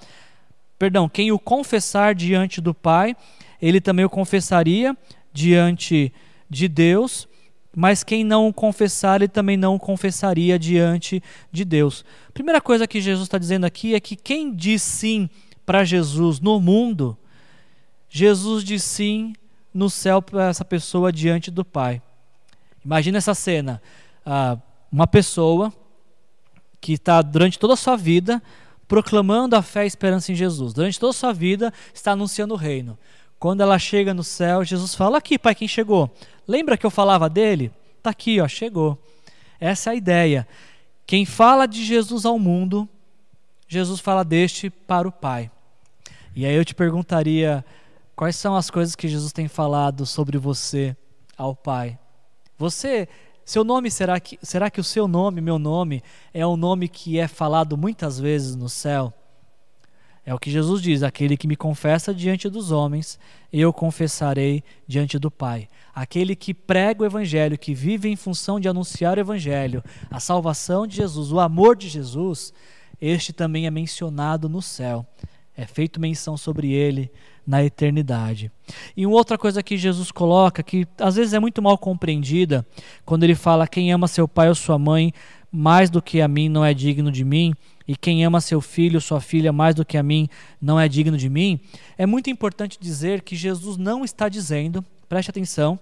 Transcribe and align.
perdão, 0.78 1.08
quem 1.08 1.32
o 1.32 1.38
confessar 1.38 2.14
diante 2.14 2.60
do 2.60 2.74
Pai, 2.74 3.16
ele 3.60 3.80
também 3.80 4.04
o 4.04 4.10
confessaria 4.10 4.96
diante 5.32 6.12
de 6.48 6.68
Deus. 6.68 7.28
Mas 7.74 8.02
quem 8.02 8.24
não 8.24 8.48
o 8.48 8.52
confessar, 8.52 9.20
ele 9.20 9.28
também 9.28 9.56
não 9.56 9.76
o 9.76 9.78
confessaria 9.78 10.58
diante 10.58 11.22
de 11.52 11.64
Deus. 11.64 12.04
Primeira 12.34 12.60
coisa 12.60 12.86
que 12.86 13.00
Jesus 13.00 13.26
está 13.26 13.38
dizendo 13.38 13.64
aqui 13.64 13.94
é 13.94 14.00
que 14.00 14.16
quem 14.16 14.52
diz 14.54 14.82
sim 14.82 15.28
para 15.64 15.84
Jesus 15.84 16.40
no 16.40 16.60
mundo, 16.60 17.16
Jesus 18.08 18.64
diz 18.64 18.82
sim 18.82 19.34
no 19.72 19.88
céu 19.88 20.20
para 20.20 20.48
essa 20.48 20.64
pessoa 20.64 21.12
diante 21.12 21.50
do 21.50 21.64
Pai. 21.64 22.02
Imagina 22.84 23.18
essa 23.18 23.34
cena: 23.34 23.80
ah, 24.26 24.58
uma 24.90 25.06
pessoa 25.06 25.72
que 26.80 26.94
está 26.94 27.22
durante 27.22 27.58
toda 27.58 27.74
a 27.74 27.76
sua 27.76 27.96
vida 27.96 28.42
proclamando 28.88 29.54
a 29.54 29.62
fé 29.62 29.80
e 29.80 29.84
a 29.84 29.86
esperança 29.86 30.32
em 30.32 30.34
Jesus, 30.34 30.72
durante 30.72 30.98
toda 30.98 31.10
a 31.10 31.14
sua 31.14 31.32
vida 31.32 31.72
está 31.94 32.10
anunciando 32.10 32.54
o 32.54 32.56
reino. 32.56 32.98
Quando 33.38 33.60
ela 33.60 33.78
chega 33.78 34.12
no 34.12 34.24
céu, 34.24 34.64
Jesus 34.64 34.94
fala: 34.94 35.18
Aqui, 35.18 35.38
Pai, 35.38 35.54
quem 35.54 35.68
chegou? 35.68 36.10
Lembra 36.50 36.76
que 36.76 36.84
eu 36.84 36.90
falava 36.90 37.30
dele? 37.30 37.70
Está 37.96 38.10
aqui, 38.10 38.40
ó, 38.40 38.48
chegou. 38.48 38.98
Essa 39.60 39.90
é 39.90 39.92
a 39.92 39.94
ideia. 39.94 40.48
Quem 41.06 41.24
fala 41.24 41.64
de 41.64 41.84
Jesus 41.84 42.26
ao 42.26 42.40
mundo, 42.40 42.88
Jesus 43.68 44.00
fala 44.00 44.24
deste 44.24 44.68
para 44.68 45.06
o 45.06 45.12
Pai. 45.12 45.48
E 46.34 46.44
aí 46.44 46.52
eu 46.52 46.64
te 46.64 46.74
perguntaria: 46.74 47.64
quais 48.16 48.34
são 48.34 48.56
as 48.56 48.68
coisas 48.68 48.96
que 48.96 49.06
Jesus 49.06 49.32
tem 49.32 49.46
falado 49.46 50.04
sobre 50.04 50.38
você 50.38 50.96
ao 51.38 51.54
Pai? 51.54 51.96
Você, 52.58 53.08
seu 53.44 53.62
nome 53.62 53.88
será 53.88 54.18
que 54.18 54.36
será 54.42 54.68
que 54.68 54.80
o 54.80 54.84
seu 54.84 55.06
nome, 55.06 55.40
meu 55.40 55.56
nome, 55.56 56.02
é 56.34 56.44
um 56.44 56.56
nome 56.56 56.88
que 56.88 57.16
é 57.16 57.28
falado 57.28 57.76
muitas 57.76 58.18
vezes 58.18 58.56
no 58.56 58.68
céu? 58.68 59.14
É 60.24 60.34
o 60.34 60.38
que 60.38 60.50
Jesus 60.50 60.82
diz: 60.82 61.02
aquele 61.02 61.36
que 61.36 61.46
me 61.46 61.56
confessa 61.56 62.14
diante 62.14 62.48
dos 62.48 62.70
homens, 62.70 63.18
eu 63.52 63.72
confessarei 63.72 64.62
diante 64.86 65.18
do 65.18 65.30
Pai. 65.30 65.68
Aquele 65.94 66.36
que 66.36 66.54
prega 66.54 67.02
o 67.02 67.06
Evangelho, 67.06 67.58
que 67.58 67.74
vive 67.74 68.08
em 68.08 68.16
função 68.16 68.60
de 68.60 68.68
anunciar 68.68 69.16
o 69.16 69.20
Evangelho, 69.20 69.82
a 70.10 70.20
salvação 70.20 70.86
de 70.86 70.96
Jesus, 70.96 71.32
o 71.32 71.40
amor 71.40 71.76
de 71.76 71.88
Jesus, 71.88 72.52
este 73.00 73.32
também 73.32 73.66
é 73.66 73.70
mencionado 73.70 74.48
no 74.48 74.60
céu. 74.60 75.06
É 75.56 75.66
feito 75.66 76.00
menção 76.00 76.36
sobre 76.36 76.72
ele 76.72 77.10
na 77.46 77.64
eternidade. 77.64 78.50
E 78.96 79.04
uma 79.04 79.16
outra 79.16 79.36
coisa 79.36 79.62
que 79.62 79.76
Jesus 79.76 80.10
coloca, 80.10 80.62
que 80.62 80.86
às 80.98 81.16
vezes 81.16 81.34
é 81.34 81.40
muito 81.40 81.60
mal 81.60 81.76
compreendida, 81.76 82.64
quando 83.04 83.24
ele 83.24 83.34
fala: 83.34 83.66
quem 83.66 83.92
ama 83.92 84.06
seu 84.06 84.28
pai 84.28 84.48
ou 84.48 84.54
sua 84.54 84.78
mãe 84.78 85.12
mais 85.50 85.90
do 85.90 86.00
que 86.00 86.20
a 86.20 86.28
mim 86.28 86.48
não 86.48 86.64
é 86.64 86.72
digno 86.72 87.10
de 87.10 87.24
mim, 87.24 87.52
e 87.90 87.96
quem 87.96 88.24
ama 88.24 88.40
seu 88.40 88.60
filho 88.60 89.00
sua 89.00 89.20
filha 89.20 89.52
mais 89.52 89.74
do 89.74 89.84
que 89.84 89.98
a 89.98 90.02
mim 90.02 90.28
não 90.62 90.78
é 90.78 90.88
digno 90.88 91.18
de 91.18 91.28
mim, 91.28 91.58
é 91.98 92.06
muito 92.06 92.30
importante 92.30 92.78
dizer 92.80 93.20
que 93.20 93.34
Jesus 93.34 93.76
não 93.76 94.04
está 94.04 94.28
dizendo, 94.28 94.84
preste 95.08 95.30
atenção, 95.30 95.76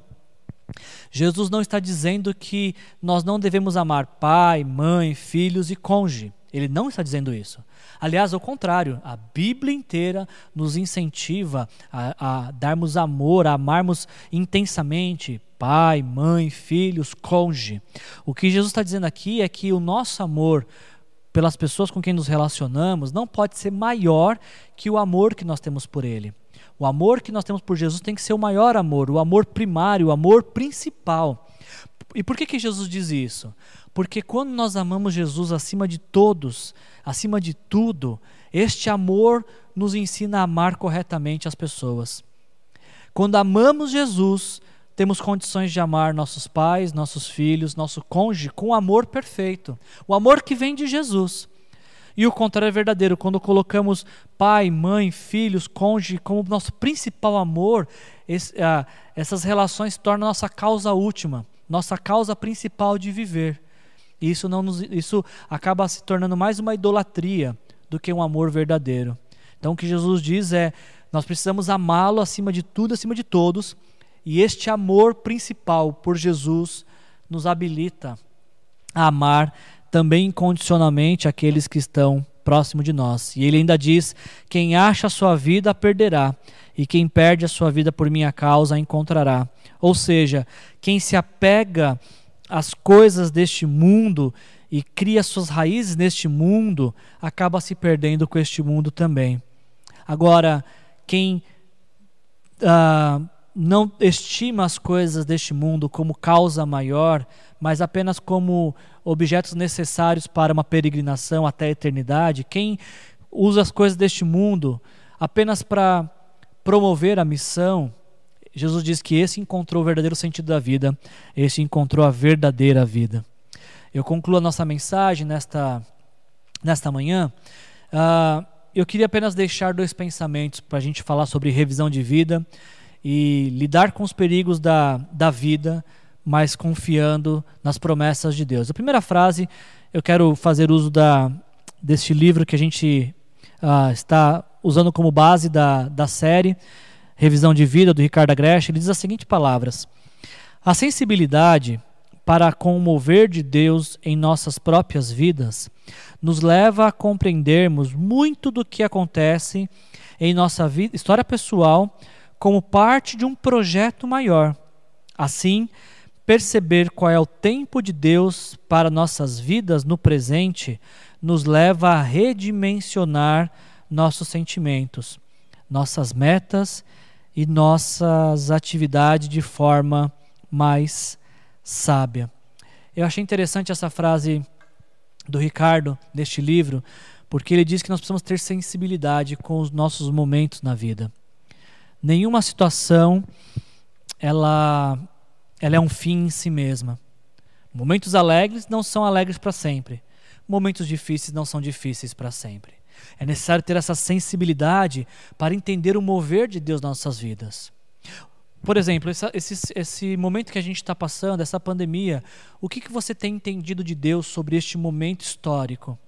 Jesus 1.11 1.51
não 1.51 1.61
está 1.61 1.79
dizendo 1.79 2.35
que 2.35 2.75
nós 3.03 3.25
não 3.25 3.39
devemos 3.39 3.77
amar 3.77 4.07
pai, 4.07 4.65
mãe, 4.65 5.15
filhos 5.15 5.71
e 5.71 5.77
cônjuge. 5.77 6.33
Ele 6.51 6.67
não 6.67 6.89
está 6.89 7.03
dizendo 7.03 7.35
isso. 7.35 7.63
Aliás, 8.01 8.33
ao 8.33 8.41
contrário, 8.41 9.03
a 9.05 9.15
Bíblia 9.15 9.75
inteira 9.75 10.27
nos 10.55 10.79
incentiva 10.79 11.69
a, 11.93 12.47
a 12.47 12.51
darmos 12.53 12.97
amor, 12.97 13.47
a 13.47 13.53
amarmos 13.53 14.09
intensamente 14.33 15.43
pai, 15.59 16.03
mãe, 16.03 16.49
filhos, 16.49 17.13
cônjuge. 17.13 17.83
O 18.25 18.33
que 18.33 18.51
Jesus 18.51 18.71
está 18.71 18.83
dizendo 18.83 19.05
aqui 19.05 19.43
é 19.43 19.49
que 19.49 19.73
o 19.73 19.81
nosso 19.81 20.23
amor 20.23 20.67
pelas 21.39 21.55
pessoas 21.55 21.89
com 21.89 22.03
quem 22.03 22.13
nos 22.13 22.27
relacionamos 22.27 23.13
não 23.13 23.25
pode 23.25 23.57
ser 23.57 23.71
maior 23.71 24.37
que 24.75 24.91
o 24.91 24.99
amor 24.99 25.37
que 25.37 25.45
nós 25.45 25.61
temos 25.61 25.87
por 25.87 26.05
Ele. 26.05 26.35
O 26.77 26.85
amor 26.85 27.21
que 27.21 27.31
nós 27.31 27.45
temos 27.45 27.63
por 27.63 27.77
Jesus 27.77 28.01
tem 28.01 28.13
que 28.13 28.21
ser 28.21 28.33
o 28.33 28.39
maior 28.39 28.77
amor, 28.77 29.09
o 29.09 29.21
amor 29.21 29.47
primário, 29.47 30.09
o 30.09 30.11
amor 30.11 30.43
principal. 30.43 31.49
E 32.13 32.25
por 32.25 32.37
que, 32.37 32.45
que 32.45 32.59
Jesus 32.59 32.89
diz 32.89 33.11
isso? 33.11 33.55
Porque 33.95 34.21
quando 34.21 34.51
nós 34.51 34.75
amamos 34.75 35.15
Jesus 35.15 35.53
acima 35.53 35.87
de 35.87 35.99
todos, 35.99 36.75
acima 37.05 37.41
de 37.41 37.55
tudo, 37.55 38.21
este 38.53 38.91
amor 38.91 39.47
nos 39.77 39.95
ensina 39.95 40.41
a 40.41 40.43
amar 40.43 40.75
corretamente 40.75 41.47
as 41.47 41.55
pessoas. 41.55 42.25
Quando 43.15 43.37
amamos 43.37 43.93
Jesus, 43.93 44.61
temos 44.99 45.21
condições 45.21 45.71
de 45.71 45.79
amar 45.79 46.13
nossos 46.13 46.49
pais, 46.49 46.93
nossos 46.93 47.29
filhos, 47.29 47.77
nosso 47.77 48.03
cônjuge 48.09 48.51
com 48.51 48.75
amor 48.75 49.07
perfeito, 49.07 49.79
o 50.09 50.13
amor 50.13 50.43
que 50.43 50.57
vem 50.57 50.75
de 50.75 50.89
Jesus. 50.89 51.49
E 52.17 52.27
o 52.27 52.33
contrário 52.33 52.67
é 52.67 52.71
verdadeiro, 52.73 53.17
quando 53.17 53.39
colocamos 53.39 54.05
pai, 54.37 54.73
mãe, 54.73 55.13
filhos, 55.13 55.69
cônjuge 55.69 56.19
como 56.19 56.45
nosso 56.49 56.73
principal 56.73 57.37
amor, 57.37 57.87
esse, 58.27 58.61
ah, 58.61 58.85
essas 59.15 59.45
relações 59.45 59.97
tornam 59.97 60.27
nossa 60.27 60.49
causa 60.49 60.93
última, 60.93 61.47
nossa 61.69 61.97
causa 61.97 62.35
principal 62.35 62.99
de 62.99 63.13
viver. 63.13 63.63
E 64.21 64.29
isso, 64.29 64.49
não 64.49 64.65
nos, 64.65 64.83
isso 64.83 65.25
acaba 65.49 65.87
se 65.87 66.03
tornando 66.03 66.37
mais 66.37 66.59
uma 66.59 66.75
idolatria 66.75 67.57
do 67.89 68.01
que 68.01 68.13
um 68.13 68.21
amor 68.21 68.51
verdadeiro. 68.51 69.17
Então 69.61 69.75
o 69.75 69.77
que 69.77 69.87
Jesus 69.87 70.21
diz 70.21 70.53
é: 70.53 70.73
nós 71.13 71.25
precisamos 71.25 71.71
amá-lo 71.71 72.21
acima 72.21 72.53
de 72.53 72.65
tudo, 72.65 72.95
acima 72.95 73.15
de 73.15 73.23
todos, 73.23 73.77
e 74.31 74.43
este 74.43 74.69
amor 74.69 75.15
principal 75.15 75.91
por 75.91 76.15
Jesus 76.15 76.85
nos 77.31 77.47
habilita 77.47 78.19
a 78.95 79.07
amar 79.07 79.55
também 79.91 80.27
incondicionalmente 80.27 81.27
aqueles 81.27 81.67
que 81.67 81.79
estão 81.79 82.27
próximo 82.45 82.83
de 82.83 82.93
nós. 82.93 83.35
E 83.37 83.45
ele 83.45 83.57
ainda 83.57 83.79
diz: 83.79 84.15
quem 84.47 84.77
acha 84.77 85.07
a 85.07 85.11
sua 85.11 85.35
vida 85.35 85.75
perderá, 85.75 86.37
e 86.77 86.87
quem 86.87 87.09
perde 87.09 87.47
a 87.47 87.49
sua 87.49 87.71
vida 87.71 87.91
por 87.91 88.11
minha 88.11 88.31
causa 88.31 88.75
a 88.75 88.79
encontrará. 88.79 89.49
Ou 89.81 89.95
seja, 89.95 90.47
quem 90.79 91.01
se 91.01 91.17
apega 91.17 91.99
as 92.51 92.75
coisas 92.75 93.31
deste 93.31 93.65
mundo 93.65 94.35
e 94.71 94.83
cria 94.83 95.23
suas 95.23 95.49
raízes 95.49 95.97
neste 95.97 96.29
mundo, 96.29 96.95
acaba 97.19 97.63
se 97.63 97.75
perdendo 97.75 98.29
com 98.29 98.39
este 98.39 98.63
mundo 98.63 98.91
também. 98.91 99.43
Agora, 100.07 100.63
quem 101.07 101.43
ah, 102.63 103.23
não 103.61 103.91
estima 103.99 104.65
as 104.65 104.79
coisas 104.79 105.25
deste 105.25 105.53
mundo 105.53 105.89
como 105.89 106.15
causa 106.15 106.65
maior, 106.65 107.27
mas 107.59 107.81
apenas 107.81 108.21
como 108.21 108.73
objetos 109.05 109.55
necessários 109.55 110.29
para 110.29 110.53
uma 110.53 110.63
peregrinação 110.63 111.45
até 111.45 111.67
a 111.67 111.71
eternidade, 111.71 112.45
quem 112.45 112.79
usa 113.33 113.61
as 113.61 113.73
coisas 113.73 113.97
deste 113.97 114.25
mundo 114.25 114.81
apenas 115.19 115.61
para 115.61 116.09
promover 116.63 117.19
a 117.19 117.25
missão, 117.25 117.93
Jesus 118.55 118.85
diz 118.85 119.03
que 119.03 119.17
esse 119.17 119.41
encontrou 119.41 119.83
o 119.83 119.85
verdadeiro 119.85 120.15
sentido 120.15 120.47
da 120.47 120.61
vida, 120.61 120.97
esse 121.37 121.61
encontrou 121.61 122.07
a 122.07 122.13
verdadeira 122.13 122.85
vida. 122.85 123.25
Eu 123.93 124.05
concluo 124.05 124.37
a 124.39 124.41
nossa 124.41 124.65
mensagem 124.65 125.27
nesta, 125.27 125.85
nesta 126.63 126.93
manhã. 126.93 127.33
Uh, 127.93 128.47
eu 128.73 128.87
queria 128.87 129.07
apenas 129.07 129.35
deixar 129.35 129.75
dois 129.75 129.93
pensamentos 129.93 130.61
para 130.61 130.79
a 130.79 130.81
gente 130.81 131.03
falar 131.03 131.27
sobre 131.27 131.51
revisão 131.51 131.91
de 131.91 132.05
vida 132.05 132.47
e 133.05 133.51
lidar 133.55 133.93
com 133.93 134.03
os 134.03 134.13
perigos 134.13 134.59
da, 134.59 134.99
da 135.13 135.31
vida, 135.31 135.85
mas 136.25 136.57
confiando 136.57 137.45
nas 137.63 137.79
promessas 137.79 138.35
de 138.35 138.45
Deus. 138.45 138.71
A 138.71 138.75
primeira 138.75 139.01
frase, 139.01 139.49
eu 139.93 140.03
quero 140.03 140.35
fazer 140.35 140.71
uso 140.71 140.91
da, 140.91 141.31
deste 141.83 142.13
livro 142.13 142.45
que 142.45 142.55
a 142.55 142.59
gente 142.59 143.15
uh, 143.63 143.93
está 143.93 144.45
usando 144.63 144.93
como 144.93 145.11
base 145.11 145.49
da, 145.49 145.89
da 145.89 146.07
série 146.07 146.57
Revisão 147.17 147.53
de 147.53 147.65
Vida, 147.65 147.93
do 147.93 148.03
Ricardo 148.03 148.31
Agreste, 148.31 148.71
ele 148.71 148.79
diz 148.79 148.89
as 148.89 148.99
seguintes 148.99 149.25
palavras: 149.25 149.89
A 150.65 150.73
sensibilidade 150.75 151.81
para 152.25 152.53
com 152.53 152.77
o 152.77 152.81
mover 152.81 153.27
de 153.27 153.43
Deus 153.43 153.99
em 154.05 154.15
nossas 154.15 154.59
próprias 154.59 155.11
vidas 155.11 155.71
nos 156.21 156.43
leva 156.43 156.87
a 156.87 156.93
compreendermos 156.93 157.95
muito 157.95 158.51
do 158.51 158.65
que 158.65 158.83
acontece 158.83 159.69
em 160.21 160.35
nossa 160.35 160.69
vida, 160.69 160.95
história 160.95 161.25
pessoal 161.25 161.99
como 162.39 162.63
parte 162.63 163.17
de 163.17 163.25
um 163.25 163.35
projeto 163.35 164.07
maior. 164.07 164.57
Assim, 165.17 165.69
perceber 166.25 166.91
qual 166.91 167.11
é 167.11 167.19
o 167.19 167.27
tempo 167.27 167.81
de 167.81 167.93
Deus 167.93 168.57
para 168.69 168.91
nossas 168.91 169.41
vidas 169.41 169.85
no 169.85 169.97
presente 169.97 170.81
nos 171.21 171.45
leva 171.45 171.91
a 171.91 172.03
redimensionar 172.03 173.51
nossos 173.91 174.29
sentimentos, 174.29 175.19
nossas 175.69 176.13
metas 176.13 176.85
e 177.35 177.47
nossas 177.47 178.51
atividades 178.51 179.29
de 179.29 179.41
forma 179.41 180.13
mais 180.51 181.19
sábia. 181.63 182.31
Eu 182.95 183.05
achei 183.05 183.23
interessante 183.23 183.73
essa 183.73 183.91
frase 183.91 184.45
do 185.29 185.39
Ricardo 185.39 185.99
neste 186.13 186.41
livro, 186.41 186.83
porque 187.29 187.55
ele 187.55 187.65
diz 187.65 187.83
que 187.83 187.91
nós 187.91 188.01
precisamos 188.01 188.23
ter 188.23 188.39
sensibilidade 188.39 189.37
com 189.37 189.61
os 189.61 189.71
nossos 189.71 190.11
momentos 190.11 190.63
na 190.63 190.75
vida. 190.75 191.13
Nenhuma 192.03 192.41
situação 192.43 193.25
ela 194.19 194.99
ela 195.61 195.77
é 195.77 195.81
um 195.81 195.89
fim 195.89 196.27
em 196.27 196.31
si 196.31 196.51
mesma. 196.51 196.99
Momentos 197.73 198.15
alegres 198.15 198.69
não 198.69 198.83
são 198.83 199.05
alegres 199.05 199.39
para 199.39 199.53
sempre. 199.53 200.03
Momentos 200.47 200.87
difíceis 200.87 201.33
não 201.33 201.45
são 201.45 201.61
difíceis 201.61 202.15
para 202.15 202.31
sempre. 202.31 202.73
É 203.19 203.27
necessário 203.27 203.63
ter 203.63 203.77
essa 203.77 203.95
sensibilidade 203.95 205.07
para 205.37 205.55
entender 205.55 205.97
o 205.97 206.03
mover 206.03 206.49
de 206.49 206.61
Deus 206.61 206.81
nas 206.81 206.91
nossas 206.91 207.19
vidas. 207.19 207.73
Por 208.63 208.77
exemplo, 208.77 209.11
essa, 209.11 209.31
esse, 209.35 209.73
esse 209.75 210.17
momento 210.17 210.53
que 210.53 210.59
a 210.59 210.63
gente 210.63 210.77
está 210.77 210.95
passando, 210.95 211.41
essa 211.41 211.61
pandemia, 211.61 212.23
o 212.61 212.69
que, 212.69 212.81
que 212.81 212.91
você 212.91 213.15
tem 213.15 213.37
entendido 213.37 213.85
de 213.85 213.95
Deus 213.95 214.27
sobre 214.27 214.57
este 214.57 214.77
momento 214.77 215.23
histórico? 215.23 215.99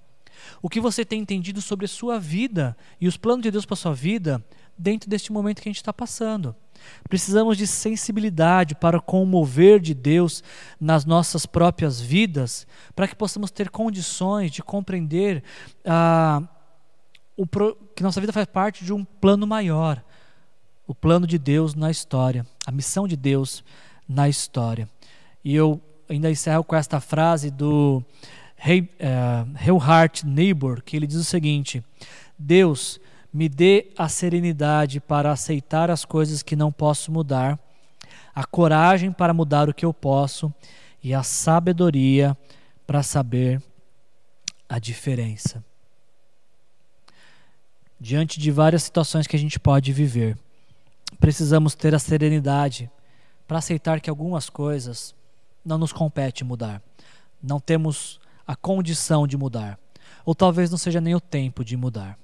O 0.62 0.68
que 0.68 0.80
você 0.80 1.04
tem 1.04 1.20
entendido 1.20 1.60
sobre 1.60 1.84
a 1.84 1.88
sua 1.88 2.18
vida 2.18 2.76
e 3.00 3.06
os 3.06 3.16
planos 3.16 3.42
de 3.42 3.50
Deus 3.50 3.64
para 3.64 3.74
a 3.74 3.76
sua 3.76 3.94
vida 3.94 4.44
dentro 4.80 5.08
deste 5.08 5.32
momento 5.32 5.60
que 5.60 5.68
a 5.68 5.70
gente 5.70 5.76
está 5.76 5.92
passando? 5.92 6.54
Precisamos 7.08 7.58
de 7.58 7.66
sensibilidade 7.66 8.74
para 8.74 9.00
com 9.00 9.22
o 9.22 9.26
mover 9.26 9.80
de 9.80 9.92
Deus 9.92 10.42
nas 10.80 11.04
nossas 11.04 11.44
próprias 11.44 12.00
vidas, 12.00 12.66
para 12.94 13.06
que 13.06 13.14
possamos 13.14 13.50
ter 13.50 13.68
condições 13.68 14.50
de 14.50 14.62
compreender 14.62 15.44
ah, 15.84 16.42
o, 17.36 17.46
que 17.94 18.02
nossa 18.02 18.20
vida 18.20 18.32
faz 18.32 18.46
parte 18.46 18.84
de 18.84 18.92
um 18.92 19.04
plano 19.04 19.46
maior 19.46 20.02
o 20.90 20.94
plano 20.94 21.24
de 21.24 21.38
Deus 21.38 21.76
na 21.76 21.88
história, 21.88 22.44
a 22.66 22.72
missão 22.72 23.06
de 23.06 23.16
Deus 23.16 23.62
na 24.08 24.28
história. 24.28 24.88
E 25.44 25.54
eu 25.54 25.80
ainda 26.08 26.28
encerro 26.28 26.64
com 26.64 26.74
esta 26.74 26.98
frase 26.98 27.48
do 27.48 28.02
Heuhart 29.64 30.24
Niebuhr, 30.24 30.82
que 30.82 30.96
ele 30.96 31.06
diz 31.06 31.18
o 31.18 31.22
seguinte: 31.22 31.80
Deus 32.36 32.98
me 33.32 33.48
dê 33.48 33.90
a 33.96 34.08
serenidade 34.08 35.00
para 35.00 35.30
aceitar 35.30 35.90
as 35.90 36.04
coisas 36.04 36.42
que 36.42 36.56
não 36.56 36.72
posso 36.72 37.12
mudar, 37.12 37.58
a 38.34 38.44
coragem 38.44 39.12
para 39.12 39.34
mudar 39.34 39.68
o 39.68 39.74
que 39.74 39.84
eu 39.84 39.94
posso 39.94 40.52
e 41.02 41.14
a 41.14 41.22
sabedoria 41.22 42.36
para 42.86 43.02
saber 43.02 43.62
a 44.68 44.78
diferença. 44.78 45.64
Diante 48.00 48.40
de 48.40 48.50
várias 48.50 48.82
situações 48.82 49.26
que 49.26 49.36
a 49.36 49.38
gente 49.38 49.60
pode 49.60 49.92
viver, 49.92 50.36
precisamos 51.18 51.74
ter 51.74 51.94
a 51.94 51.98
serenidade 51.98 52.90
para 53.46 53.58
aceitar 53.58 54.00
que 54.00 54.08
algumas 54.08 54.48
coisas 54.48 55.14
não 55.64 55.76
nos 55.76 55.92
compete 55.92 56.44
mudar. 56.44 56.82
Não 57.42 57.60
temos 57.60 58.20
a 58.46 58.56
condição 58.56 59.26
de 59.26 59.36
mudar. 59.36 59.78
Ou 60.24 60.34
talvez 60.34 60.70
não 60.70 60.78
seja 60.78 61.00
nem 61.00 61.14
o 61.14 61.20
tempo 61.20 61.64
de 61.64 61.76
mudar. 61.76 62.18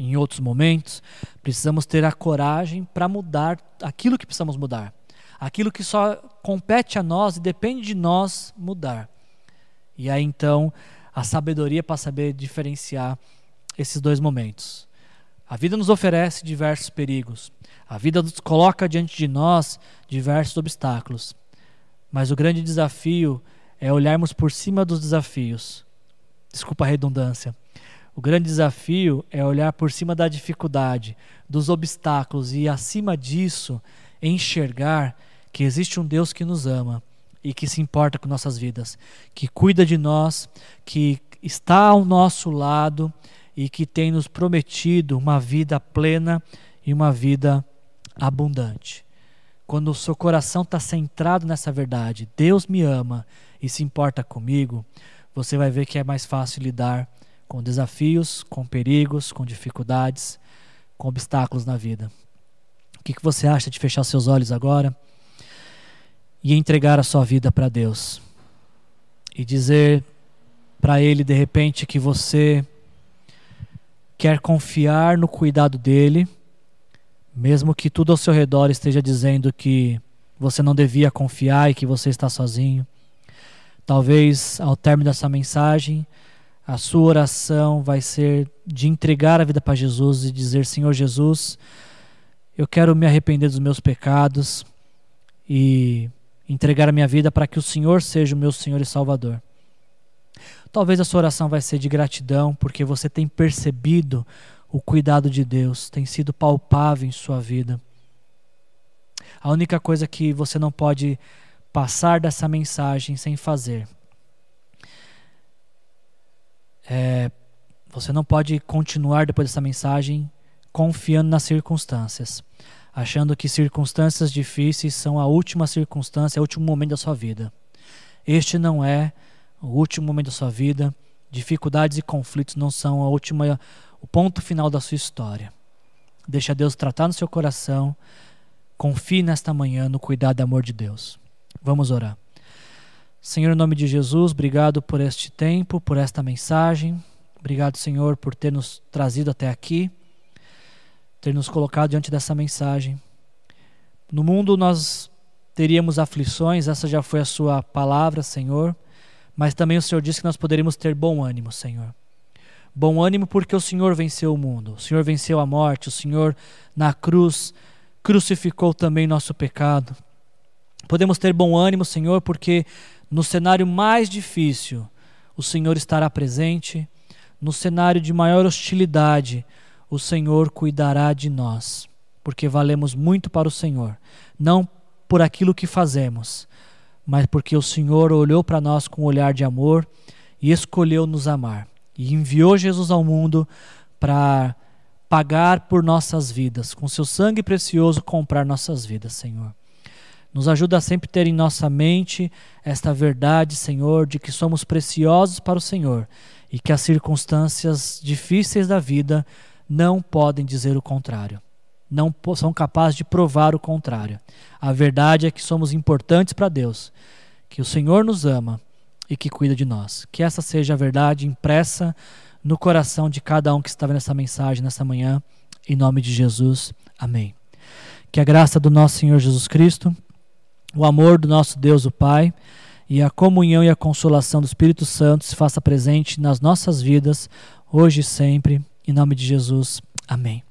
Em 0.00 0.16
outros 0.16 0.40
momentos, 0.40 1.02
precisamos 1.42 1.84
ter 1.84 2.06
a 2.06 2.10
coragem 2.10 2.84
para 2.84 3.06
mudar 3.06 3.58
aquilo 3.82 4.16
que 4.16 4.24
precisamos 4.24 4.56
mudar. 4.56 4.94
Aquilo 5.38 5.70
que 5.70 5.84
só 5.84 6.16
compete 6.42 6.98
a 6.98 7.02
nós 7.02 7.36
e 7.36 7.40
depende 7.40 7.82
de 7.82 7.94
nós 7.94 8.54
mudar. 8.56 9.10
E 9.98 10.08
aí 10.08 10.22
então, 10.22 10.72
a 11.14 11.22
sabedoria 11.22 11.82
para 11.82 11.98
saber 11.98 12.32
diferenciar 12.32 13.18
esses 13.76 14.00
dois 14.00 14.20
momentos. 14.20 14.88
A 15.46 15.54
vida 15.54 15.76
nos 15.76 15.90
oferece 15.90 16.46
diversos 16.46 16.88
perigos. 16.88 17.52
A 17.86 17.98
vida 17.98 18.22
nos 18.22 18.40
coloca 18.40 18.88
diante 18.88 19.14
de 19.14 19.28
nós 19.28 19.78
diversos 20.08 20.56
obstáculos. 20.56 21.36
Mas 22.10 22.30
o 22.30 22.36
grande 22.36 22.62
desafio 22.62 23.42
é 23.78 23.92
olharmos 23.92 24.32
por 24.32 24.50
cima 24.50 24.82
dos 24.82 24.98
desafios. 24.98 25.84
Desculpa 26.50 26.86
a 26.86 26.88
redundância. 26.88 27.54
O 28.20 28.22
grande 28.22 28.44
desafio 28.44 29.24
é 29.30 29.42
olhar 29.42 29.72
por 29.72 29.90
cima 29.90 30.14
da 30.14 30.28
dificuldade, 30.28 31.16
dos 31.48 31.70
obstáculos 31.70 32.52
e, 32.52 32.68
acima 32.68 33.16
disso, 33.16 33.80
enxergar 34.20 35.16
que 35.50 35.64
existe 35.64 35.98
um 35.98 36.04
Deus 36.04 36.30
que 36.30 36.44
nos 36.44 36.66
ama 36.66 37.02
e 37.42 37.54
que 37.54 37.66
se 37.66 37.80
importa 37.80 38.18
com 38.18 38.28
nossas 38.28 38.58
vidas, 38.58 38.98
que 39.34 39.48
cuida 39.48 39.86
de 39.86 39.96
nós, 39.96 40.50
que 40.84 41.18
está 41.42 41.78
ao 41.78 42.04
nosso 42.04 42.50
lado 42.50 43.10
e 43.56 43.70
que 43.70 43.86
tem 43.86 44.12
nos 44.12 44.28
prometido 44.28 45.16
uma 45.16 45.40
vida 45.40 45.80
plena 45.80 46.42
e 46.84 46.92
uma 46.92 47.10
vida 47.10 47.64
abundante. 48.16 49.02
Quando 49.66 49.90
o 49.90 49.94
seu 49.94 50.14
coração 50.14 50.60
está 50.60 50.78
centrado 50.78 51.46
nessa 51.46 51.72
verdade, 51.72 52.28
Deus 52.36 52.66
me 52.66 52.82
ama 52.82 53.26
e 53.62 53.66
se 53.66 53.82
importa 53.82 54.22
comigo, 54.22 54.84
você 55.34 55.56
vai 55.56 55.70
ver 55.70 55.86
que 55.86 55.98
é 55.98 56.04
mais 56.04 56.26
fácil 56.26 56.62
lidar 56.62 57.08
com 57.50 57.60
desafios, 57.60 58.44
com 58.44 58.64
perigos, 58.64 59.32
com 59.32 59.44
dificuldades, 59.44 60.38
com 60.96 61.08
obstáculos 61.08 61.66
na 61.66 61.76
vida. 61.76 62.08
O 63.00 63.02
que, 63.02 63.12
você 63.20 63.48
acha 63.48 63.68
de 63.68 63.76
fechar 63.76 64.04
seus 64.04 64.28
olhos 64.28 64.52
agora 64.52 64.96
e 66.44 66.54
entregar 66.54 67.00
a 67.00 67.02
sua 67.02 67.24
vida 67.24 67.50
para 67.50 67.68
Deus? 67.68 68.22
E 69.34 69.44
dizer 69.44 70.04
para 70.80 71.02
Ele 71.02 71.24
de 71.24 71.34
repente 71.34 71.86
que 71.86 71.98
você 71.98 72.64
quer 74.16 74.38
confiar 74.38 75.18
no 75.18 75.26
cuidado 75.26 75.76
dEle 75.76 76.28
mesmo 77.34 77.74
que 77.74 77.90
tudo 77.90 78.12
ao 78.12 78.16
seu 78.16 78.32
redor 78.32 78.70
esteja 78.70 79.02
dizendo 79.02 79.52
que 79.52 80.00
você 80.38 80.62
não 80.62 80.74
devia 80.74 81.10
confiar 81.10 81.68
e 81.68 81.74
que 81.74 81.84
você 81.84 82.10
está 82.10 82.28
sozinho. 82.28 82.86
Talvez 83.84 84.60
ao 84.60 84.76
término 84.76 85.10
dessa 85.10 85.28
mensagem, 85.28 86.06
a 86.70 86.78
sua 86.78 87.02
oração 87.02 87.82
vai 87.82 88.00
ser 88.00 88.48
de 88.64 88.86
entregar 88.86 89.40
a 89.40 89.44
vida 89.44 89.60
para 89.60 89.74
Jesus 89.74 90.24
e 90.24 90.30
dizer: 90.30 90.64
Senhor 90.64 90.92
Jesus, 90.92 91.58
eu 92.56 92.64
quero 92.64 92.94
me 92.94 93.06
arrepender 93.06 93.48
dos 93.48 93.58
meus 93.58 93.80
pecados 93.80 94.64
e 95.48 96.08
entregar 96.48 96.88
a 96.88 96.92
minha 96.92 97.08
vida 97.08 97.28
para 97.32 97.48
que 97.48 97.58
o 97.58 97.62
Senhor 97.62 98.00
seja 98.00 98.36
o 98.36 98.38
meu 98.38 98.52
Senhor 98.52 98.80
e 98.80 98.86
Salvador. 98.86 99.42
Talvez 100.70 101.00
a 101.00 101.04
sua 101.04 101.18
oração 101.18 101.48
vai 101.48 101.60
ser 101.60 101.76
de 101.76 101.88
gratidão 101.88 102.54
porque 102.54 102.84
você 102.84 103.08
tem 103.08 103.26
percebido 103.26 104.24
o 104.70 104.80
cuidado 104.80 105.28
de 105.28 105.44
Deus 105.44 105.90
tem 105.90 106.06
sido 106.06 106.32
palpável 106.32 107.08
em 107.08 107.10
sua 107.10 107.40
vida. 107.40 107.80
A 109.42 109.50
única 109.50 109.80
coisa 109.80 110.06
que 110.06 110.32
você 110.32 110.56
não 110.56 110.70
pode 110.70 111.18
passar 111.72 112.20
dessa 112.20 112.46
mensagem 112.46 113.16
sem 113.16 113.36
fazer 113.36 113.88
é 116.90 117.30
você 117.92 118.12
não 118.12 118.24
pode 118.24 118.58
continuar 118.60 119.26
depois 119.26 119.48
dessa 119.48 119.60
mensagem 119.60 120.30
confiando 120.72 121.30
nas 121.30 121.44
circunstâncias, 121.44 122.42
achando 122.92 123.36
que 123.36 123.48
circunstâncias 123.48 124.30
difíceis 124.32 124.94
são 124.94 125.18
a 125.18 125.26
última 125.26 125.66
circunstância, 125.66 126.40
o 126.40 126.42
último 126.42 126.64
momento 126.64 126.90
da 126.90 126.96
sua 126.96 127.14
vida. 127.14 127.52
Este 128.26 128.58
não 128.58 128.84
é 128.84 129.12
o 129.62 129.68
último 129.68 130.06
momento 130.06 130.26
da 130.26 130.32
sua 130.32 130.50
vida. 130.50 130.94
Dificuldades 131.30 131.96
e 131.98 132.02
conflitos 132.02 132.56
não 132.56 132.70
são 132.70 133.02
a 133.02 133.08
última 133.08 133.58
o 134.00 134.06
ponto 134.06 134.42
final 134.42 134.68
da 134.68 134.80
sua 134.80 134.96
história. 134.96 135.52
Deixa 136.26 136.54
Deus 136.54 136.74
tratar 136.74 137.06
no 137.06 137.12
seu 137.12 137.28
coração. 137.28 137.94
Confie 138.76 139.22
nesta 139.22 139.54
manhã 139.54 139.88
no 139.88 139.98
cuidado 139.98 140.40
e 140.40 140.42
amor 140.42 140.62
de 140.62 140.72
Deus. 140.72 141.18
Vamos 141.62 141.90
orar. 141.90 142.16
Senhor, 143.22 143.52
em 143.52 143.54
nome 143.54 143.76
de 143.76 143.86
Jesus, 143.86 144.32
obrigado 144.32 144.80
por 144.80 144.98
este 144.98 145.30
tempo, 145.30 145.78
por 145.78 145.98
esta 145.98 146.22
mensagem. 146.22 146.98
Obrigado, 147.38 147.76
Senhor, 147.76 148.16
por 148.16 148.34
ter 148.34 148.50
nos 148.50 148.82
trazido 148.90 149.30
até 149.30 149.50
aqui, 149.50 149.90
ter 151.20 151.34
nos 151.34 151.46
colocado 151.46 151.90
diante 151.90 152.10
dessa 152.10 152.34
mensagem. 152.34 152.98
No 154.10 154.24
mundo 154.24 154.56
nós 154.56 155.10
teríamos 155.54 155.98
aflições, 155.98 156.66
essa 156.66 156.88
já 156.88 157.02
foi 157.02 157.20
a 157.20 157.24
sua 157.26 157.62
palavra, 157.62 158.22
Senhor, 158.22 158.74
mas 159.36 159.52
também 159.52 159.76
o 159.76 159.82
Senhor 159.82 160.00
disse 160.00 160.20
que 160.20 160.26
nós 160.26 160.38
poderíamos 160.38 160.74
ter 160.74 160.94
bom 160.94 161.22
ânimo, 161.22 161.52
Senhor. 161.52 161.94
Bom 162.74 163.02
ânimo 163.02 163.26
porque 163.26 163.54
o 163.54 163.60
Senhor 163.60 163.94
venceu 163.94 164.32
o 164.32 164.38
mundo, 164.38 164.74
o 164.74 164.80
Senhor 164.80 165.04
venceu 165.04 165.38
a 165.40 165.44
morte, 165.44 165.88
o 165.88 165.92
Senhor 165.92 166.34
na 166.74 166.94
cruz 166.94 167.52
crucificou 168.02 168.72
também 168.72 169.06
nosso 169.06 169.34
pecado. 169.34 169.94
Podemos 170.88 171.18
ter 171.18 171.32
bom 171.32 171.56
ânimo, 171.56 171.84
Senhor, 171.84 172.20
porque 172.20 172.64
no 173.10 173.22
cenário 173.24 173.66
mais 173.66 174.08
difícil 174.08 174.86
o 175.36 175.42
Senhor 175.42 175.76
estará 175.76 176.08
presente, 176.08 176.88
no 177.40 177.52
cenário 177.52 178.00
de 178.00 178.12
maior 178.12 178.44
hostilidade 178.44 179.44
o 179.88 179.98
Senhor 179.98 180.50
cuidará 180.50 181.12
de 181.12 181.28
nós, 181.28 181.88
porque 182.22 182.48
valemos 182.48 182.94
muito 182.94 183.28
para 183.28 183.48
o 183.48 183.50
Senhor, 183.50 183.96
não 184.38 184.68
por 185.08 185.20
aquilo 185.20 185.54
que 185.54 185.66
fazemos, 185.66 186.46
mas 187.04 187.26
porque 187.26 187.56
o 187.56 187.62
Senhor 187.62 188.12
olhou 188.12 188.44
para 188.44 188.60
nós 188.60 188.86
com 188.86 189.02
um 189.02 189.06
olhar 189.06 189.34
de 189.34 189.42
amor 189.42 189.84
e 190.40 190.52
escolheu 190.52 191.06
nos 191.06 191.26
amar. 191.26 191.66
E 191.98 192.14
enviou 192.14 192.56
Jesus 192.56 192.90
ao 192.90 193.02
mundo 193.02 193.48
para 193.98 194.54
pagar 195.08 195.62
por 195.62 195.82
nossas 195.82 196.30
vidas, 196.30 196.72
com 196.72 196.86
seu 196.86 197.04
sangue 197.04 197.42
precioso 197.42 198.00
comprar 198.00 198.46
nossas 198.46 198.86
vidas, 198.86 199.12
Senhor. 199.14 199.52
Nos 200.32 200.46
ajuda 200.46 200.76
a 200.76 200.80
sempre 200.80 201.08
ter 201.08 201.26
em 201.26 201.32
nossa 201.32 201.68
mente 201.68 202.30
esta 202.64 202.94
verdade, 202.94 203.56
Senhor, 203.56 204.06
de 204.06 204.18
que 204.18 204.30
somos 204.30 204.62
preciosos 204.62 205.40
para 205.40 205.58
o 205.58 205.60
Senhor 205.60 206.08
e 206.52 206.58
que 206.58 206.72
as 206.72 206.80
circunstâncias 206.80 208.00
difíceis 208.02 208.68
da 208.68 208.78
vida 208.78 209.26
não 209.68 210.00
podem 210.00 210.44
dizer 210.44 210.76
o 210.76 210.82
contrário. 210.82 211.40
Não 211.90 212.14
são 212.36 212.52
capazes 212.52 212.96
de 212.96 213.04
provar 213.04 213.54
o 213.54 213.58
contrário. 213.58 214.20
A 214.60 214.72
verdade 214.72 215.26
é 215.26 215.30
que 215.30 215.42
somos 215.42 215.72
importantes 215.72 216.32
para 216.32 216.48
Deus, 216.48 216.92
que 217.48 217.60
o 217.60 217.64
Senhor 217.64 218.04
nos 218.04 218.24
ama 218.24 218.60
e 219.08 219.16
que 219.16 219.28
cuida 219.28 219.56
de 219.56 219.64
nós. 219.64 220.06
Que 220.12 220.22
essa 220.22 220.40
seja 220.40 220.74
a 220.74 220.76
verdade 220.76 221.26
impressa 221.26 221.94
no 222.42 222.56
coração 222.56 223.10
de 223.10 223.20
cada 223.20 223.54
um 223.54 223.60
que 223.60 223.68
está 223.68 223.86
vendo 223.86 223.96
essa 223.96 224.14
mensagem 224.14 224.62
nessa 224.62 224.84
manhã. 224.84 225.20
Em 225.68 225.74
nome 225.74 226.00
de 226.00 226.12
Jesus. 226.12 226.72
Amém. 226.96 227.34
Que 228.12 228.20
a 228.20 228.24
graça 228.24 228.60
do 228.60 228.70
nosso 228.70 228.98
Senhor 228.98 229.18
Jesus 229.18 229.48
Cristo, 229.48 229.94
o 230.74 230.84
amor 230.84 231.18
do 231.18 231.28
nosso 231.28 231.58
Deus, 231.58 231.84
o 231.84 231.90
Pai, 231.90 232.32
e 232.88 233.02
a 233.02 233.10
comunhão 233.10 233.62
e 233.62 233.68
a 233.68 233.76
consolação 233.76 234.40
do 234.40 234.46
Espírito 234.46 234.84
Santo 234.84 235.24
se 235.24 235.36
faça 235.36 235.60
presente 235.60 236.20
nas 236.20 236.40
nossas 236.40 236.82
vidas, 236.82 237.28
hoje 237.70 238.00
e 238.00 238.04
sempre. 238.04 238.60
Em 238.86 238.92
nome 238.92 239.14
de 239.14 239.24
Jesus. 239.24 239.80
Amém. 240.08 240.42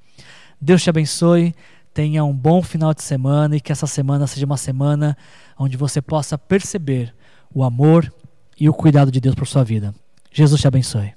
Deus 0.61 0.82
te 0.82 0.89
abençoe. 0.89 1.53
Tenha 1.93 2.24
um 2.24 2.34
bom 2.34 2.61
final 2.61 2.93
de 2.93 3.03
semana 3.03 3.57
e 3.57 3.59
que 3.59 3.72
essa 3.72 3.88
semana 3.88 4.26
seja 4.28 4.45
uma 4.45 4.55
semana 4.55 5.17
onde 5.57 5.76
você 5.76 6.01
possa 6.01 6.38
perceber 6.38 7.13
o 7.53 7.63
amor 7.63 8.13
e 8.57 8.70
o 8.70 8.74
cuidado 8.74 9.11
de 9.11 9.20
Deus 9.20 9.36
por 9.36 9.47
sua 9.47 9.63
vida. 9.63 9.93
Jesus 10.32 10.61
te 10.61 10.67
abençoe. 10.67 11.13